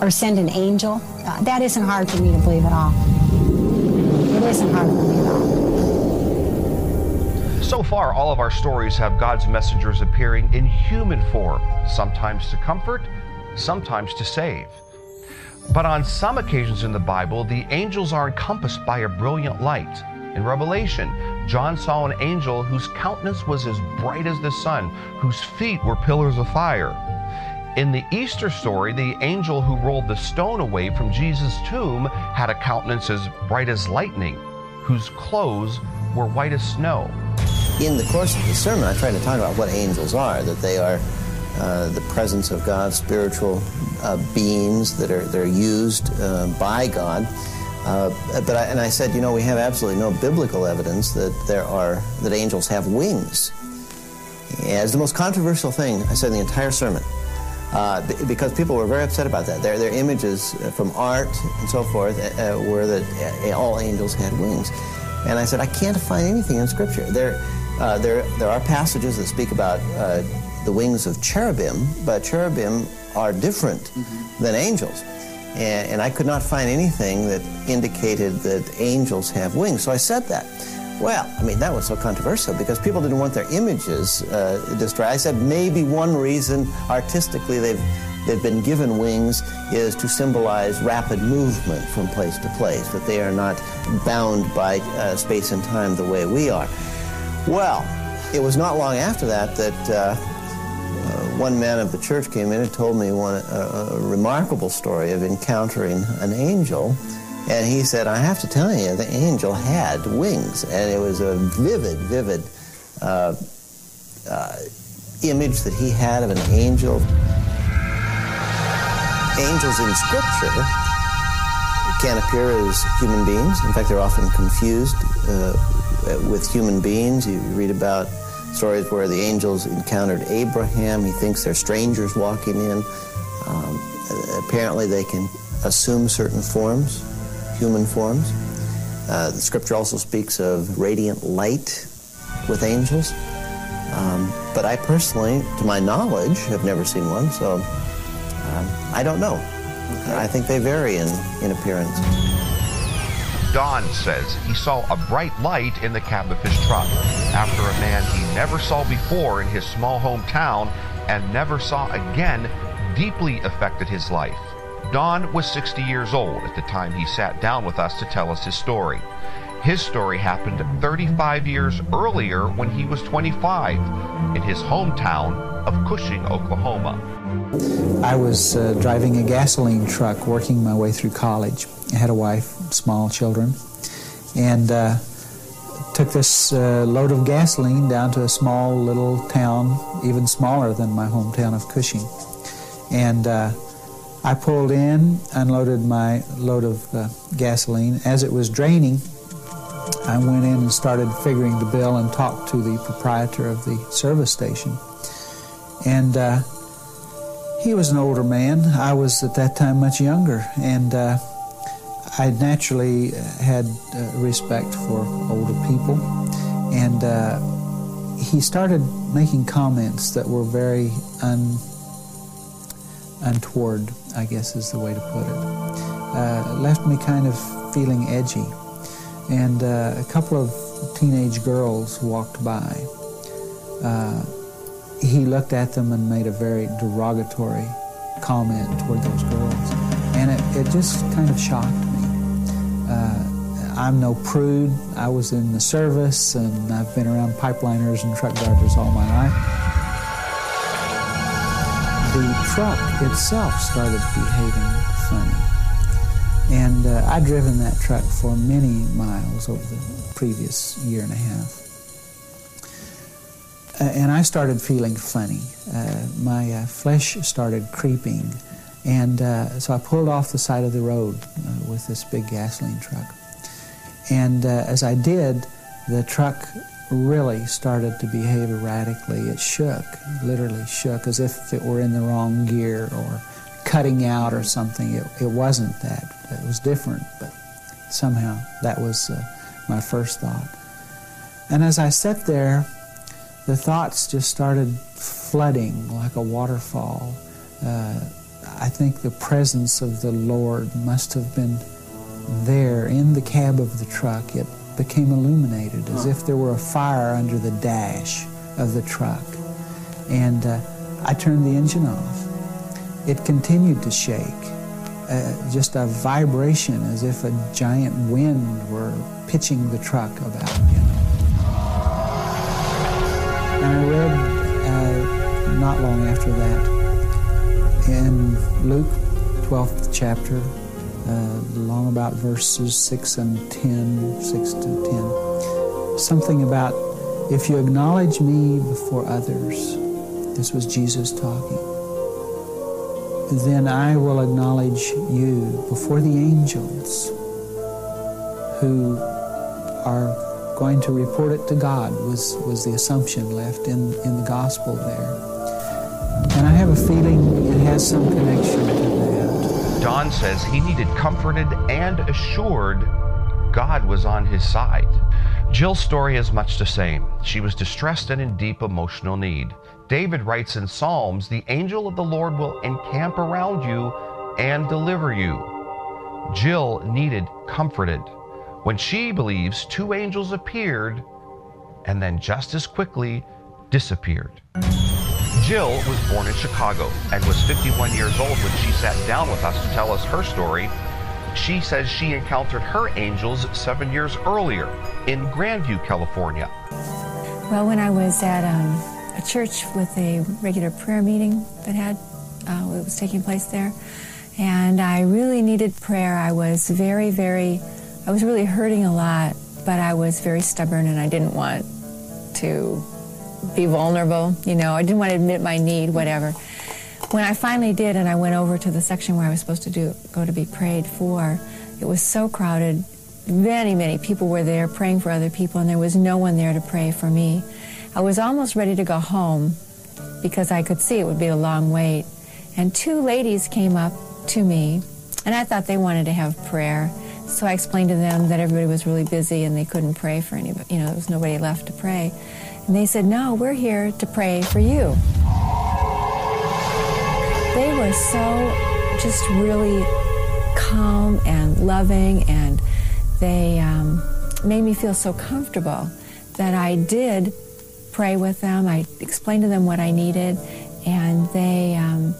or 0.00 0.10
send 0.10 0.38
an 0.38 0.48
angel, 0.50 1.00
uh, 1.26 1.42
that 1.42 1.62
isn't 1.62 1.82
hard 1.82 2.10
for 2.10 2.20
me 2.22 2.32
to 2.32 2.38
believe 2.38 2.64
at 2.64 2.72
all. 2.72 2.92
It 4.36 4.42
isn't 4.44 4.72
hard 4.72 4.88
for 4.88 5.02
me 5.02 5.18
at 5.18 5.26
all. 5.26 5.50
So 7.62 7.82
far, 7.82 8.12
all 8.12 8.32
of 8.32 8.40
our 8.40 8.50
stories 8.50 8.96
have 8.96 9.18
God's 9.18 9.46
messengers 9.46 10.00
appearing 10.00 10.52
in 10.52 10.64
human 10.64 11.22
form, 11.30 11.62
sometimes 11.88 12.50
to 12.50 12.56
comfort, 12.56 13.02
sometimes 13.56 14.12
to 14.14 14.24
save. 14.24 14.66
But 15.72 15.86
on 15.86 16.02
some 16.04 16.38
occasions 16.38 16.82
in 16.82 16.90
the 16.90 16.98
Bible, 16.98 17.44
the 17.44 17.64
angels 17.70 18.12
are 18.12 18.26
encompassed 18.28 18.84
by 18.84 19.00
a 19.00 19.08
brilliant 19.08 19.62
light. 19.62 20.02
In 20.34 20.42
Revelation, 20.42 21.08
John 21.50 21.76
saw 21.76 22.06
an 22.06 22.14
angel 22.20 22.62
whose 22.62 22.86
countenance 22.86 23.44
was 23.44 23.66
as 23.66 23.76
bright 23.98 24.28
as 24.28 24.40
the 24.40 24.52
sun, 24.52 24.88
whose 25.18 25.42
feet 25.42 25.84
were 25.84 25.96
pillars 25.96 26.38
of 26.38 26.48
fire. 26.52 26.94
In 27.76 27.90
the 27.90 28.04
Easter 28.12 28.50
story, 28.50 28.92
the 28.92 29.16
angel 29.20 29.60
who 29.60 29.74
rolled 29.74 30.06
the 30.06 30.14
stone 30.14 30.60
away 30.60 30.94
from 30.94 31.12
Jesus' 31.12 31.58
tomb 31.68 32.04
had 32.04 32.50
a 32.50 32.54
countenance 32.54 33.10
as 33.10 33.28
bright 33.48 33.68
as 33.68 33.88
lightning, 33.88 34.36
whose 34.84 35.08
clothes 35.08 35.80
were 36.14 36.26
white 36.26 36.52
as 36.52 36.62
snow. 36.62 37.10
In 37.82 37.96
the 37.96 38.06
course 38.12 38.36
of 38.36 38.46
the 38.46 38.54
sermon, 38.54 38.84
I 38.84 38.94
try 38.94 39.10
to 39.10 39.20
talk 39.24 39.38
about 39.38 39.58
what 39.58 39.70
angels 39.70 40.14
are, 40.14 40.44
that 40.44 40.58
they 40.58 40.78
are 40.78 41.00
uh, 41.58 41.88
the 41.88 42.00
presence 42.12 42.52
of 42.52 42.64
God, 42.64 42.92
spiritual 42.92 43.60
uh, 44.02 44.18
beings 44.36 44.96
that 44.98 45.10
are, 45.10 45.24
that 45.24 45.40
are 45.40 45.46
used 45.46 46.12
uh, 46.20 46.46
by 46.60 46.86
God. 46.86 47.26
Uh, 47.84 48.10
but 48.46 48.56
I, 48.56 48.66
and 48.66 48.78
I 48.78 48.88
said, 48.88 49.14
you 49.14 49.20
know, 49.20 49.32
we 49.32 49.42
have 49.42 49.58
absolutely 49.58 50.00
no 50.00 50.10
biblical 50.20 50.66
evidence 50.66 51.12
that 51.12 51.34
there 51.46 51.64
are 51.64 52.02
that 52.22 52.32
angels 52.32 52.68
have 52.68 52.86
wings. 52.86 53.52
As 54.66 54.92
the 54.92 54.98
most 54.98 55.14
controversial 55.14 55.70
thing 55.70 56.02
I 56.04 56.14
said 56.14 56.28
in 56.28 56.34
the 56.34 56.40
entire 56.40 56.70
sermon, 56.70 57.02
uh, 57.72 58.02
because 58.26 58.52
people 58.52 58.76
were 58.76 58.86
very 58.86 59.04
upset 59.04 59.26
about 59.26 59.46
that. 59.46 59.62
Their, 59.62 59.78
their 59.78 59.94
images 59.94 60.54
from 60.74 60.90
art 60.96 61.28
and 61.60 61.68
so 61.68 61.84
forth 61.84 62.18
uh, 62.38 62.60
were 62.68 62.86
that 62.86 63.52
all 63.54 63.80
angels 63.80 64.12
had 64.14 64.32
wings. 64.38 64.70
And 65.26 65.38
I 65.38 65.44
said, 65.44 65.60
I 65.60 65.66
can't 65.66 65.98
find 65.98 66.26
anything 66.26 66.56
in 66.56 66.66
Scripture. 66.66 67.10
There, 67.10 67.40
uh, 67.78 67.98
there, 67.98 68.22
there 68.38 68.48
are 68.48 68.60
passages 68.60 69.18
that 69.18 69.26
speak 69.26 69.52
about 69.52 69.80
uh, 69.96 70.22
the 70.64 70.72
wings 70.72 71.06
of 71.06 71.22
cherubim, 71.22 71.86
but 72.04 72.24
cherubim 72.24 72.86
are 73.14 73.32
different 73.32 73.82
mm-hmm. 73.82 74.42
than 74.42 74.54
angels. 74.54 75.02
And, 75.54 75.90
and, 75.90 76.02
I 76.02 76.10
could 76.10 76.26
not 76.26 76.42
find 76.42 76.70
anything 76.70 77.26
that 77.26 77.42
indicated 77.68 78.34
that 78.40 78.80
angels 78.80 79.30
have 79.30 79.56
wings. 79.56 79.82
So 79.82 79.90
I 79.90 79.96
said 79.96 80.24
that. 80.28 80.46
Well, 81.00 81.28
I 81.38 81.42
mean, 81.42 81.58
that 81.58 81.72
was 81.72 81.86
so 81.86 81.96
controversial 81.96 82.54
because 82.54 82.78
people 82.78 83.00
didn't 83.00 83.18
want 83.18 83.34
their 83.34 83.50
images 83.50 84.22
uh, 84.24 84.76
destroyed. 84.78 85.08
I 85.08 85.16
said 85.16 85.36
maybe 85.36 85.82
one 85.82 86.14
reason 86.14 86.68
artistically 86.90 87.58
they've, 87.58 87.80
they've 88.26 88.42
been 88.42 88.62
given 88.62 88.98
wings 88.98 89.42
is 89.72 89.96
to 89.96 90.08
symbolize 90.08 90.80
rapid 90.82 91.20
movement 91.20 91.84
from 91.88 92.06
place 92.08 92.36
to 92.38 92.48
place, 92.58 92.86
that 92.88 93.06
they 93.06 93.22
are 93.22 93.32
not 93.32 93.60
bound 94.04 94.54
by 94.54 94.78
uh, 94.78 95.16
space 95.16 95.52
and 95.52 95.64
time 95.64 95.96
the 95.96 96.04
way 96.04 96.26
we 96.26 96.50
are. 96.50 96.68
Well, 97.48 97.82
it 98.34 98.40
was 98.40 98.56
not 98.56 98.76
long 98.76 98.96
after 98.96 99.26
that 99.26 99.56
that 99.56 99.90
uh, 99.90 100.14
one 101.40 101.58
man 101.58 101.78
of 101.78 101.90
the 101.90 101.96
church 101.96 102.30
came 102.30 102.52
in 102.52 102.60
and 102.60 102.70
told 102.70 102.98
me 102.98 103.10
one 103.12 103.42
a, 103.50 103.94
a 103.94 103.98
remarkable 103.98 104.68
story 104.68 105.12
of 105.12 105.22
encountering 105.22 106.04
an 106.20 106.34
angel. 106.34 106.94
And 107.48 107.66
he 107.66 107.82
said, 107.82 108.06
I 108.06 108.18
have 108.18 108.38
to 108.40 108.46
tell 108.46 108.70
you, 108.70 108.94
the 108.94 109.08
angel 109.10 109.54
had 109.54 110.04
wings. 110.04 110.64
And 110.64 110.92
it 110.92 111.00
was 111.00 111.20
a 111.20 111.36
vivid, 111.36 111.96
vivid 111.96 112.42
uh, 113.00 113.34
uh, 114.28 114.56
image 115.22 115.62
that 115.62 115.72
he 115.72 115.88
had 115.88 116.22
of 116.22 116.30
an 116.30 116.38
angel. 116.50 116.96
Angels 119.40 119.80
in 119.80 119.94
Scripture 119.94 120.60
can 122.02 122.18
appear 122.18 122.50
as 122.68 122.84
human 123.00 123.24
beings. 123.24 123.64
In 123.64 123.72
fact, 123.72 123.88
they're 123.88 123.98
often 123.98 124.28
confused 124.30 124.96
uh, 125.26 125.56
with 126.28 126.46
human 126.52 126.82
beings. 126.82 127.26
You 127.26 127.38
read 127.56 127.70
about 127.70 128.08
stories 128.52 128.90
where 128.90 129.08
the 129.08 129.20
angels 129.20 129.66
encountered 129.66 130.22
Abraham. 130.28 131.04
He 131.04 131.12
thinks 131.12 131.44
they're 131.44 131.54
strangers 131.54 132.16
walking 132.16 132.56
in. 132.56 132.82
Um, 133.46 133.80
apparently, 134.46 134.86
they 134.86 135.04
can 135.04 135.28
assume 135.64 136.08
certain 136.08 136.42
forms, 136.42 137.02
human 137.58 137.86
forms. 137.86 138.32
Uh, 139.08 139.30
the 139.30 139.40
scripture 139.40 139.74
also 139.74 139.96
speaks 139.96 140.40
of 140.40 140.78
radiant 140.78 141.24
light 141.24 141.86
with 142.48 142.62
angels. 142.62 143.12
Um, 143.92 144.32
but 144.54 144.64
I 144.64 144.76
personally, 144.76 145.42
to 145.58 145.64
my 145.64 145.80
knowledge, 145.80 146.38
have 146.46 146.64
never 146.64 146.84
seen 146.84 147.08
one, 147.10 147.30
so 147.30 147.54
um, 147.54 148.68
I 148.94 149.02
don't 149.04 149.20
know. 149.20 149.34
I 150.16 150.26
think 150.26 150.46
they 150.46 150.58
vary 150.58 150.96
in, 150.96 151.08
in 151.42 151.50
appearance. 151.50 151.98
Don 153.52 153.82
says 153.88 154.32
he 154.46 154.54
saw 154.54 154.84
a 154.92 154.96
bright 155.08 155.32
light 155.40 155.82
in 155.82 155.92
the 155.92 156.00
cab 156.00 156.30
of 156.30 156.40
his 156.40 156.54
truck 156.66 156.86
after 157.34 157.62
a 157.62 157.80
man 157.80 158.04
he 158.16 158.34
never 158.34 158.60
saw 158.60 158.88
before 158.88 159.42
in 159.42 159.48
his 159.48 159.64
small 159.64 159.98
hometown 159.98 160.68
and 161.08 161.32
never 161.32 161.58
saw 161.58 161.90
again 161.90 162.48
deeply 162.94 163.40
affected 163.40 163.88
his 163.88 164.08
life. 164.08 164.38
Don 164.92 165.32
was 165.32 165.50
60 165.50 165.82
years 165.82 166.14
old 166.14 166.42
at 166.44 166.54
the 166.54 166.62
time 166.62 166.92
he 166.92 167.04
sat 167.06 167.40
down 167.40 167.64
with 167.64 167.80
us 167.80 167.98
to 167.98 168.04
tell 168.04 168.30
us 168.30 168.44
his 168.44 168.54
story. 168.54 169.00
His 169.62 169.82
story 169.82 170.16
happened 170.16 170.64
35 170.80 171.46
years 171.48 171.80
earlier 171.92 172.46
when 172.46 172.70
he 172.70 172.84
was 172.84 173.02
25 173.02 173.76
in 174.36 174.42
his 174.42 174.58
hometown 174.58 175.34
of 175.66 175.74
Cushing, 175.88 176.24
Oklahoma. 176.26 176.98
I 178.04 178.14
was 178.14 178.54
uh, 178.54 178.74
driving 178.80 179.16
a 179.16 179.22
gasoline 179.24 179.86
truck 179.86 180.26
working 180.28 180.62
my 180.62 180.74
way 180.74 180.92
through 180.92 181.10
college. 181.10 181.66
I 181.92 181.96
had 181.96 182.10
a 182.10 182.14
wife, 182.14 182.59
small 182.72 183.08
children, 183.08 183.54
and 184.36 184.70
uh, 184.70 184.98
took 185.94 186.12
this 186.12 186.52
uh, 186.52 186.84
load 186.84 187.12
of 187.12 187.26
gasoline 187.26 187.88
down 187.88 188.10
to 188.12 188.22
a 188.22 188.28
small 188.28 188.76
little 188.76 189.28
town, 189.28 189.78
even 190.04 190.26
smaller 190.26 190.72
than 190.72 190.90
my 190.90 191.06
hometown 191.06 191.54
of 191.54 191.68
Cushing. 191.68 192.06
And 192.90 193.26
uh, 193.26 193.52
I 194.24 194.34
pulled 194.34 194.70
in, 194.70 195.18
unloaded 195.34 195.80
my 195.80 196.22
load 196.36 196.64
of 196.64 196.94
uh, 196.94 197.08
gasoline. 197.36 198.00
As 198.04 198.22
it 198.22 198.32
was 198.32 198.50
draining, 198.50 199.00
I 200.04 200.18
went 200.18 200.44
in 200.44 200.54
and 200.54 200.72
started 200.72 201.10
figuring 201.24 201.58
the 201.58 201.66
bill 201.66 201.96
and 201.96 202.12
talked 202.12 202.50
to 202.50 202.56
the 202.58 202.82
proprietor 202.84 203.46
of 203.48 203.64
the 203.64 203.76
service 203.90 204.32
station. 204.32 204.76
And 205.86 206.16
uh, 206.16 206.40
he 207.62 207.74
was 207.74 207.90
an 207.90 207.98
older 207.98 208.24
man. 208.24 208.60
I 208.74 208.92
was 208.92 209.22
at 209.22 209.34
that 209.36 209.56
time 209.56 209.80
much 209.80 210.00
younger. 210.00 210.44
And 210.58 210.94
uh, 210.94 211.18
I 212.18 212.30
naturally 212.30 213.12
had 213.40 213.66
uh, 213.94 214.10
respect 214.16 214.74
for 214.74 215.04
older 215.30 215.54
people. 215.66 215.98
And 216.72 217.02
uh, 217.02 217.38
he 218.16 218.40
started 218.40 218.80
making 219.14 219.46
comments 219.46 220.12
that 220.12 220.26
were 220.26 220.44
very 220.44 220.90
un, 221.22 221.56
untoward, 223.22 223.90
I 224.16 224.24
guess 224.24 224.56
is 224.56 224.70
the 224.70 224.78
way 224.78 224.94
to 224.94 225.00
put 225.00 225.26
it. 225.26 225.36
Uh, 226.16 226.54
left 226.58 226.86
me 226.86 226.96
kind 226.98 227.26
of 227.26 227.74
feeling 227.74 228.08
edgy 228.08 228.44
and 229.30 229.62
uh, 229.62 229.94
a 229.96 230.04
couple 230.10 230.36
of 230.36 230.98
teenage 230.98 231.42
girls 231.44 232.02
walked 232.02 232.42
by. 232.44 232.74
Uh, 233.82 234.24
he 235.00 235.24
looked 235.24 235.52
at 235.52 235.72
them 235.72 235.92
and 235.92 236.10
made 236.10 236.26
a 236.26 236.32
very 236.32 236.66
derogatory 236.78 237.64
comment 238.22 238.68
toward 238.80 239.02
those 239.02 239.22
girls, 239.24 239.72
and 240.16 240.30
it, 240.30 240.66
it 240.66 240.70
just 240.72 241.00
kind 241.14 241.30
of 241.30 241.38
shocked. 241.38 241.89
Uh, 242.90 243.30
I'm 243.76 244.00
no 244.00 244.14
prude. 244.24 244.72
I 244.96 245.08
was 245.08 245.32
in 245.32 245.52
the 245.52 245.60
service, 245.60 246.34
and 246.34 246.72
I've 246.72 246.92
been 246.94 247.06
around 247.06 247.32
pipeliners 247.34 248.02
and 248.04 248.16
truck 248.16 248.34
drivers 248.34 248.76
all 248.76 248.90
my 248.90 249.06
life. 249.16 249.32
The 252.12 252.26
truck 252.54 252.78
itself 253.02 253.54
started 253.60 254.02
behaving 254.14 254.70
funny. 255.08 255.50
And 256.50 256.84
uh, 256.84 257.06
I'd 257.06 257.24
driven 257.24 257.58
that 257.60 257.78
truck 257.80 258.02
for 258.02 258.36
many 258.36 258.84
miles 258.96 259.48
over 259.48 259.62
the 259.62 260.12
previous 260.16 260.76
year 260.84 261.04
and 261.04 261.12
a 261.12 261.16
half. 261.16 261.60
Uh, 263.80 263.84
and 263.84 264.10
I 264.10 264.22
started 264.22 264.60
feeling 264.60 264.96
funny. 264.96 265.40
Uh, 265.72 266.06
my 266.18 266.52
uh, 266.52 266.66
flesh 266.66 267.16
started 267.22 267.68
creeping. 267.72 268.34
And 268.84 269.20
uh, 269.20 269.60
so 269.60 269.74
I 269.74 269.78
pulled 269.78 270.08
off 270.08 270.32
the 270.32 270.38
side 270.38 270.64
of 270.64 270.72
the 270.72 270.80
road 270.80 271.16
uh, 271.22 271.70
with 271.70 271.86
this 271.86 272.04
big 272.04 272.28
gasoline 272.28 272.80
truck. 272.80 273.14
And 274.10 274.44
as 274.44 274.82
I 274.82 274.94
did, 274.94 275.46
the 275.88 276.02
truck 276.02 276.36
really 276.90 277.46
started 277.46 277.98
to 278.00 278.06
behave 278.06 278.50
erratically. 278.50 279.20
It 279.20 279.38
shook, 279.38 279.84
literally 280.24 280.64
shook, 280.66 281.06
as 281.06 281.20
if 281.20 281.52
it 281.52 281.62
were 281.62 281.80
in 281.80 281.92
the 281.92 282.00
wrong 282.00 282.46
gear 282.46 282.88
or 282.92 283.20
cutting 283.64 284.04
out 284.04 284.34
or 284.34 284.42
something. 284.42 284.94
It, 284.94 285.06
it 285.20 285.30
wasn't 285.30 285.80
that. 285.82 286.04
It 286.30 286.44
was 286.46 286.58
different, 286.58 287.02
but 287.20 287.30
somehow 287.90 288.40
that 288.62 288.78
was 288.78 289.10
uh, 289.10 289.22
my 289.68 289.80
first 289.80 290.20
thought. 290.20 290.48
And 291.50 291.62
as 291.62 291.78
I 291.78 291.88
sat 291.88 292.26
there, 292.26 292.64
the 293.46 293.56
thoughts 293.56 294.08
just 294.08 294.30
started 294.30 294.68
flooding 294.94 295.88
like 295.94 296.16
a 296.16 296.22
waterfall. 296.22 297.14
Uh, 297.64 298.00
I 298.60 298.68
think 298.68 299.00
the 299.00 299.10
presence 299.10 299.80
of 299.80 300.02
the 300.02 300.10
Lord 300.12 300.74
must 300.76 301.14
have 301.14 301.34
been 301.34 301.58
there 302.44 302.86
in 302.86 303.14
the 303.14 303.22
cab 303.22 303.58
of 303.58 303.78
the 303.78 303.86
truck. 303.86 304.36
It 304.36 304.46
became 304.76 305.12
illuminated 305.12 305.88
as 305.88 306.04
if 306.04 306.26
there 306.26 306.36
were 306.36 306.52
a 306.52 306.58
fire 306.58 307.14
under 307.14 307.38
the 307.38 307.52
dash 307.62 308.26
of 308.58 308.74
the 308.74 308.82
truck. 308.82 309.24
And 310.10 310.44
uh, 310.44 310.60
I 311.06 311.14
turned 311.14 311.46
the 311.46 311.56
engine 311.56 311.86
off. 311.86 313.08
It 313.08 313.24
continued 313.24 313.82
to 313.82 313.90
shake 313.90 314.20
uh, 315.08 315.50
just 315.50 315.74
a 315.76 315.86
vibration 315.86 316.82
as 316.92 317.02
if 317.02 317.24
a 317.24 317.52
giant 317.54 317.94
wind 318.10 318.70
were 318.70 318.94
pitching 319.26 319.70
the 319.70 319.78
truck 319.78 320.14
about, 320.20 320.58
you 320.70 320.76
know. 320.76 321.00
And 323.62 323.64
I 323.64 323.88
read 323.88 324.10
uh, 324.68 325.52
not 325.54 325.80
long 325.80 326.06
after 326.06 326.30
that 326.30 326.79
in 327.90 328.34
Luke 328.68 328.86
12th 329.48 329.90
chapter, 329.92 330.38
uh, 331.08 331.60
along 331.60 331.88
about 331.88 332.14
verses 332.14 332.76
6 332.76 333.18
and 333.18 333.50
10, 333.50 334.22
6 334.22 334.52
to 334.54 335.90
10, 335.92 335.98
something 335.98 336.42
about 336.42 336.72
if 337.30 337.48
you 337.48 337.58
acknowledge 337.58 338.20
me 338.20 338.58
before 338.58 339.06
others, 339.06 339.76
this 340.36 340.52
was 340.52 340.66
Jesus 340.66 341.12
talking 341.12 341.70
then 343.38 343.68
I 343.68 343.96
will 343.96 344.20
acknowledge 344.20 344.90
you 344.90 345.64
before 345.68 346.00
the 346.00 346.10
angels 346.10 347.10
who 348.60 348.98
are 349.84 350.14
going 350.58 350.80
to 350.82 350.92
report 350.92 351.32
it 351.32 351.46
to 351.48 351.54
God, 351.54 351.92
was, 351.92 352.36
was 352.46 352.64
the 352.64 352.72
assumption 352.72 353.30
left 353.30 353.68
in, 353.68 353.94
in 354.04 354.16
the 354.16 354.24
gospel 354.26 354.74
there. 354.74 355.14
And 356.36 356.46
I 356.46 356.50
have 356.50 356.70
a 356.70 356.76
feeling 356.76 357.49
has 357.70 357.88
some 357.88 358.08
connection 358.08 358.66
to 358.66 358.74
that. 358.74 359.80
Don 359.80 360.10
says 360.10 360.42
he 360.42 360.58
needed 360.58 360.88
comforted 360.96 361.46
and 361.70 362.00
assured 362.00 362.80
God 363.52 363.86
was 363.86 364.04
on 364.04 364.26
his 364.26 364.46
side. 364.46 364.88
Jill's 365.52 365.78
story 365.78 366.16
is 366.16 366.32
much 366.32 366.58
the 366.58 366.66
same. 366.66 367.06
She 367.22 367.40
was 367.40 367.54
distressed 367.54 368.10
and 368.10 368.20
in 368.20 368.36
deep 368.36 368.62
emotional 368.62 369.16
need. 369.16 369.54
David 369.86 370.22
writes 370.22 370.56
in 370.56 370.66
Psalms, 370.66 371.28
The 371.28 371.44
angel 371.46 371.86
of 371.86 371.94
the 371.94 372.02
Lord 372.02 372.36
will 372.36 372.58
encamp 372.62 373.18
around 373.18 373.62
you 373.62 373.92
and 374.36 374.68
deliver 374.68 375.12
you. 375.12 375.38
Jill 376.34 376.80
needed 376.92 377.28
comforted 377.46 378.00
when 378.64 378.76
she 378.76 379.12
believes 379.12 379.64
two 379.66 379.92
angels 379.92 380.32
appeared 380.32 381.04
and 381.84 382.02
then 382.02 382.18
just 382.18 382.52
as 382.54 382.66
quickly 382.66 383.24
disappeared. 383.70 384.40
Jill 385.50 385.82
was 385.88 385.98
born 386.08 386.28
in 386.28 386.34
Chicago 386.34 386.88
and 387.12 387.24
was 387.24 387.42
51 387.42 387.92
years 387.96 388.20
old 388.20 388.38
when 388.38 388.56
she 388.58 388.70
sat 388.70 388.94
down 389.08 389.28
with 389.28 389.42
us 389.42 389.60
to 389.66 389.74
tell 389.74 389.90
us 389.90 390.04
her 390.04 390.22
story. 390.22 390.70
She 391.34 391.60
says 391.60 391.88
she 391.88 392.12
encountered 392.12 392.62
her 392.62 392.96
angels 392.96 393.48
seven 393.52 393.90
years 393.92 394.16
earlier 394.18 394.68
in 395.08 395.26
Grandview, 395.32 395.84
California. 395.84 396.48
Well, 397.50 397.66
when 397.66 397.80
I 397.80 397.90
was 397.90 398.22
at 398.22 398.44
um 398.44 398.76
a 399.18 399.22
church 399.26 399.64
with 399.74 399.90
a 399.98 400.20
regular 400.40 400.70
prayer 400.70 401.02
meeting 401.02 401.44
that 401.66 401.74
had 401.74 401.96
uh, 402.46 402.72
it 402.76 402.84
was 402.84 402.96
taking 402.96 403.20
place 403.20 403.46
there, 403.46 403.72
and 404.38 404.80
I 404.80 405.00
really 405.00 405.42
needed 405.42 405.74
prayer. 405.80 406.16
I 406.16 406.30
was 406.30 406.70
very, 406.70 407.10
very, 407.10 407.60
I 408.06 408.12
was 408.12 408.22
really 408.22 408.44
hurting 408.44 408.84
a 408.84 408.94
lot, 408.94 409.34
but 409.66 409.80
I 409.80 409.94
was 409.94 410.20
very 410.20 410.42
stubborn, 410.42 410.86
and 410.86 411.00
I 411.00 411.08
didn't 411.08 411.34
want 411.34 411.66
to 412.36 412.84
be 413.54 413.66
vulnerable. 413.66 414.34
You 414.44 414.54
know, 414.54 414.74
I 414.74 414.82
didn't 414.82 414.98
want 414.98 415.10
to 415.10 415.16
admit 415.16 415.40
my 415.40 415.58
need, 415.58 415.90
whatever. 415.90 416.32
When 417.10 417.24
I 417.24 417.34
finally 417.34 417.72
did, 417.72 417.96
and 417.96 418.08
I 418.08 418.14
went 418.14 418.34
over 418.34 418.56
to 418.58 418.70
the 418.70 418.80
section 418.80 419.16
where 419.16 419.26
I 419.26 419.30
was 419.30 419.40
supposed 419.40 419.64
to 419.64 419.70
do 419.70 419.94
go 420.12 420.24
to 420.24 420.32
be 420.32 420.46
prayed 420.46 420.86
for, 420.86 421.40
It 421.80 421.86
was 421.86 422.02
so 422.02 422.28
crowded. 422.28 422.84
Many, 423.26 423.74
many 423.74 423.98
people 423.98 424.28
were 424.28 424.42
there 424.44 424.68
praying 424.68 425.00
for 425.00 425.10
other 425.10 425.30
people, 425.30 425.60
and 425.60 425.68
there 425.68 425.78
was 425.78 425.96
no 425.96 426.18
one 426.18 426.36
there 426.36 426.52
to 426.52 426.60
pray 426.60 426.90
for 426.92 427.10
me. 427.10 427.42
I 427.94 428.00
was 428.00 428.18
almost 428.18 428.54
ready 428.54 428.76
to 428.76 428.84
go 428.84 429.00
home 429.00 429.54
because 430.22 430.50
I 430.50 430.62
could 430.62 430.80
see 430.80 431.00
it 431.00 431.04
would 431.04 431.18
be 431.18 431.26
a 431.28 431.36
long 431.36 431.70
wait. 431.70 432.04
And 432.56 432.74
two 432.74 433.00
ladies 433.00 433.48
came 433.48 433.76
up 433.76 433.92
to 434.28 434.44
me, 434.44 434.82
and 435.24 435.34
I 435.34 435.44
thought 435.44 435.66
they 435.66 435.76
wanted 435.76 436.04
to 436.04 436.12
have 436.12 436.36
prayer. 436.46 436.90
So 437.26 437.46
I 437.46 437.52
explained 437.52 437.90
to 437.90 437.94
them 437.94 438.28
that 438.28 438.40
everybody 438.40 438.66
was 438.66 438.86
really 438.86 439.04
busy 439.04 439.44
and 439.44 439.56
they 439.56 439.64
couldn't 439.64 439.94
pray 439.94 440.20
for 440.20 440.34
anybody. 440.34 440.74
You 440.74 440.80
know, 440.80 440.86
there 440.86 440.94
was 440.96 441.08
nobody 441.08 441.38
left 441.38 441.66
to 441.66 441.72
pray. 441.72 442.12
And 442.66 442.76
they 442.76 442.86
said, 442.86 443.04
No, 443.04 443.34
we're 443.34 443.52
here 443.52 443.92
to 443.92 444.06
pray 444.06 444.42
for 444.42 444.58
you. 444.58 444.94
They 447.54 447.74
were 447.76 447.92
so 447.92 448.96
just 449.00 449.28
really 449.30 449.84
calm 450.56 451.20
and 451.26 451.66
loving, 451.66 452.22
and 452.24 452.60
they 453.18 453.58
um, 453.58 454.02
made 454.44 454.62
me 454.62 454.74
feel 454.74 454.94
so 454.94 455.12
comfortable 455.12 455.90
that 456.36 456.54
I 456.54 456.76
did 456.76 457.32
pray 457.92 458.16
with 458.16 458.40
them. 458.40 458.66
I 458.66 458.86
explained 459.00 459.42
to 459.42 459.48
them 459.48 459.66
what 459.66 459.80
I 459.80 459.90
needed, 459.90 460.38
and 460.86 461.28
they, 461.30 461.76
um, 461.76 462.14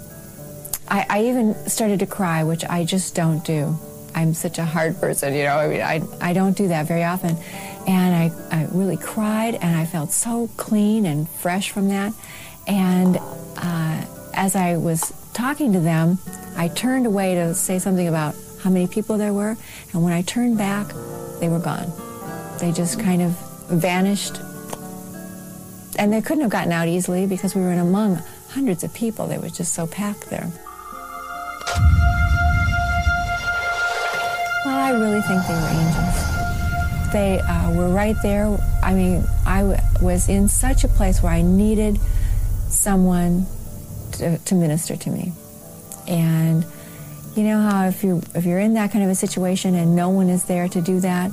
I, 0.88 1.06
I 1.08 1.24
even 1.24 1.54
started 1.68 2.00
to 2.00 2.06
cry, 2.06 2.42
which 2.44 2.64
I 2.64 2.84
just 2.84 3.14
don't 3.14 3.44
do. 3.44 3.78
I'm 4.14 4.34
such 4.34 4.58
a 4.58 4.64
hard 4.64 4.98
person, 5.00 5.34
you 5.34 5.44
know. 5.44 5.56
I 5.56 5.68
mean, 5.68 5.80
I, 5.80 6.02
I 6.20 6.32
don't 6.32 6.56
do 6.56 6.68
that 6.68 6.86
very 6.86 7.04
often. 7.04 7.36
And 7.86 8.14
I, 8.14 8.30
I 8.50 8.68
really 8.72 8.96
cried, 8.96 9.54
and 9.54 9.76
I 9.76 9.86
felt 9.86 10.12
so 10.12 10.48
clean 10.56 11.06
and 11.06 11.28
fresh 11.28 11.70
from 11.70 11.88
that. 11.88 12.12
And 12.66 13.18
uh, 13.56 14.04
as 14.34 14.54
I 14.54 14.76
was 14.76 15.12
talking 15.32 15.72
to 15.72 15.80
them, 15.80 16.18
I 16.56 16.68
turned 16.68 17.06
away 17.06 17.34
to 17.34 17.54
say 17.54 17.78
something 17.78 18.06
about 18.06 18.34
how 18.62 18.70
many 18.70 18.86
people 18.86 19.16
there 19.16 19.32
were. 19.32 19.56
And 19.92 20.02
when 20.04 20.12
I 20.12 20.22
turned 20.22 20.58
back, 20.58 20.88
they 21.40 21.48
were 21.48 21.58
gone. 21.58 21.90
They 22.58 22.72
just 22.72 23.00
kind 23.00 23.22
of 23.22 23.30
vanished. 23.68 24.40
And 25.98 26.12
they 26.12 26.20
couldn't 26.20 26.42
have 26.42 26.50
gotten 26.50 26.72
out 26.72 26.88
easily 26.88 27.26
because 27.26 27.54
we 27.54 27.62
were 27.62 27.72
in 27.72 27.78
among 27.78 28.20
hundreds 28.50 28.84
of 28.84 28.92
people. 28.94 29.26
They 29.26 29.38
were 29.38 29.48
just 29.48 29.72
so 29.72 29.86
packed 29.86 30.28
there. 30.28 30.50
Well, 34.64 34.78
I 34.78 34.90
really 34.92 35.22
think 35.22 35.46
they 35.46 35.54
were 35.54 35.68
angels. 35.68 36.29
They 37.12 37.40
uh, 37.40 37.72
were 37.72 37.88
right 37.88 38.16
there. 38.22 38.56
I 38.82 38.94
mean, 38.94 39.24
I 39.46 39.60
w- 39.60 39.78
was 40.00 40.28
in 40.28 40.48
such 40.48 40.84
a 40.84 40.88
place 40.88 41.22
where 41.22 41.32
I 41.32 41.42
needed 41.42 41.98
someone 42.68 43.46
to, 44.12 44.38
to 44.38 44.54
minister 44.54 44.96
to 44.96 45.10
me. 45.10 45.32
And 46.06 46.64
you 47.36 47.44
know 47.44 47.60
how 47.60 47.86
if 47.86 48.02
you 48.02 48.22
if 48.34 48.44
you're 48.44 48.58
in 48.58 48.74
that 48.74 48.92
kind 48.92 49.04
of 49.04 49.10
a 49.10 49.14
situation 49.14 49.74
and 49.74 49.94
no 49.94 50.08
one 50.08 50.28
is 50.28 50.44
there 50.44 50.68
to 50.68 50.80
do 50.80 51.00
that, 51.00 51.30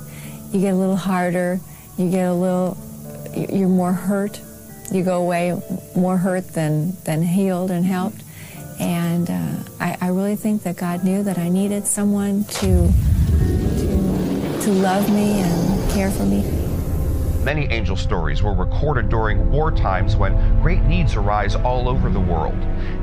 you 0.52 0.60
get 0.60 0.72
a 0.72 0.76
little 0.76 0.96
harder. 0.96 1.60
You 1.96 2.10
get 2.10 2.26
a 2.28 2.34
little. 2.34 2.76
You're 3.34 3.68
more 3.68 3.92
hurt. 3.92 4.40
You 4.92 5.04
go 5.04 5.20
away 5.22 5.60
more 5.94 6.16
hurt 6.16 6.48
than 6.48 6.96
than 7.04 7.22
healed 7.22 7.70
and 7.70 7.84
helped. 7.84 8.22
And 8.80 9.28
uh, 9.28 9.56
I, 9.80 9.96
I 10.00 10.08
really 10.08 10.36
think 10.36 10.62
that 10.62 10.76
God 10.76 11.04
knew 11.04 11.22
that 11.24 11.36
I 11.38 11.48
needed 11.48 11.86
someone 11.86 12.44
to 12.44 12.92
to, 14.62 14.70
love 14.70 15.08
me 15.10 15.40
and 15.40 15.90
care 15.92 16.10
for 16.10 16.24
me. 16.24 16.42
Many 17.44 17.66
angel 17.66 17.96
stories 17.96 18.42
were 18.42 18.52
recorded 18.52 19.08
during 19.08 19.50
war 19.50 19.70
times 19.70 20.16
when 20.16 20.60
great 20.60 20.82
needs 20.82 21.14
arise 21.14 21.54
all 21.54 21.88
over 21.88 22.10
the 22.10 22.20
world. 22.20 22.58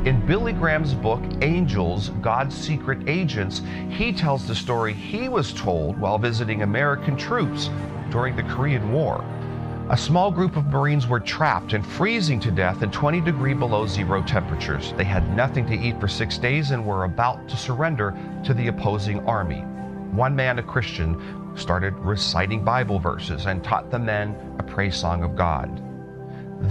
In 0.06 0.24
Billy 0.26 0.54
Graham's 0.54 0.94
book, 0.94 1.22
Angels 1.42 2.10
God's 2.22 2.56
Secret 2.56 3.08
Agents, 3.08 3.62
he 3.90 4.12
tells 4.12 4.46
the 4.46 4.54
story 4.54 4.94
he 4.94 5.30
was 5.30 5.54
told 5.54 5.98
while 5.98 6.18
visiting 6.18 6.62
American 6.62 7.16
troops 7.16 7.70
during 8.12 8.36
the 8.36 8.44
Korean 8.44 8.92
War. 8.92 9.24
A 9.90 9.98
small 9.98 10.32
group 10.32 10.58
of 10.58 10.66
Marines 10.68 11.08
were 11.08 11.20
trapped 11.20 11.74
and 11.74 11.86
freezing 11.86 12.40
to 12.42 12.52
death 12.52 12.84
in 12.84 12.92
20 12.92 13.22
degree 13.22 13.54
below 13.54 13.88
zero 13.88 14.22
temperatures. 14.24 14.94
They 14.98 15.04
had 15.04 15.36
nothing 15.36 15.66
to 15.68 15.76
eat 15.76 16.00
for 16.00 16.08
six 16.08 16.38
days 16.38 16.72
and 16.72 16.86
were 16.86 17.06
about 17.06 17.48
to 17.50 17.56
surrender 17.56 18.18
to 18.44 18.54
the 18.54 18.68
opposing 18.68 19.20
army. 19.28 19.62
One 20.12 20.36
man, 20.36 20.60
a 20.60 20.64
Christian, 20.64 21.45
started 21.56 21.94
reciting 22.00 22.64
Bible 22.64 23.00
verses 23.00 23.46
and 23.46 23.64
taught 23.64 23.90
the 23.90 24.00
men 24.00 24.36
a 24.60 24.64
praise 24.64 24.96
song 24.96 25.24
of 25.24 25.36
God. 25.36 25.82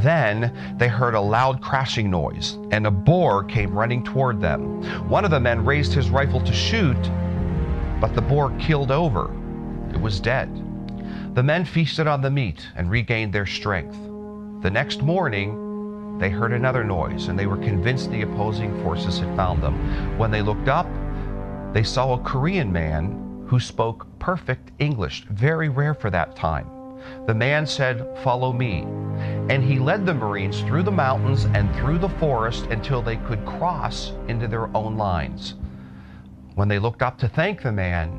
Then 0.03 0.77
they 0.79 0.88
heard 0.88 1.14
a 1.14 1.20
loud 1.20 1.61
crashing 1.61 2.11
noise, 2.11 2.59
and 2.70 2.87
a 2.87 2.90
boar 2.90 3.44
came 3.44 3.77
running 3.77 4.03
toward 4.03 4.40
them. 4.40 4.83
One 5.09 5.25
of 5.25 5.31
the 5.31 5.40
men 5.40 5.64
raised 5.64 5.92
his 5.92 6.11
rifle 6.11 6.40
to 6.40 6.53
shoot, 6.53 7.01
but 8.01 8.14
the 8.14 8.23
boar 8.23 8.51
keeled 8.59 8.90
over. 8.90 9.31
It 9.92 10.01
was 10.01 10.20
dead. 10.20 10.51
The 11.35 11.42
men 11.42 11.64
feasted 11.64 12.07
on 12.07 12.23
the 12.23 12.31
meat 12.31 12.66
and 12.77 12.90
regained 12.90 13.33
their 13.33 13.47
strength. 13.47 13.97
The 14.62 14.70
next 14.70 15.03
morning, 15.03 16.18
they 16.18 16.31
heard 16.31 16.53
another 16.53 16.85
noise, 16.85 17.29
and 17.29 17.38
they 17.38 17.47
were 17.47 17.57
convinced 17.57 18.11
the 18.11 18.23
opposing 18.23 18.83
forces 18.83 19.18
had 19.18 19.35
found 19.37 19.62
them. 19.62 20.16
When 20.16 20.31
they 20.31 20.42
looked 20.42 20.68
up, 20.68 20.87
they 21.73 21.83
saw 21.83 22.14
a 22.14 22.23
Korean 22.23 22.73
man 22.73 23.47
who 23.49 23.61
spoke 23.61 24.07
perfect 24.25 24.71
English, 24.79 25.27
very 25.29 25.69
rare 25.69 25.93
for 25.93 26.09
that 26.09 26.35
time. 26.35 26.67
The 27.27 27.35
man 27.35 27.67
said, 27.67 28.09
Follow 28.25 28.55
me. 28.55 28.87
And 29.51 29.63
he 29.63 29.79
led 29.79 30.07
the 30.07 30.15
Marines 30.15 30.63
through 30.63 30.85
the 30.85 30.91
mountains 30.91 31.45
and 31.45 31.73
through 31.77 31.99
the 31.99 32.09
forest 32.09 32.65
until 32.71 33.03
they 33.03 33.17
could 33.17 33.45
cross 33.45 34.13
into 34.29 34.49
their 34.49 34.75
own 34.75 34.97
lines. 34.97 35.57
When 36.55 36.69
they 36.69 36.79
looked 36.79 37.03
up 37.03 37.19
to 37.19 37.29
thank 37.29 37.61
the 37.61 37.71
man, 37.71 38.19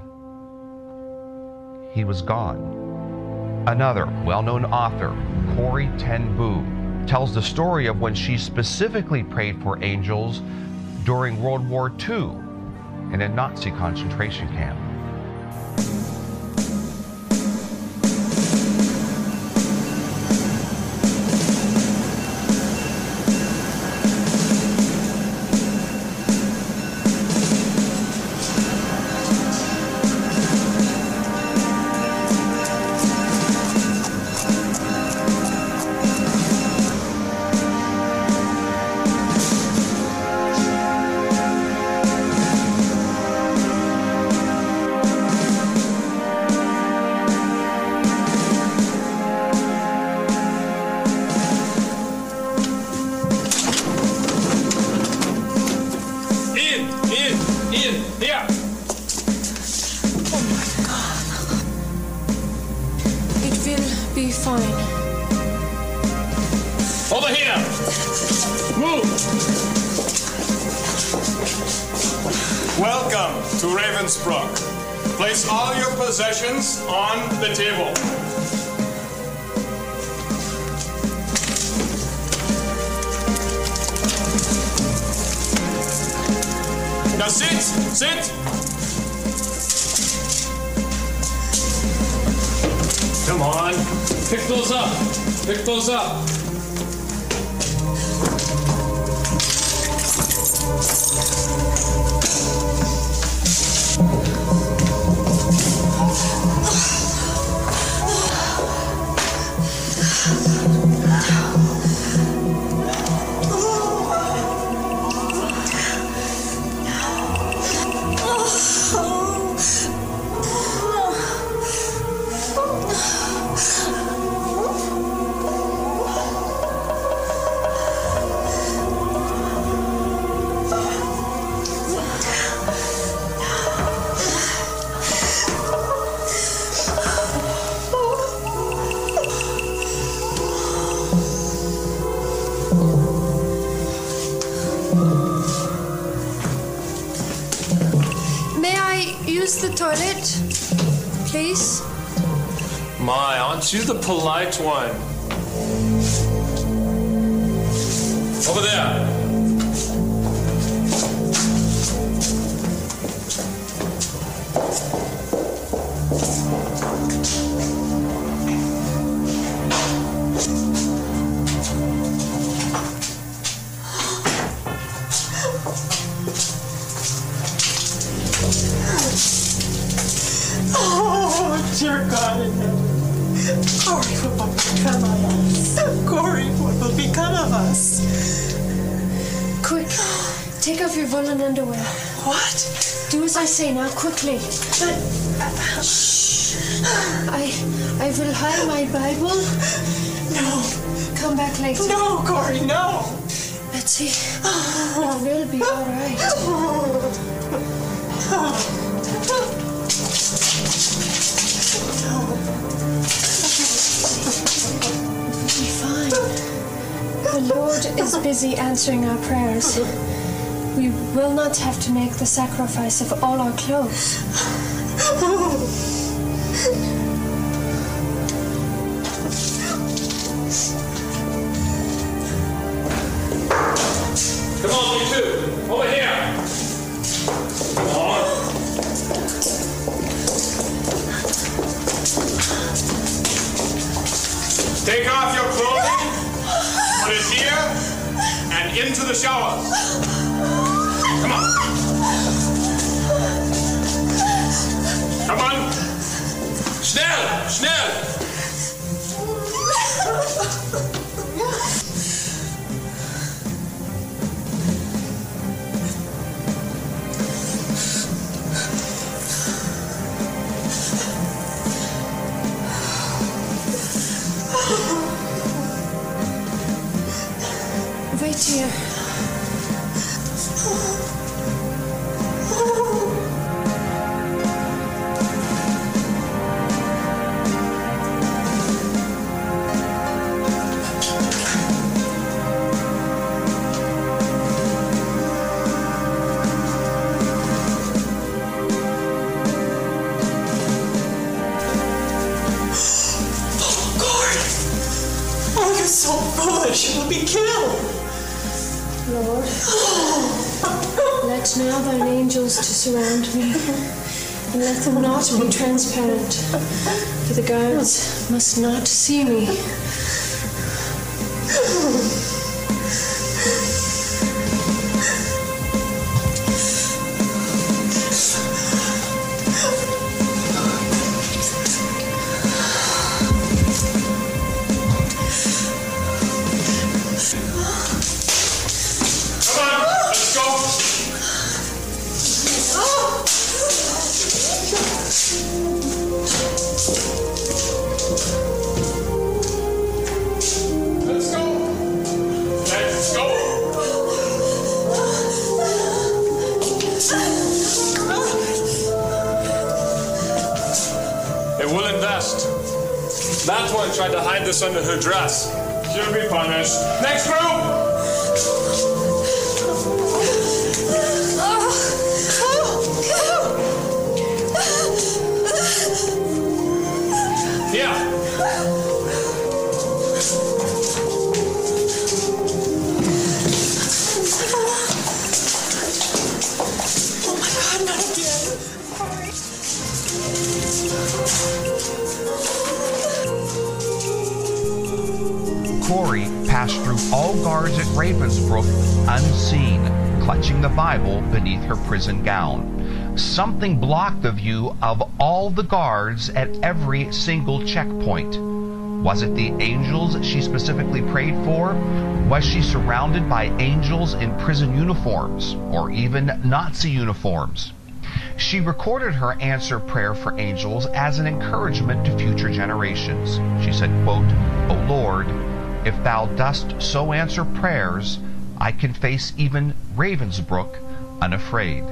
he 1.92 2.04
was 2.04 2.22
gone. 2.22 3.64
Another 3.66 4.06
well 4.24 4.44
known 4.44 4.64
author, 4.66 5.10
Corrie 5.56 5.90
Ten 5.98 6.38
Boom, 6.38 7.04
tells 7.08 7.34
the 7.34 7.42
story 7.42 7.88
of 7.88 8.00
when 8.00 8.14
she 8.14 8.38
specifically 8.38 9.24
prayed 9.24 9.60
for 9.64 9.84
angels 9.84 10.44
during 11.04 11.42
World 11.42 11.68
War 11.68 11.92
II 12.08 12.30
in 13.12 13.22
a 13.22 13.28
Nazi 13.28 13.72
concentration 13.72 14.48
camp. 14.50 14.85
Now 87.26 87.32
sit, 87.32 87.60
sit. 87.60 88.32
Come 93.28 93.42
on. 93.42 93.74
Pick 94.30 94.48
those 94.48 94.72
up. 94.72 94.92
Pick 95.48 95.66
those 95.66 95.90
up. 95.90 96.30
Become 184.86 185.04
of 185.04 185.26
us? 185.26 185.82
Corrie, 186.08 186.46
what 186.62 186.76
will 186.80 186.96
become 186.96 187.34
of 187.34 187.52
us? 187.52 188.06
Quick, 189.66 189.90
take 190.62 190.80
off 190.86 190.96
your 190.96 191.08
woolen 191.08 191.42
underwear. 191.42 191.84
What? 192.22 193.08
Do 193.10 193.24
as 193.24 193.36
I 193.36 193.46
say 193.46 193.74
now, 193.74 193.90
quickly. 193.90 194.38
But. 194.38 194.94
Shh. 195.84 196.86
I, 197.30 197.52
I 198.00 198.14
will 198.16 198.32
hide 198.32 198.68
my 198.68 198.86
Bible. 198.94 199.34
No. 200.38 200.62
Come 201.20 201.36
back 201.36 201.60
later. 201.60 201.88
No, 201.88 202.22
Corrie, 202.24 202.62
no. 202.62 203.10
Betsie, 203.72 204.12
it 204.14 205.22
will 205.24 205.48
be 205.48 205.64
all 205.64 205.84
right. 205.84 206.14
It'll 212.06 212.65
The 217.36 217.54
Lord 217.54 217.86
is 218.00 218.18
busy 218.20 218.56
answering 218.56 219.04
our 219.04 219.18
prayers. 219.28 219.78
We 220.78 220.92
will 221.14 221.34
not 221.34 221.58
have 221.58 221.78
to 221.82 221.92
make 221.92 222.14
the 222.14 222.26
sacrifice 222.26 223.02
of 223.02 223.22
all 223.22 223.42
our 223.42 223.52
clothes. 223.58 224.24
The 249.16 249.22
shower. 249.22 249.62
Come 251.22 251.32
on. 251.32 251.44
Come 255.28 255.40
on. 255.40 255.72
Schnell, 256.84 257.50
schnell. 257.50 258.15
Them 315.32 315.48
be 315.48 315.52
transparent, 315.52 316.34
for 317.28 317.34
the 317.34 317.42
guards 317.48 318.30
must 318.30 318.62
not 318.62 318.88
see 318.88 319.24
me. 319.24 319.46
Unseen, 399.08 399.86
clutching 400.22 400.62
the 400.62 400.70
Bible 400.70 401.22
beneath 401.32 401.64
her 401.64 401.76
prison 401.76 402.24
gown. 402.24 403.18
Something 403.18 403.80
blocked 403.80 404.24
the 404.24 404.32
view 404.32 404.76
of 404.82 405.02
all 405.20 405.50
the 405.50 405.64
guards 405.64 406.30
at 406.32 406.50
every 406.64 407.12
single 407.14 407.66
checkpoint. 407.66 408.38
Was 409.04 409.22
it 409.22 409.36
the 409.36 409.54
angels 409.62 410.26
she 410.26 410.42
specifically 410.42 411.02
prayed 411.04 411.36
for? 411.46 411.76
Was 412.28 412.44
she 412.44 412.62
surrounded 412.62 413.30
by 413.30 413.46
angels 413.60 414.16
in 414.16 414.36
prison 414.40 414.76
uniforms 414.76 415.54
or 415.72 415.92
even 415.92 416.42
Nazi 416.44 416.90
uniforms? 416.90 417.72
She 418.38 418.60
recorded 418.60 419.14
her 419.14 419.34
answer 419.40 419.80
prayer 419.80 420.16
for 420.16 420.38
angels 420.40 420.88
as 420.88 421.20
an 421.20 421.28
encouragement 421.28 422.06
to 422.06 422.18
future 422.18 422.50
generations. 422.50 423.40
She 423.64 423.72
said, 423.72 423.92
quote, 424.04 424.26
O 424.70 424.86
Lord, 424.90 425.28
if 425.86 425.96
thou 426.04 426.26
dost 426.36 426.82
so 426.82 427.14
answer 427.14 427.46
prayers, 427.46 428.18
I 428.58 428.72
can 428.72 428.94
face 428.94 429.34
even 429.38 429.74
Ravensbrück 429.96 430.80
unafraid. 431.22 431.84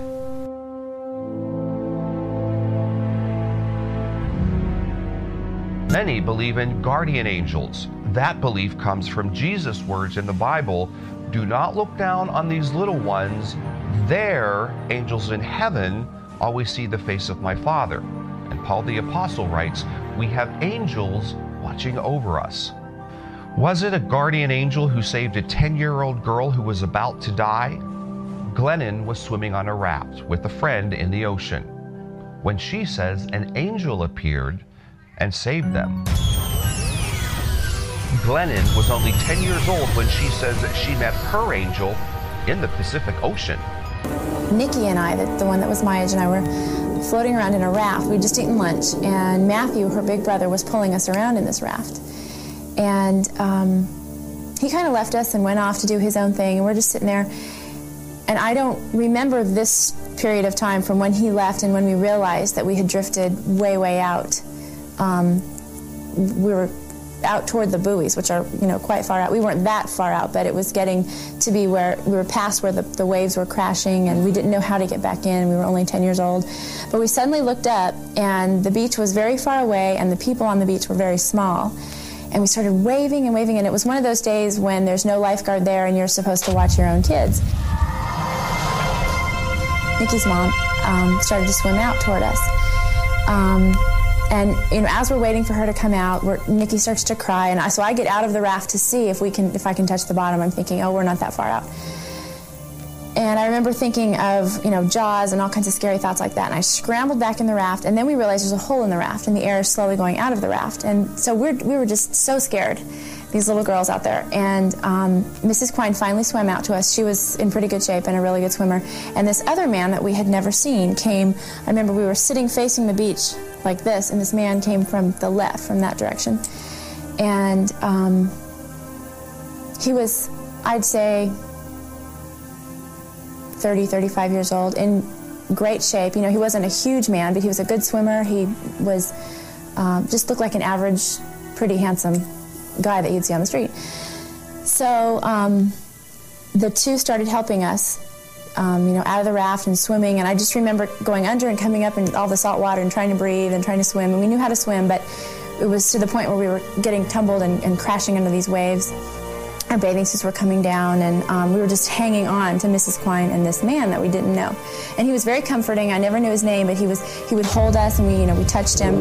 Many 5.91 6.19
believe 6.19 6.57
in 6.57 6.81
guardian 6.81 7.27
angels. 7.27 7.87
That 8.13 8.41
belief 8.41 8.77
comes 8.77 9.07
from 9.07 9.33
Jesus' 9.33 9.81
words 9.83 10.17
in 10.17 10.25
the 10.25 10.33
Bible 10.33 10.89
Do 11.31 11.45
not 11.45 11.75
look 11.75 11.95
down 11.97 12.29
on 12.29 12.47
these 12.47 12.71
little 12.71 12.97
ones. 12.97 13.55
They're 14.07 14.73
angels 14.89 15.31
in 15.31 15.39
heaven 15.39 16.07
always 16.43 16.69
see 16.69 16.87
the 16.87 16.97
face 16.97 17.29
of 17.29 17.41
my 17.41 17.55
Father. 17.55 17.99
And 18.49 18.63
Paul 18.65 18.83
the 18.83 18.97
Apostle 18.97 19.47
writes, 19.47 19.85
We 20.17 20.27
have 20.27 20.61
angels 20.61 21.35
watching 21.61 21.97
over 21.97 22.39
us. 22.39 22.73
Was 23.57 23.83
it 23.83 23.93
a 23.93 23.99
guardian 23.99 24.49
angel 24.49 24.87
who 24.87 25.03
saved 25.03 25.37
a 25.37 25.41
10 25.43 25.77
year 25.77 26.01
old 26.01 26.23
girl 26.23 26.49
who 26.49 26.63
was 26.63 26.81
about 26.81 27.21
to 27.21 27.31
die? 27.31 27.77
Glennon 28.55 29.05
was 29.05 29.21
swimming 29.21 29.53
on 29.53 29.67
a 29.67 29.75
raft 29.75 30.23
with 30.23 30.43
a 30.45 30.49
friend 30.49 30.91
in 30.91 31.11
the 31.11 31.25
ocean 31.25 31.63
when 32.41 32.57
she 32.57 32.83
says 32.83 33.27
an 33.31 33.55
angel 33.55 34.03
appeared 34.03 34.65
and 35.19 35.31
saved 35.31 35.71
them. 35.71 36.03
Glennon 38.23 38.75
was 38.75 38.89
only 38.89 39.11
10 39.11 39.43
years 39.43 39.69
old 39.69 39.87
when 39.89 40.07
she 40.09 40.29
says 40.29 40.59
that 40.63 40.75
she 40.75 40.95
met 40.95 41.13
her 41.13 41.53
angel 41.53 41.95
in 42.47 42.59
the 42.59 42.69
Pacific 42.69 43.13
Ocean. 43.21 43.59
Nikki 44.51 44.87
and 44.87 44.97
I, 44.97 45.15
the, 45.15 45.25
the 45.37 45.45
one 45.45 45.59
that 45.59 45.69
was 45.69 45.83
my 45.83 46.03
age, 46.03 46.11
and 46.11 46.19
I 46.19 46.27
were 46.27 47.03
floating 47.03 47.35
around 47.35 47.53
in 47.53 47.61
a 47.61 47.69
raft. 47.69 48.07
We'd 48.07 48.21
just 48.21 48.39
eaten 48.39 48.57
lunch, 48.57 48.95
and 49.03 49.47
Matthew, 49.47 49.89
her 49.89 50.01
big 50.01 50.23
brother, 50.23 50.49
was 50.49 50.63
pulling 50.63 50.95
us 50.95 51.07
around 51.07 51.37
in 51.37 51.45
this 51.45 51.61
raft. 51.61 51.99
And 52.77 53.29
um, 53.39 54.55
he 54.59 54.69
kind 54.69 54.87
of 54.87 54.93
left 54.93 55.15
us 55.15 55.33
and 55.33 55.43
went 55.43 55.59
off 55.59 55.79
to 55.79 55.87
do 55.87 55.99
his 55.99 56.17
own 56.17 56.33
thing, 56.33 56.57
and 56.57 56.65
we're 56.65 56.73
just 56.73 56.89
sitting 56.89 57.07
there. 57.07 57.29
And 58.27 58.39
I 58.39 58.53
don't 58.53 58.93
remember 58.93 59.43
this 59.43 59.93
period 60.17 60.45
of 60.45 60.55
time 60.55 60.81
from 60.81 60.99
when 60.99 61.13
he 61.13 61.31
left 61.31 61.63
and 61.63 61.73
when 61.73 61.85
we 61.85 61.95
realized 61.95 62.55
that 62.55 62.65
we 62.65 62.75
had 62.75 62.87
drifted 62.87 63.33
way, 63.59 63.77
way 63.77 63.99
out. 63.99 64.41
Um, 64.99 65.41
we 66.15 66.53
were 66.53 66.69
out 67.23 67.47
toward 67.47 67.71
the 67.71 67.77
buoys, 67.77 68.15
which 68.15 68.31
are 68.31 68.45
you 68.61 68.67
know 68.67 68.79
quite 68.79 69.05
far 69.05 69.19
out. 69.19 69.31
We 69.31 69.39
weren't 69.39 69.63
that 69.63 69.89
far 69.89 70.11
out, 70.11 70.33
but 70.33 70.45
it 70.45 70.53
was 70.53 70.71
getting 70.71 71.07
to 71.39 71.51
be 71.51 71.67
where 71.67 71.97
we 72.05 72.13
were 72.13 72.23
past 72.23 72.63
where 72.63 72.71
the, 72.71 72.81
the 72.81 73.05
waves 73.05 73.37
were 73.37 73.45
crashing, 73.45 74.09
and 74.09 74.23
we 74.23 74.31
didn't 74.31 74.51
know 74.51 74.59
how 74.59 74.77
to 74.77 74.87
get 74.87 75.01
back 75.01 75.25
in. 75.25 75.49
We 75.49 75.55
were 75.55 75.63
only 75.63 75.85
10 75.85 76.03
years 76.03 76.19
old, 76.19 76.45
but 76.91 76.99
we 76.99 77.07
suddenly 77.07 77.41
looked 77.41 77.67
up, 77.67 77.95
and 78.15 78.63
the 78.63 78.71
beach 78.71 78.97
was 78.97 79.13
very 79.13 79.37
far 79.37 79.61
away, 79.61 79.97
and 79.97 80.11
the 80.11 80.17
people 80.17 80.45
on 80.45 80.59
the 80.59 80.65
beach 80.65 80.89
were 80.89 80.95
very 80.95 81.17
small. 81.17 81.75
And 82.33 82.41
we 82.41 82.47
started 82.47 82.73
waving 82.73 83.25
and 83.25 83.33
waving, 83.33 83.59
and 83.59 83.67
it 83.67 83.71
was 83.71 83.85
one 83.85 83.95
of 83.95 84.03
those 84.03 84.19
days 84.19 84.59
when 84.59 84.85
there's 84.85 85.05
no 85.05 85.19
lifeguard 85.19 85.65
there, 85.65 85.85
and 85.85 85.95
you're 85.95 86.07
supposed 86.07 86.45
to 86.45 86.51
watch 86.51 86.79
your 86.79 86.87
own 86.87 87.03
kids. 87.03 87.41
Nikki's 89.99 90.25
mom 90.25 90.51
um, 90.83 91.21
started 91.21 91.45
to 91.45 91.53
swim 91.53 91.75
out 91.75 92.01
toward 92.01 92.23
us. 92.23 92.39
Um, 93.27 93.77
and 94.31 94.55
you 94.71 94.81
know, 94.81 94.87
as 94.89 95.11
we're 95.11 95.19
waiting 95.19 95.43
for 95.43 95.53
her 95.53 95.67
to 95.67 95.73
come 95.73 95.93
out, 95.93 96.47
Nikki 96.49 96.79
starts 96.79 97.03
to 97.05 97.15
cry, 97.15 97.49
and 97.49 97.59
I, 97.59 97.67
so 97.67 97.83
I 97.83 97.93
get 97.93 98.07
out 98.07 98.23
of 98.23 98.33
the 98.33 98.41
raft 98.41 98.71
to 98.71 98.79
see 98.79 99.09
if 99.09 99.21
we 99.21 99.29
can, 99.29 99.53
if 99.53 99.67
I 99.67 99.73
can 99.73 99.85
touch 99.85 100.05
the 100.05 100.15
bottom. 100.15 100.41
I'm 100.41 100.49
thinking, 100.49 100.81
oh, 100.81 100.91
we're 100.91 101.03
not 101.03 101.19
that 101.19 101.35
far 101.35 101.47
out. 101.47 101.63
And 103.23 103.39
I 103.39 103.45
remember 103.45 103.71
thinking 103.71 104.17
of, 104.17 104.65
you 104.65 104.69
know, 104.69 104.85
Jaws 104.85 105.31
and 105.31 105.41
all 105.41 105.49
kinds 105.49 105.65
of 105.65 105.71
scary 105.71 105.97
thoughts 105.97 106.19
like 106.19 106.35
that. 106.35 106.47
And 106.47 106.53
I 106.53 106.59
scrambled 106.59 107.21
back 107.21 107.39
in 107.39 107.47
the 107.47 107.53
raft, 107.53 107.85
and 107.85 107.97
then 107.97 108.05
we 108.05 108.15
realized 108.15 108.43
there's 108.43 108.51
a 108.51 108.57
hole 108.57 108.83
in 108.83 108.89
the 108.89 108.97
raft, 108.97 109.27
and 109.27 109.37
the 109.37 109.41
air 109.45 109.61
is 109.61 109.69
slowly 109.69 109.95
going 109.95 110.17
out 110.17 110.33
of 110.33 110.41
the 110.41 110.49
raft. 110.49 110.83
And 110.83 111.17
so 111.17 111.33
we're, 111.33 111.53
we 111.53 111.77
were 111.77 111.85
just 111.85 112.13
so 112.13 112.37
scared, 112.37 112.81
these 113.31 113.47
little 113.47 113.63
girls 113.63 113.89
out 113.89 114.03
there. 114.03 114.27
And 114.33 114.75
um, 114.83 115.23
Mrs. 115.35 115.73
Quine 115.73 115.93
finally 115.93 116.25
swam 116.25 116.49
out 116.49 116.65
to 116.65 116.75
us. 116.75 116.93
She 116.93 117.05
was 117.05 117.37
in 117.37 117.49
pretty 117.49 117.69
good 117.69 117.81
shape 117.81 118.07
and 118.07 118.17
a 118.17 118.19
really 118.19 118.41
good 118.41 118.51
swimmer. 118.51 118.81
And 119.15 119.25
this 119.25 119.41
other 119.47 119.69
man 119.69 119.91
that 119.91 120.03
we 120.03 120.11
had 120.11 120.27
never 120.27 120.51
seen 120.51 120.93
came. 120.93 121.33
I 121.61 121.67
remember 121.67 121.93
we 121.93 122.03
were 122.03 122.15
sitting 122.15 122.49
facing 122.49 122.87
the 122.87 122.93
beach 122.93 123.35
like 123.63 123.85
this, 123.85 124.09
and 124.09 124.19
this 124.19 124.33
man 124.33 124.59
came 124.59 124.83
from 124.83 125.11
the 125.21 125.29
left, 125.29 125.61
from 125.61 125.79
that 125.79 125.97
direction. 125.97 126.39
And 127.19 127.71
um, 127.81 128.29
he 129.79 129.93
was, 129.93 130.29
I'd 130.65 130.83
say, 130.83 131.31
30, 133.63 133.87
35 133.87 134.31
years 134.31 134.51
old, 134.51 134.77
in 134.77 135.01
great 135.55 135.81
shape. 135.81 136.15
You 136.15 136.21
know, 136.21 136.29
he 136.29 136.37
wasn't 136.37 136.65
a 136.65 136.67
huge 136.67 137.09
man, 137.09 137.33
but 137.33 137.41
he 137.41 137.47
was 137.47 137.59
a 137.59 137.65
good 137.65 137.83
swimmer. 137.83 138.23
He 138.23 138.45
was 138.79 139.13
um, 139.77 140.07
just 140.07 140.29
looked 140.29 140.41
like 140.41 140.53
an 140.53 140.61
average, 140.61 141.01
pretty 141.55 141.77
handsome 141.77 142.15
guy 142.81 143.01
that 143.01 143.11
you'd 143.11 143.25
see 143.25 143.33
on 143.33 143.39
the 143.39 143.45
street. 143.45 143.71
So 144.65 145.19
um, 145.23 145.71
the 146.53 146.69
two 146.69 146.97
started 146.97 147.27
helping 147.27 147.63
us 147.63 147.99
um, 148.55 148.87
you 148.87 148.93
know, 148.93 149.03
out 149.05 149.19
of 149.19 149.25
the 149.25 149.33
raft 149.33 149.67
and 149.67 149.77
swimming. 149.77 150.19
And 150.19 150.27
I 150.27 150.35
just 150.35 150.55
remember 150.55 150.87
going 151.03 151.25
under 151.25 151.47
and 151.47 151.57
coming 151.57 151.83
up 151.83 151.97
in 151.97 152.13
all 152.15 152.27
the 152.27 152.37
salt 152.37 152.59
water 152.59 152.81
and 152.81 152.91
trying 152.91 153.09
to 153.09 153.15
breathe 153.15 153.53
and 153.53 153.63
trying 153.63 153.79
to 153.79 153.83
swim. 153.83 154.11
And 154.11 154.19
we 154.19 154.27
knew 154.27 154.37
how 154.37 154.47
to 154.47 154.55
swim, 154.55 154.87
but 154.87 155.01
it 155.61 155.65
was 155.65 155.91
to 155.91 155.99
the 155.99 156.07
point 156.07 156.29
where 156.29 156.37
we 156.37 156.47
were 156.47 156.61
getting 156.81 157.07
tumbled 157.07 157.41
and, 157.41 157.63
and 157.63 157.79
crashing 157.79 158.17
under 158.17 158.29
these 158.29 158.49
waves. 158.49 158.91
Our 159.73 159.79
bathing 159.79 160.05
suits 160.05 160.23
were 160.23 160.31
coming 160.31 160.61
down, 160.61 161.01
and 161.01 161.23
um, 161.31 161.51
we 161.51 161.59
were 161.59 161.67
just 161.67 161.89
hanging 161.89 162.27
on 162.27 162.59
to 162.59 162.67
Mrs. 162.67 162.99
Quine 162.99 163.31
and 163.31 163.43
this 163.43 163.63
man 163.63 163.89
that 163.89 163.99
we 163.99 164.07
didn't 164.07 164.35
know. 164.35 164.55
And 164.99 165.07
he 165.07 165.11
was 165.11 165.25
very 165.25 165.41
comforting. 165.41 165.91
I 165.91 165.97
never 165.97 166.19
knew 166.19 166.29
his 166.29 166.43
name, 166.43 166.67
but 166.67 166.77
he 166.77 166.85
was 166.85 167.01
he 167.27 167.33
would 167.33 167.47
hold 167.47 167.75
us, 167.75 167.97
and 167.97 168.07
we 168.07 168.15
you 168.17 168.27
know 168.27 168.35
we 168.35 168.45
touched 168.45 168.77
him. 168.77 168.99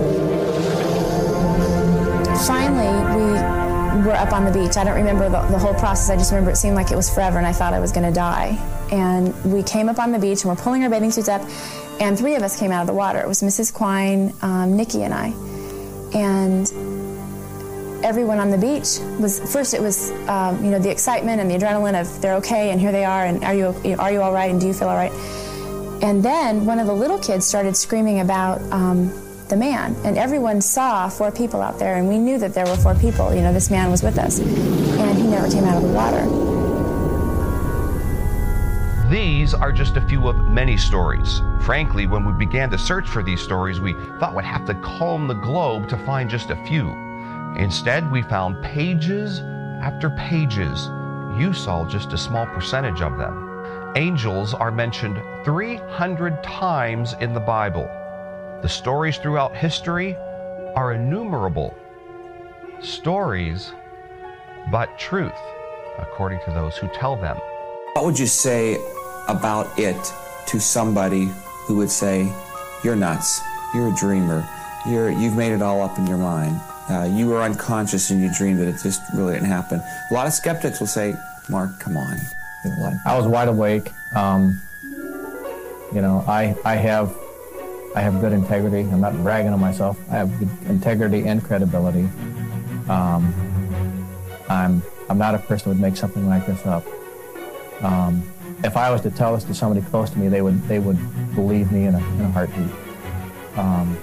Finally, 2.46 3.20
we 3.20 4.06
were 4.06 4.16
up 4.16 4.32
on 4.32 4.46
the 4.46 4.50
beach. 4.50 4.78
I 4.78 4.84
don't 4.84 4.96
remember 4.96 5.28
the, 5.28 5.42
the 5.48 5.58
whole 5.58 5.74
process. 5.74 6.08
I 6.08 6.16
just 6.16 6.32
remember 6.32 6.50
it 6.50 6.56
seemed 6.56 6.74
like 6.74 6.90
it 6.90 6.96
was 6.96 7.12
forever, 7.12 7.36
and 7.36 7.46
I 7.46 7.52
thought 7.52 7.74
I 7.74 7.78
was 7.78 7.92
going 7.92 8.06
to 8.06 8.14
die 8.14 8.58
and 8.90 9.34
we 9.50 9.62
came 9.62 9.88
up 9.88 9.98
on 9.98 10.12
the 10.12 10.18
beach 10.18 10.44
and 10.44 10.50
we're 10.50 10.62
pulling 10.62 10.84
our 10.84 10.90
bathing 10.90 11.10
suits 11.10 11.28
up, 11.28 11.40
and 12.00 12.18
three 12.18 12.34
of 12.34 12.42
us 12.42 12.58
came 12.58 12.70
out 12.70 12.82
of 12.82 12.86
the 12.86 12.92
water. 12.92 13.20
It 13.20 13.26
was 13.26 13.42
Mrs. 13.42 13.72
Quine, 13.72 14.34
um, 14.42 14.76
Nikki, 14.76 15.02
and 15.02 15.14
I. 15.14 15.28
And 16.14 16.70
everyone 18.04 18.38
on 18.38 18.50
the 18.50 18.58
beach 18.58 18.98
was 19.20 19.40
first. 19.52 19.74
It 19.74 19.80
was 19.80 20.10
um, 20.28 20.64
you 20.64 20.70
know 20.70 20.78
the 20.78 20.90
excitement 20.90 21.40
and 21.40 21.50
the 21.50 21.56
adrenaline 21.56 22.00
of 22.00 22.20
they're 22.20 22.34
okay 22.36 22.70
and 22.70 22.80
here 22.80 22.92
they 22.92 23.04
are 23.04 23.24
and 23.24 23.42
are 23.44 23.54
you 23.54 23.74
are 23.98 24.12
you 24.12 24.22
all 24.22 24.32
right 24.32 24.50
and 24.50 24.60
do 24.60 24.66
you 24.66 24.74
feel 24.74 24.88
all 24.88 24.96
right? 24.96 25.12
And 26.02 26.22
then 26.22 26.66
one 26.66 26.80
of 26.80 26.86
the 26.88 26.94
little 26.94 27.18
kids 27.18 27.46
started 27.46 27.76
screaming 27.76 28.20
about 28.20 28.60
um, 28.72 29.12
the 29.48 29.56
man, 29.56 29.94
and 30.04 30.18
everyone 30.18 30.60
saw 30.60 31.08
four 31.08 31.30
people 31.30 31.62
out 31.62 31.78
there, 31.78 31.94
and 31.96 32.08
we 32.08 32.18
knew 32.18 32.38
that 32.38 32.54
there 32.54 32.66
were 32.66 32.76
four 32.76 32.94
people. 32.96 33.32
You 33.32 33.42
know, 33.42 33.52
this 33.52 33.70
man 33.70 33.90
was 33.90 34.02
with 34.02 34.18
us, 34.18 34.40
and 34.40 35.18
he 35.18 35.26
never 35.28 35.48
came 35.48 35.64
out 35.64 35.76
of 35.76 35.88
the 35.88 35.94
water. 35.94 36.26
These 39.08 39.52
are 39.52 39.70
just 39.70 39.96
a 39.96 40.00
few 40.00 40.26
of 40.26 40.36
many 40.48 40.76
stories. 40.78 41.42
Frankly, 41.60 42.06
when 42.06 42.24
we 42.24 42.32
began 42.32 42.70
to 42.70 42.78
search 42.78 43.06
for 43.06 43.22
these 43.22 43.42
stories, 43.42 43.78
we 43.78 43.92
thought 44.18 44.34
we'd 44.34 44.46
have 44.46 44.64
to 44.64 44.74
comb 44.76 45.28
the 45.28 45.34
globe 45.34 45.86
to 45.90 45.98
find 45.98 46.30
just 46.30 46.48
a 46.50 46.56
few. 46.64 47.11
Instead, 47.56 48.10
we 48.10 48.22
found 48.22 48.62
pages 48.62 49.40
after 49.82 50.10
pages. 50.10 50.88
You 51.38 51.52
saw 51.52 51.86
just 51.88 52.12
a 52.12 52.18
small 52.18 52.46
percentage 52.46 53.02
of 53.02 53.18
them. 53.18 53.92
Angels 53.96 54.54
are 54.54 54.70
mentioned 54.70 55.20
300 55.44 56.42
times 56.42 57.14
in 57.20 57.34
the 57.34 57.40
Bible. 57.40 57.84
The 58.62 58.68
stories 58.68 59.18
throughout 59.18 59.54
history 59.54 60.16
are 60.74 60.92
innumerable. 60.92 61.74
Stories, 62.80 63.72
but 64.70 64.98
truth, 64.98 65.32
according 65.98 66.40
to 66.46 66.52
those 66.52 66.76
who 66.76 66.88
tell 66.88 67.16
them. 67.16 67.36
What 67.92 68.04
would 68.06 68.18
you 68.18 68.26
say 68.26 68.78
about 69.28 69.78
it 69.78 70.12
to 70.46 70.58
somebody 70.58 71.28
who 71.66 71.76
would 71.76 71.90
say, 71.90 72.32
You're 72.82 72.96
nuts, 72.96 73.40
you're 73.74 73.92
a 73.92 73.96
dreamer, 73.96 74.48
you're, 74.88 75.10
you've 75.10 75.36
made 75.36 75.52
it 75.52 75.60
all 75.60 75.82
up 75.82 75.98
in 75.98 76.06
your 76.06 76.18
mind. 76.18 76.60
Uh, 76.92 77.04
you 77.04 77.26
were 77.26 77.40
unconscious 77.40 78.10
and 78.10 78.20
you 78.20 78.30
dreamed 78.36 78.60
that 78.60 78.68
it 78.68 78.76
just 78.82 79.00
really 79.14 79.32
didn't 79.32 79.48
happen. 79.48 79.80
A 80.10 80.14
lot 80.14 80.26
of 80.26 80.34
skeptics 80.34 80.78
will 80.78 80.86
say, 80.86 81.14
Mark, 81.48 81.80
come 81.80 81.96
on. 81.96 82.18
I 83.06 83.16
was 83.16 83.26
wide 83.26 83.48
awake. 83.48 83.90
Um, 84.14 84.60
you 85.94 86.02
know, 86.02 86.22
I, 86.28 86.54
I 86.64 86.74
have 86.76 87.16
I 87.94 88.00
have 88.00 88.20
good 88.20 88.32
integrity. 88.32 88.80
I'm 88.80 89.00
not 89.00 89.14
bragging 89.22 89.52
on 89.52 89.60
myself. 89.60 89.98
I 90.10 90.16
have 90.16 90.38
good 90.38 90.48
integrity 90.68 91.26
and 91.26 91.42
credibility. 91.42 92.08
Um, 92.88 93.34
I'm 94.48 94.82
I'm 95.08 95.18
not 95.18 95.34
a 95.34 95.38
person 95.38 95.64
who 95.64 95.70
would 95.70 95.80
make 95.80 95.96
something 95.96 96.28
like 96.28 96.46
this 96.46 96.64
up. 96.66 96.84
Um, 97.82 98.22
if 98.64 98.76
I 98.76 98.90
was 98.90 99.00
to 99.02 99.10
tell 99.10 99.34
this 99.34 99.44
to 99.44 99.54
somebody 99.54 99.84
close 99.86 100.10
to 100.10 100.18
me, 100.18 100.28
they 100.28 100.42
would 100.42 100.62
they 100.68 100.78
would 100.78 100.98
believe 101.34 101.72
me 101.72 101.86
in 101.86 101.94
a, 101.94 101.98
in 101.98 102.20
a 102.22 102.30
heartbeat. 102.30 102.70
Um, 103.56 103.98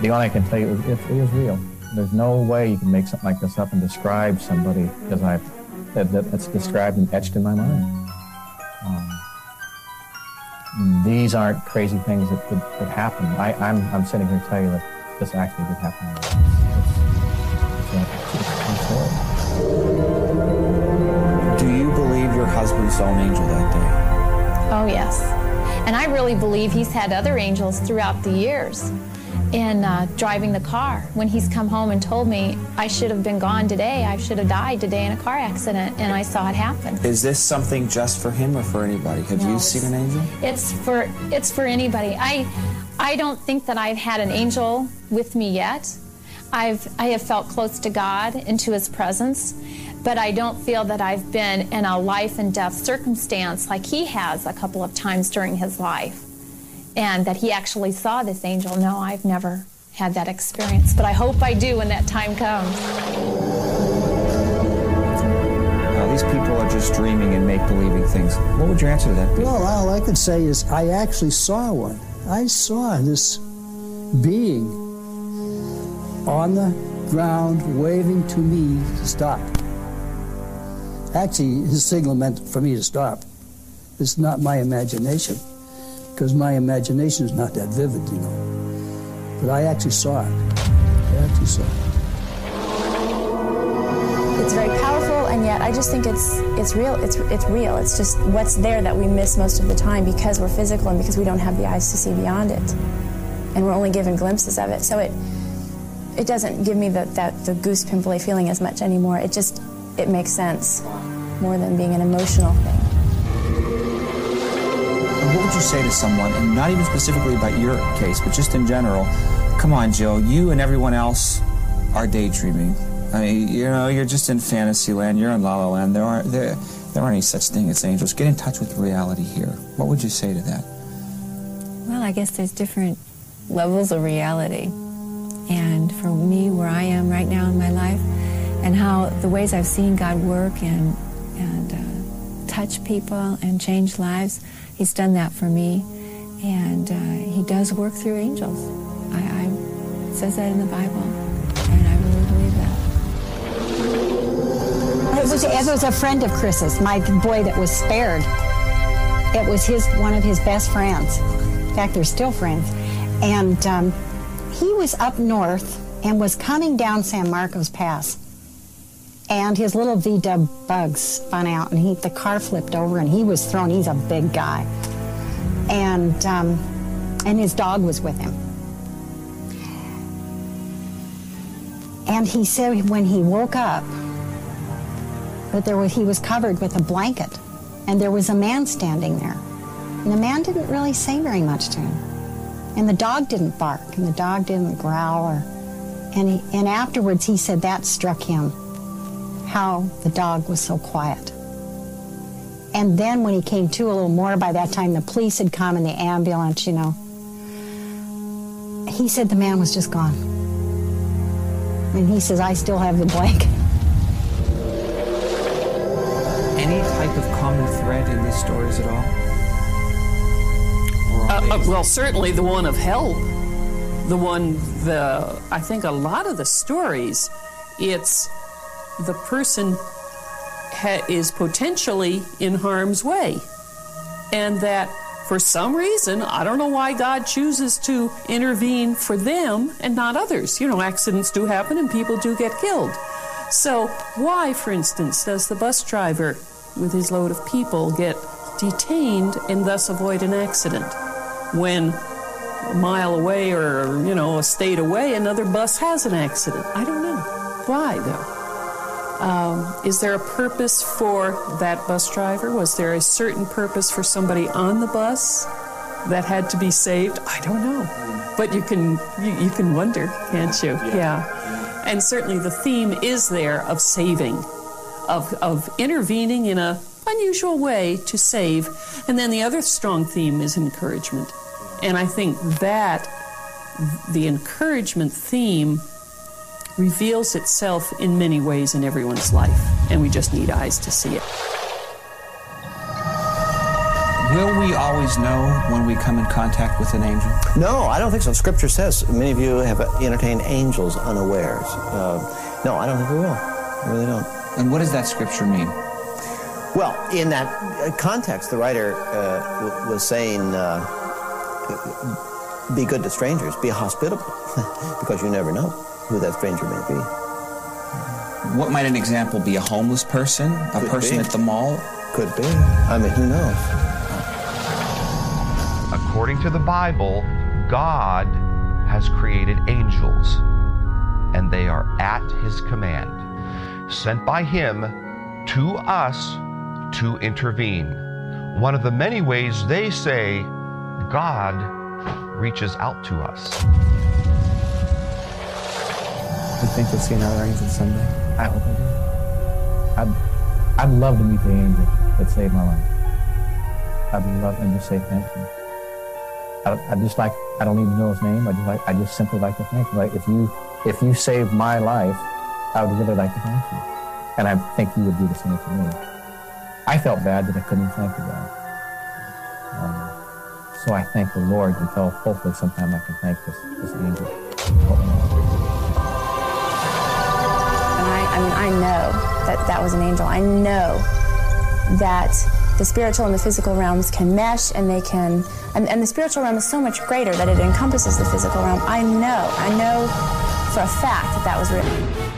the 0.00 0.10
only 0.10 0.10
thing 0.10 0.14
I 0.14 0.28
can 0.28 0.44
tell 0.48 0.58
you 0.58 0.68
is 0.68 0.80
it, 0.86 0.98
it 1.10 1.16
is 1.16 1.30
real. 1.30 1.58
There's 1.94 2.12
no 2.12 2.40
way 2.40 2.70
you 2.70 2.78
can 2.78 2.90
make 2.90 3.06
something 3.08 3.28
like 3.28 3.40
this 3.40 3.58
up 3.58 3.72
and 3.72 3.80
describe 3.80 4.40
somebody 4.40 4.88
as 5.10 5.22
I 5.22 5.40
that, 5.94 6.12
that, 6.12 6.30
that's 6.30 6.46
described 6.46 6.98
and 6.98 7.12
etched 7.12 7.34
in 7.34 7.42
my 7.42 7.54
mind. 7.54 8.08
Um, 8.86 9.10
these 11.04 11.34
aren't 11.34 11.64
crazy 11.64 11.98
things 11.98 12.30
that, 12.30 12.48
that, 12.48 12.78
that 12.78 12.88
happen. 12.88 13.26
I, 13.26 13.52
am 13.54 13.62
I'm, 13.62 13.82
I'm 13.94 14.06
sitting 14.06 14.28
here 14.28 14.38
to 14.38 14.46
tell 14.46 14.62
you 14.62 14.70
that 14.70 14.84
this 15.18 15.34
actually 15.34 15.64
did 15.64 15.78
happen. 15.78 16.06
It's, 16.16 16.28
it's, 17.92 18.34
it's, 18.38 18.48
Do 21.60 21.68
you 21.76 21.90
believe 21.90 22.32
your 22.36 22.46
husband 22.46 22.92
saw 22.92 23.12
an 23.12 23.18
angel 23.28 23.44
that 23.48 23.74
day. 23.74 23.88
Oh, 24.72 24.86
yes. 24.86 25.20
And 25.86 25.96
I 25.96 26.04
really 26.06 26.36
believe 26.36 26.72
he's 26.72 26.92
had 26.92 27.12
other 27.12 27.36
angels 27.36 27.80
throughout 27.80 28.22
the 28.22 28.30
years. 28.30 28.92
In 29.52 29.84
uh, 29.84 30.06
driving 30.16 30.52
the 30.52 30.60
car 30.60 31.00
when 31.14 31.26
he's 31.28 31.48
come 31.48 31.68
home 31.68 31.90
and 31.90 32.00
told 32.02 32.28
me 32.28 32.56
I 32.76 32.86
should 32.86 33.10
have 33.10 33.22
been 33.22 33.38
gone 33.38 33.66
today. 33.68 34.04
I 34.04 34.16
should 34.16 34.38
have 34.38 34.48
died 34.48 34.80
today 34.80 35.06
in 35.06 35.12
a 35.12 35.16
car 35.16 35.36
accident, 35.36 35.98
and 35.98 36.12
I 36.12 36.22
saw 36.22 36.48
it 36.48 36.54
happen. 36.54 36.94
Is 37.04 37.20
this 37.22 37.38
something 37.40 37.88
just 37.88 38.22
for 38.22 38.30
him 38.30 38.56
or 38.56 38.62
for 38.62 38.84
anybody? 38.84 39.22
Have 39.22 39.42
No, 39.42 39.52
you 39.52 39.58
seen 39.58 39.92
an 39.92 40.00
angel? 40.00 40.22
It's 40.42 40.72
for 40.84 41.10
it's 41.32 41.50
for 41.50 41.64
anybody. 41.64 42.16
I 42.18 42.46
I 42.98 43.16
don't 43.16 43.40
think 43.40 43.66
that 43.66 43.78
I've 43.78 43.96
had 43.96 44.20
an 44.20 44.30
angel 44.30 44.88
with 45.10 45.34
me 45.34 45.50
yet. 45.50 45.96
I've 46.52 46.86
I 46.98 47.06
have 47.08 47.22
felt 47.22 47.48
close 47.48 47.78
to 47.80 47.90
God 47.90 48.34
into 48.34 48.72
His 48.72 48.88
presence, 48.88 49.54
but 50.04 50.18
I 50.18 50.30
don't 50.32 50.60
feel 50.60 50.84
that 50.84 51.00
I've 51.00 51.30
been 51.32 51.72
in 51.72 51.84
a 51.84 51.98
life 51.98 52.38
and 52.38 52.52
death 52.54 52.74
circumstance 52.74 53.68
like 53.68 53.84
He 53.86 54.04
has 54.06 54.46
a 54.46 54.52
couple 54.52 54.82
of 54.84 54.94
times 54.94 55.30
during 55.30 55.56
His 55.56 55.78
life, 55.80 56.22
and 56.96 57.24
that 57.26 57.36
He 57.36 57.52
actually 57.52 57.92
saw 57.92 58.22
this 58.22 58.44
angel. 58.44 58.76
No, 58.76 58.98
I've 58.98 59.24
never 59.24 59.66
had 59.92 60.14
that 60.14 60.28
experience, 60.28 60.92
but 60.94 61.04
I 61.04 61.12
hope 61.12 61.42
I 61.42 61.54
do 61.54 61.76
when 61.78 61.88
that 61.88 62.06
time 62.06 62.36
comes. 62.36 62.80
No, 65.94 66.10
these 66.10 66.22
people 66.22 66.56
are 66.56 66.70
just 66.70 66.94
dreaming 66.94 67.34
and 67.34 67.46
make 67.46 67.60
believing 67.66 68.06
things. 68.08 68.36
What 68.58 68.68
would 68.68 68.80
your 68.80 68.90
answer 68.90 69.08
to 69.08 69.14
that 69.14 69.36
be? 69.36 69.42
Well, 69.42 69.62
all 69.62 69.90
I 69.90 70.00
could 70.00 70.16
say 70.16 70.42
is 70.42 70.64
I 70.70 70.88
actually 70.88 71.32
saw 71.32 71.72
one. 71.72 72.00
I 72.28 72.46
saw 72.46 72.98
this 72.98 73.38
being 74.22 74.68
on 76.26 76.54
the 76.54 76.70
ground 77.10 77.80
waving 77.80 78.26
to 78.28 78.38
me 78.38 78.82
to 78.98 79.06
stop. 79.06 79.40
Actually, 81.14 81.62
his 81.66 81.84
signal 81.84 82.14
meant 82.14 82.38
for 82.48 82.60
me 82.60 82.74
to 82.76 82.82
stop. 82.82 83.24
It's 83.98 84.16
not 84.16 84.40
my 84.40 84.58
imagination, 84.58 85.36
because 86.20 86.34
my 86.34 86.52
imagination 86.52 87.24
is 87.24 87.32
not 87.32 87.54
that 87.54 87.68
vivid, 87.70 88.06
you 88.10 88.18
know. 88.18 89.38
But 89.40 89.48
I 89.48 89.62
actually 89.62 89.92
saw 89.92 90.20
it. 90.20 90.28
I 90.28 91.16
actually 91.24 91.46
saw 91.46 91.62
it. 91.62 91.68
It's 94.44 94.52
very 94.52 94.68
powerful, 94.80 95.28
and 95.28 95.46
yet 95.46 95.62
I 95.62 95.72
just 95.72 95.90
think 95.90 96.04
it's 96.04 96.40
it's 96.60 96.76
real. 96.76 97.02
It's 97.02 97.16
it's 97.16 97.46
real. 97.46 97.78
It's 97.78 97.96
just 97.96 98.20
what's 98.36 98.56
there 98.56 98.82
that 98.82 98.94
we 98.94 99.06
miss 99.06 99.38
most 99.38 99.60
of 99.60 99.68
the 99.68 99.74
time 99.74 100.04
because 100.04 100.38
we're 100.38 100.54
physical 100.54 100.88
and 100.88 100.98
because 100.98 101.16
we 101.16 101.24
don't 101.24 101.38
have 101.38 101.56
the 101.56 101.64
eyes 101.64 101.90
to 101.90 101.96
see 101.96 102.12
beyond 102.12 102.50
it, 102.50 102.74
and 103.54 103.64
we're 103.64 103.72
only 103.72 103.90
given 103.90 104.14
glimpses 104.14 104.58
of 104.58 104.68
it. 104.68 104.82
So 104.82 104.98
it 104.98 105.12
it 106.18 106.26
doesn't 106.26 106.64
give 106.64 106.76
me 106.76 106.90
the, 106.90 107.06
that 107.14 107.46
the 107.46 107.54
goose 107.54 107.82
pimply 107.82 108.18
feeling 108.18 108.50
as 108.50 108.60
much 108.60 108.82
anymore. 108.82 109.16
It 109.16 109.32
just 109.32 109.62
it 109.96 110.10
makes 110.10 110.30
sense 110.32 110.82
more 111.40 111.56
than 111.56 111.78
being 111.78 111.94
an 111.94 112.02
emotional 112.02 112.52
thing. 112.52 112.79
What 115.30 115.44
would 115.44 115.54
you 115.54 115.60
say 115.60 115.80
to 115.80 115.90
someone, 115.92 116.32
and 116.32 116.56
not 116.56 116.72
even 116.72 116.84
specifically 116.84 117.36
about 117.36 117.56
your 117.56 117.76
case, 118.00 118.20
but 118.20 118.32
just 118.32 118.56
in 118.56 118.66
general? 118.66 119.04
Come 119.60 119.72
on, 119.72 119.92
Jill, 119.92 120.20
you 120.20 120.50
and 120.50 120.60
everyone 120.60 120.92
else 120.92 121.40
are 121.94 122.08
daydreaming. 122.08 122.74
I 123.14 123.20
mean, 123.20 123.48
you 123.48 123.64
know, 123.64 123.86
you're 123.86 124.04
just 124.04 124.28
in 124.28 124.40
fantasy 124.40 124.92
land. 124.92 125.20
You're 125.20 125.30
in 125.30 125.40
La 125.42 125.56
La 125.56 125.68
Land. 125.68 125.94
There 125.94 126.02
aren't 126.02 126.32
there, 126.32 126.56
there 126.94 127.02
aren't 127.04 127.12
any 127.12 127.22
such 127.22 127.48
thing 127.50 127.70
as 127.70 127.84
angels. 127.84 128.12
Get 128.12 128.26
in 128.26 128.34
touch 128.34 128.58
with 128.58 128.76
reality 128.76 129.22
here. 129.22 129.54
What 129.76 129.86
would 129.86 130.02
you 130.02 130.08
say 130.08 130.34
to 130.34 130.40
that? 130.40 130.64
Well, 131.86 132.02
I 132.02 132.10
guess 132.10 132.32
there's 132.32 132.50
different 132.50 132.98
levels 133.48 133.92
of 133.92 134.02
reality. 134.02 134.64
And 135.48 135.92
for 135.94 136.08
me, 136.08 136.50
where 136.50 136.68
I 136.68 136.82
am 136.82 137.08
right 137.08 137.26
now 137.26 137.48
in 137.48 137.56
my 137.56 137.70
life, 137.70 138.00
and 138.64 138.74
how 138.74 139.10
the 139.20 139.28
ways 139.28 139.54
I've 139.54 139.66
seen 139.66 139.94
God 139.94 140.20
work 140.22 140.60
and, 140.62 140.96
touch 142.60 142.84
people 142.84 143.38
and 143.42 143.60
change 143.60 143.98
lives, 143.98 144.40
He's 144.76 144.92
done 144.94 145.14
that 145.14 145.32
for 145.32 145.46
me. 145.46 145.82
And 146.42 146.90
uh, 146.90 146.94
He 147.34 147.42
does 147.42 147.72
work 147.72 147.94
through 147.94 148.16
angels. 148.16 148.58
I, 149.14 149.20
I, 149.20 149.48
says 150.14 150.36
that 150.36 150.52
in 150.52 150.58
the 150.58 150.66
Bible, 150.66 151.02
and 151.02 151.88
I 151.88 151.96
really 151.96 152.26
believe 152.30 152.54
that. 152.56 152.78
It 155.24 155.30
was, 155.30 155.44
it 155.44 155.66
was 155.70 155.82
a 155.84 155.92
friend 155.92 156.22
of 156.22 156.30
Chris's, 156.32 156.80
my 156.80 156.98
boy 157.22 157.42
that 157.44 157.56
was 157.56 157.70
spared. 157.70 158.22
It 159.34 159.48
was 159.48 159.64
his 159.64 159.86
one 159.98 160.12
of 160.12 160.22
his 160.22 160.38
best 160.40 160.70
friends. 160.70 161.18
In 161.18 161.74
fact, 161.74 161.94
they're 161.94 162.04
still 162.04 162.32
friends. 162.32 162.68
And 163.22 163.66
um, 163.66 163.92
he 164.52 164.74
was 164.74 164.94
up 164.94 165.18
north 165.18 165.78
and 166.04 166.20
was 166.20 166.36
coming 166.36 166.76
down 166.76 167.04
San 167.04 167.30
Marcos 167.30 167.70
Pass. 167.70 168.18
And 169.30 169.56
his 169.56 169.74
little 169.74 169.96
V-dub 169.96 170.48
bug 170.66 170.96
spun 170.96 171.46
out, 171.46 171.70
and 171.70 171.78
he, 171.78 171.94
the 171.94 172.10
car 172.10 172.40
flipped 172.40 172.74
over, 172.74 172.98
and 172.98 173.08
he 173.08 173.22
was 173.22 173.48
thrown. 173.48 173.70
He's 173.70 173.86
a 173.86 173.94
big 173.94 174.32
guy, 174.32 174.66
and 175.70 176.26
um, 176.26 176.58
and 177.24 177.38
his 177.38 177.54
dog 177.54 177.82
was 177.82 178.00
with 178.00 178.18
him. 178.18 178.34
And 182.08 182.26
he 182.26 182.44
said 182.44 182.90
when 182.90 183.04
he 183.04 183.22
woke 183.22 183.54
up, 183.54 183.84
that 185.52 185.64
there 185.64 185.76
was, 185.76 185.94
he 185.94 186.04
was 186.04 186.18
covered 186.18 186.60
with 186.60 186.76
a 186.76 186.82
blanket, 186.82 187.38
and 187.86 188.00
there 188.00 188.10
was 188.10 188.30
a 188.30 188.34
man 188.34 188.66
standing 188.66 189.18
there. 189.20 189.36
And 190.02 190.10
the 190.10 190.16
man 190.16 190.42
didn't 190.42 190.68
really 190.68 190.92
say 190.92 191.20
very 191.20 191.42
much 191.42 191.68
to 191.70 191.80
him. 191.80 191.92
And 192.76 192.88
the 192.88 192.94
dog 192.94 193.28
didn't 193.28 193.58
bark, 193.58 193.96
and 193.96 194.06
the 194.06 194.12
dog 194.12 194.46
didn't 194.46 194.76
growl. 194.76 195.26
Or, 195.26 195.42
and, 196.16 196.28
he, 196.28 196.56
and 196.56 196.66
afterwards, 196.66 197.26
he 197.26 197.36
said 197.36 197.62
that 197.62 197.84
struck 197.84 198.22
him, 198.22 198.52
how 199.50 199.80
the 200.04 200.10
dog 200.10 200.48
was 200.48 200.60
so 200.60 200.78
quiet. 200.78 201.32
And 202.72 202.96
then 202.96 203.24
when 203.24 203.34
he 203.34 203.42
came 203.42 203.68
to 203.70 203.86
a 203.86 203.92
little 203.92 204.08
more, 204.08 204.36
by 204.36 204.52
that 204.52 204.70
time 204.70 204.92
the 204.92 205.00
police 205.00 205.38
had 205.38 205.52
come 205.52 205.76
and 205.76 205.84
the 205.84 205.90
ambulance, 205.90 206.68
you 206.68 206.72
know, 206.72 206.92
he 208.88 209.08
said 209.08 209.28
the 209.28 209.34
man 209.34 209.58
was 209.58 209.74
just 209.74 209.90
gone. 209.90 210.14
And 211.94 212.08
he 212.08 212.20
says, 212.20 212.38
I 212.38 212.54
still 212.54 212.78
have 212.78 212.98
the 212.98 213.06
blanket. 213.06 213.48
Any 216.60 216.80
type 216.80 217.16
of 217.16 217.24
common 217.40 217.66
thread 217.80 218.08
in 218.08 218.24
these 218.24 218.36
stories 218.36 218.78
at 218.78 218.86
all? 218.86 219.04
Uh, 221.28 221.54
uh, 221.56 221.64
well, 221.66 221.82
certainly 221.82 222.30
the 222.30 222.42
one 222.42 222.66
of 222.66 222.76
hell. 222.76 223.14
The 224.06 224.16
one, 224.16 224.54
the 224.84 225.42
I 225.50 225.58
think 225.58 225.82
a 225.82 225.90
lot 225.90 226.26
of 226.26 226.36
the 226.36 226.44
stories, 226.44 227.28
it's 227.80 228.28
the 229.06 229.14
person 229.14 229.76
ha- 229.76 231.04
is 231.08 231.30
potentially 231.30 232.22
in 232.38 232.54
harm's 232.54 233.04
way, 233.04 233.38
and 234.32 234.60
that 234.60 234.88
for 235.30 235.38
some 235.38 235.76
reason, 235.76 236.22
I 236.22 236.42
don't 236.42 236.58
know 236.58 236.66
why 236.66 236.92
God 236.92 237.20
chooses 237.24 237.78
to 237.86 238.10
intervene 238.28 238.96
for 238.96 239.16
them 239.16 239.70
and 239.78 239.94
not 239.94 240.16
others. 240.16 240.60
You 240.60 240.66
know, 240.66 240.80
accidents 240.80 241.30
do 241.30 241.46
happen 241.46 241.78
and 241.78 241.88
people 241.88 242.16
do 242.16 242.36
get 242.36 242.50
killed. 242.58 242.90
So, 243.48 243.86
why, 244.16 244.52
for 244.54 244.72
instance, 244.72 245.24
does 245.24 245.46
the 245.46 245.54
bus 245.54 245.84
driver 245.84 246.36
with 246.76 246.92
his 246.92 247.12
load 247.12 247.30
of 247.30 247.46
people 247.46 247.92
get 247.92 248.16
detained 248.58 249.36
and 249.48 249.64
thus 249.64 249.88
avoid 249.88 250.24
an 250.24 250.34
accident 250.34 250.92
when 251.54 251.90
a 252.68 252.74
mile 252.74 253.14
away 253.14 253.52
or, 253.52 254.04
you 254.04 254.16
know, 254.16 254.38
a 254.38 254.42
state 254.42 254.80
away 254.80 255.14
another 255.14 255.44
bus 255.44 255.78
has 255.78 256.06
an 256.06 256.14
accident? 256.14 256.66
I 256.74 256.84
don't 256.84 257.04
know. 257.04 257.18
Why, 257.66 257.98
though? 258.00 258.39
Um, 259.20 259.74
is 259.84 260.00
there 260.00 260.14
a 260.14 260.18
purpose 260.18 260.82
for 260.82 261.56
that 261.60 261.86
bus 261.86 262.10
driver? 262.12 262.50
Was 262.50 262.76
there 262.76 262.94
a 262.94 263.00
certain 263.00 263.44
purpose 263.44 263.90
for 263.90 264.02
somebody 264.02 264.48
on 264.48 264.80
the 264.80 264.86
bus 264.86 265.44
that 266.08 266.24
had 266.24 266.48
to 266.50 266.56
be 266.56 266.70
saved? 266.70 267.18
I 267.26 267.40
don't 267.40 267.62
know. 267.62 268.34
But 268.36 268.54
you 268.54 268.62
can 268.62 268.98
you, 269.22 269.32
you 269.44 269.50
can 269.50 269.74
wonder, 269.74 270.06
can't 270.30 270.62
you? 270.62 270.70
Yeah. 270.70 271.82
And 271.84 272.02
certainly 272.02 272.38
the 272.38 272.50
theme 272.50 272.92
is 273.02 273.28
there 273.28 273.62
of 273.64 273.80
saving, 273.80 274.36
of 275.08 275.34
of 275.42 275.68
intervening 275.78 276.46
in 276.46 276.56
a 276.56 276.80
unusual 277.06 277.58
way 277.58 277.98
to 278.06 278.16
save. 278.16 278.68
And 279.06 279.18
then 279.18 279.30
the 279.30 279.42
other 279.42 279.60
strong 279.60 280.06
theme 280.06 280.40
is 280.40 280.56
encouragement. 280.56 281.30
And 281.82 281.98
I 281.98 282.06
think 282.06 282.40
that 282.60 283.08
the 284.10 284.26
encouragement 284.28 285.12
theme 285.12 285.80
reveals 286.80 287.34
itself 287.34 287.92
in 288.00 288.18
many 288.18 288.40
ways 288.40 288.74
in 288.74 288.82
everyone's 288.84 289.32
life, 289.32 289.60
and 289.90 290.00
we 290.00 290.08
just 290.08 290.32
need 290.32 290.48
eyes 290.48 290.78
to 290.78 290.90
see 290.90 291.14
it. 291.14 291.22
Will 294.34 294.58
we 294.58 294.74
always 294.74 295.18
know 295.18 295.62
when 295.70 295.86
we 295.86 295.94
come 295.96 296.18
in 296.18 296.24
contact 296.26 296.80
with 296.80 296.94
an 296.94 297.02
angel? 297.02 297.30
No, 297.56 297.82
I 297.82 297.98
don't 297.98 298.10
think 298.10 298.22
so. 298.22 298.32
Scripture 298.32 298.68
says 298.68 299.06
many 299.08 299.30
of 299.30 299.38
you 299.38 299.56
have 299.56 299.80
entertained 300.00 300.40
angels 300.44 300.96
unawares. 300.96 301.66
Uh, 301.92 302.62
no, 302.64 302.76
I 302.76 302.86
don't 302.86 302.96
think 302.96 303.10
we 303.10 303.18
will. 303.18 303.26
I 303.26 303.84
really 303.90 304.06
don't. 304.06 304.24
And 304.56 304.70
what 304.70 304.78
does 304.78 304.92
that 304.92 305.06
scripture 305.06 305.46
mean? 305.46 305.66
Well, 306.76 306.96
in 307.12 307.28
that 307.30 307.46
uh, 307.62 307.90
context, 307.96 308.50
the 308.50 308.56
writer 308.56 308.94
uh, 308.94 309.60
w- 309.60 309.90
was 309.92 310.06
saying, 310.06 310.40
uh, 310.54 310.78
be 312.76 312.84
good 312.84 313.02
to 313.02 313.10
strangers, 313.10 313.56
be 313.56 313.68
hospitable, 313.68 314.24
because 315.00 315.22
you 315.22 315.28
never 315.28 315.52
know 315.52 315.74
who 316.10 316.18
that 316.18 316.34
stranger 316.34 316.64
may 316.64 316.82
be. 316.88 317.00
What 318.58 318.72
might 318.72 318.84
an 318.84 318.96
example 318.96 319.38
be? 319.38 319.54
A 319.56 319.60
homeless 319.60 320.02
person? 320.02 320.52
A 320.52 320.80
Could 320.80 320.90
person 320.90 321.18
be. 321.18 321.24
at 321.24 321.30
the 321.30 321.38
mall? 321.38 321.80
Could 322.14 322.34
be. 322.36 322.42
I 322.44 322.98
mean, 322.98 323.10
who 323.10 323.26
knows? 323.28 323.56
According 325.92 326.40
to 326.42 326.50
the 326.50 326.58
Bible, 326.58 327.22
God 327.68 328.26
has 328.88 329.08
created 329.08 329.58
angels, 329.68 330.38
and 331.34 331.48
they 331.50 331.68
are 331.68 331.86
at 332.00 332.28
his 332.42 332.60
command, 332.60 333.92
sent 333.92 334.26
by 334.26 334.42
him 334.42 334.82
to 335.46 335.76
us 335.76 336.34
to 336.98 337.18
intervene. 337.18 337.94
One 338.60 338.74
of 338.74 338.82
the 338.82 338.90
many 338.90 339.20
ways 339.22 339.64
they 339.68 339.90
say 339.90 340.42
God 341.08 341.54
reaches 342.36 342.74
out 342.76 343.04
to 343.04 343.20
us. 343.20 343.64
You 346.60 346.68
think 346.68 346.92
you'll 346.92 347.00
see 347.00 347.14
another 347.14 347.44
angel 347.44 347.66
someday? 347.68 348.04
I 348.36 348.44
hope 348.44 348.62
I 348.62 348.72
do. 348.76 348.84
I'd, 349.96 350.84
I'd 350.84 350.90
love 350.90 351.16
to 351.16 351.24
meet 351.24 351.42
the 351.42 351.50
angel 351.50 351.86
that 352.18 352.30
saved 352.30 352.52
my 352.52 352.66
life. 352.66 352.84
I'd 354.12 354.42
love 354.42 354.58
him 354.58 354.74
to 354.74 354.80
say 354.80 354.98
thank 354.98 355.24
you. 355.36 355.46
I, 356.66 356.92
I 356.92 356.94
just 356.96 357.16
like, 357.16 357.32
I 357.60 357.64
don't 357.64 357.80
even 357.80 357.98
know 357.98 358.12
his 358.12 358.20
name. 358.20 358.46
I 358.46 358.52
just 358.52 358.66
like, 358.66 358.80
I 358.86 358.92
just 358.92 359.16
simply 359.16 359.38
like 359.38 359.56
to 359.56 359.64
thank 359.64 359.90
you. 359.90 359.96
Like 359.96 360.14
if 360.14 360.26
you, 360.28 360.50
if 360.84 361.00
you 361.00 361.14
saved 361.14 361.52
my 361.52 361.78
life, 361.78 362.16
I 362.74 362.84
would 362.84 362.98
really 362.98 363.14
like 363.14 363.32
to 363.32 363.40
thank 363.40 363.64
you. 363.72 363.78
And 364.36 364.46
I 364.46 364.56
think 364.76 364.94
you 364.98 365.04
would 365.04 365.16
do 365.16 365.28
the 365.28 365.34
same 365.34 365.56
for 365.56 365.70
me. 365.70 365.88
I 366.86 366.98
felt 366.98 367.24
bad 367.24 367.46
that 367.46 367.56
I 367.56 367.60
couldn't 367.60 367.88
thank 367.90 368.12
you, 368.18 368.24
God. 368.24 368.50
Um, 369.80 370.76
so 370.84 370.92
I 370.92 371.04
thank 371.04 371.32
the 371.32 371.40
Lord 371.40 371.74
until 371.80 372.10
hopefully 372.10 372.52
sometime 372.52 372.94
I 372.94 372.98
can 372.98 373.14
thank 373.22 373.38
this, 373.46 373.56
this 373.80 373.92
angel. 373.94 375.39
Mean, 378.40 378.52
I 378.52 378.70
know 378.70 379.12
that 379.46 379.66
that 379.66 379.82
was 379.82 379.94
an 379.94 380.02
angel. 380.02 380.26
I 380.26 380.40
know 380.40 380.98
that 381.98 382.32
the 382.78 382.84
spiritual 382.84 383.26
and 383.26 383.34
the 383.34 383.38
physical 383.38 383.74
realms 383.76 384.10
can 384.10 384.34
mesh 384.34 384.72
and 384.74 384.88
they 384.88 385.00
can, 385.00 385.44
and, 385.74 385.88
and 385.88 386.02
the 386.02 386.06
spiritual 386.06 386.42
realm 386.42 386.56
is 386.56 386.68
so 386.68 386.80
much 386.80 387.00
greater 387.06 387.34
that 387.34 387.48
it 387.48 387.58
encompasses 387.58 388.18
the 388.18 388.24
physical 388.24 388.62
realm. 388.62 388.80
I 388.84 389.02
know, 389.02 389.50
I 389.58 389.68
know 389.76 390.06
for 390.72 390.80
a 390.80 390.88
fact 390.88 391.26
that 391.34 391.42
that 391.44 391.58
was 391.58 391.70
written. 391.70 392.29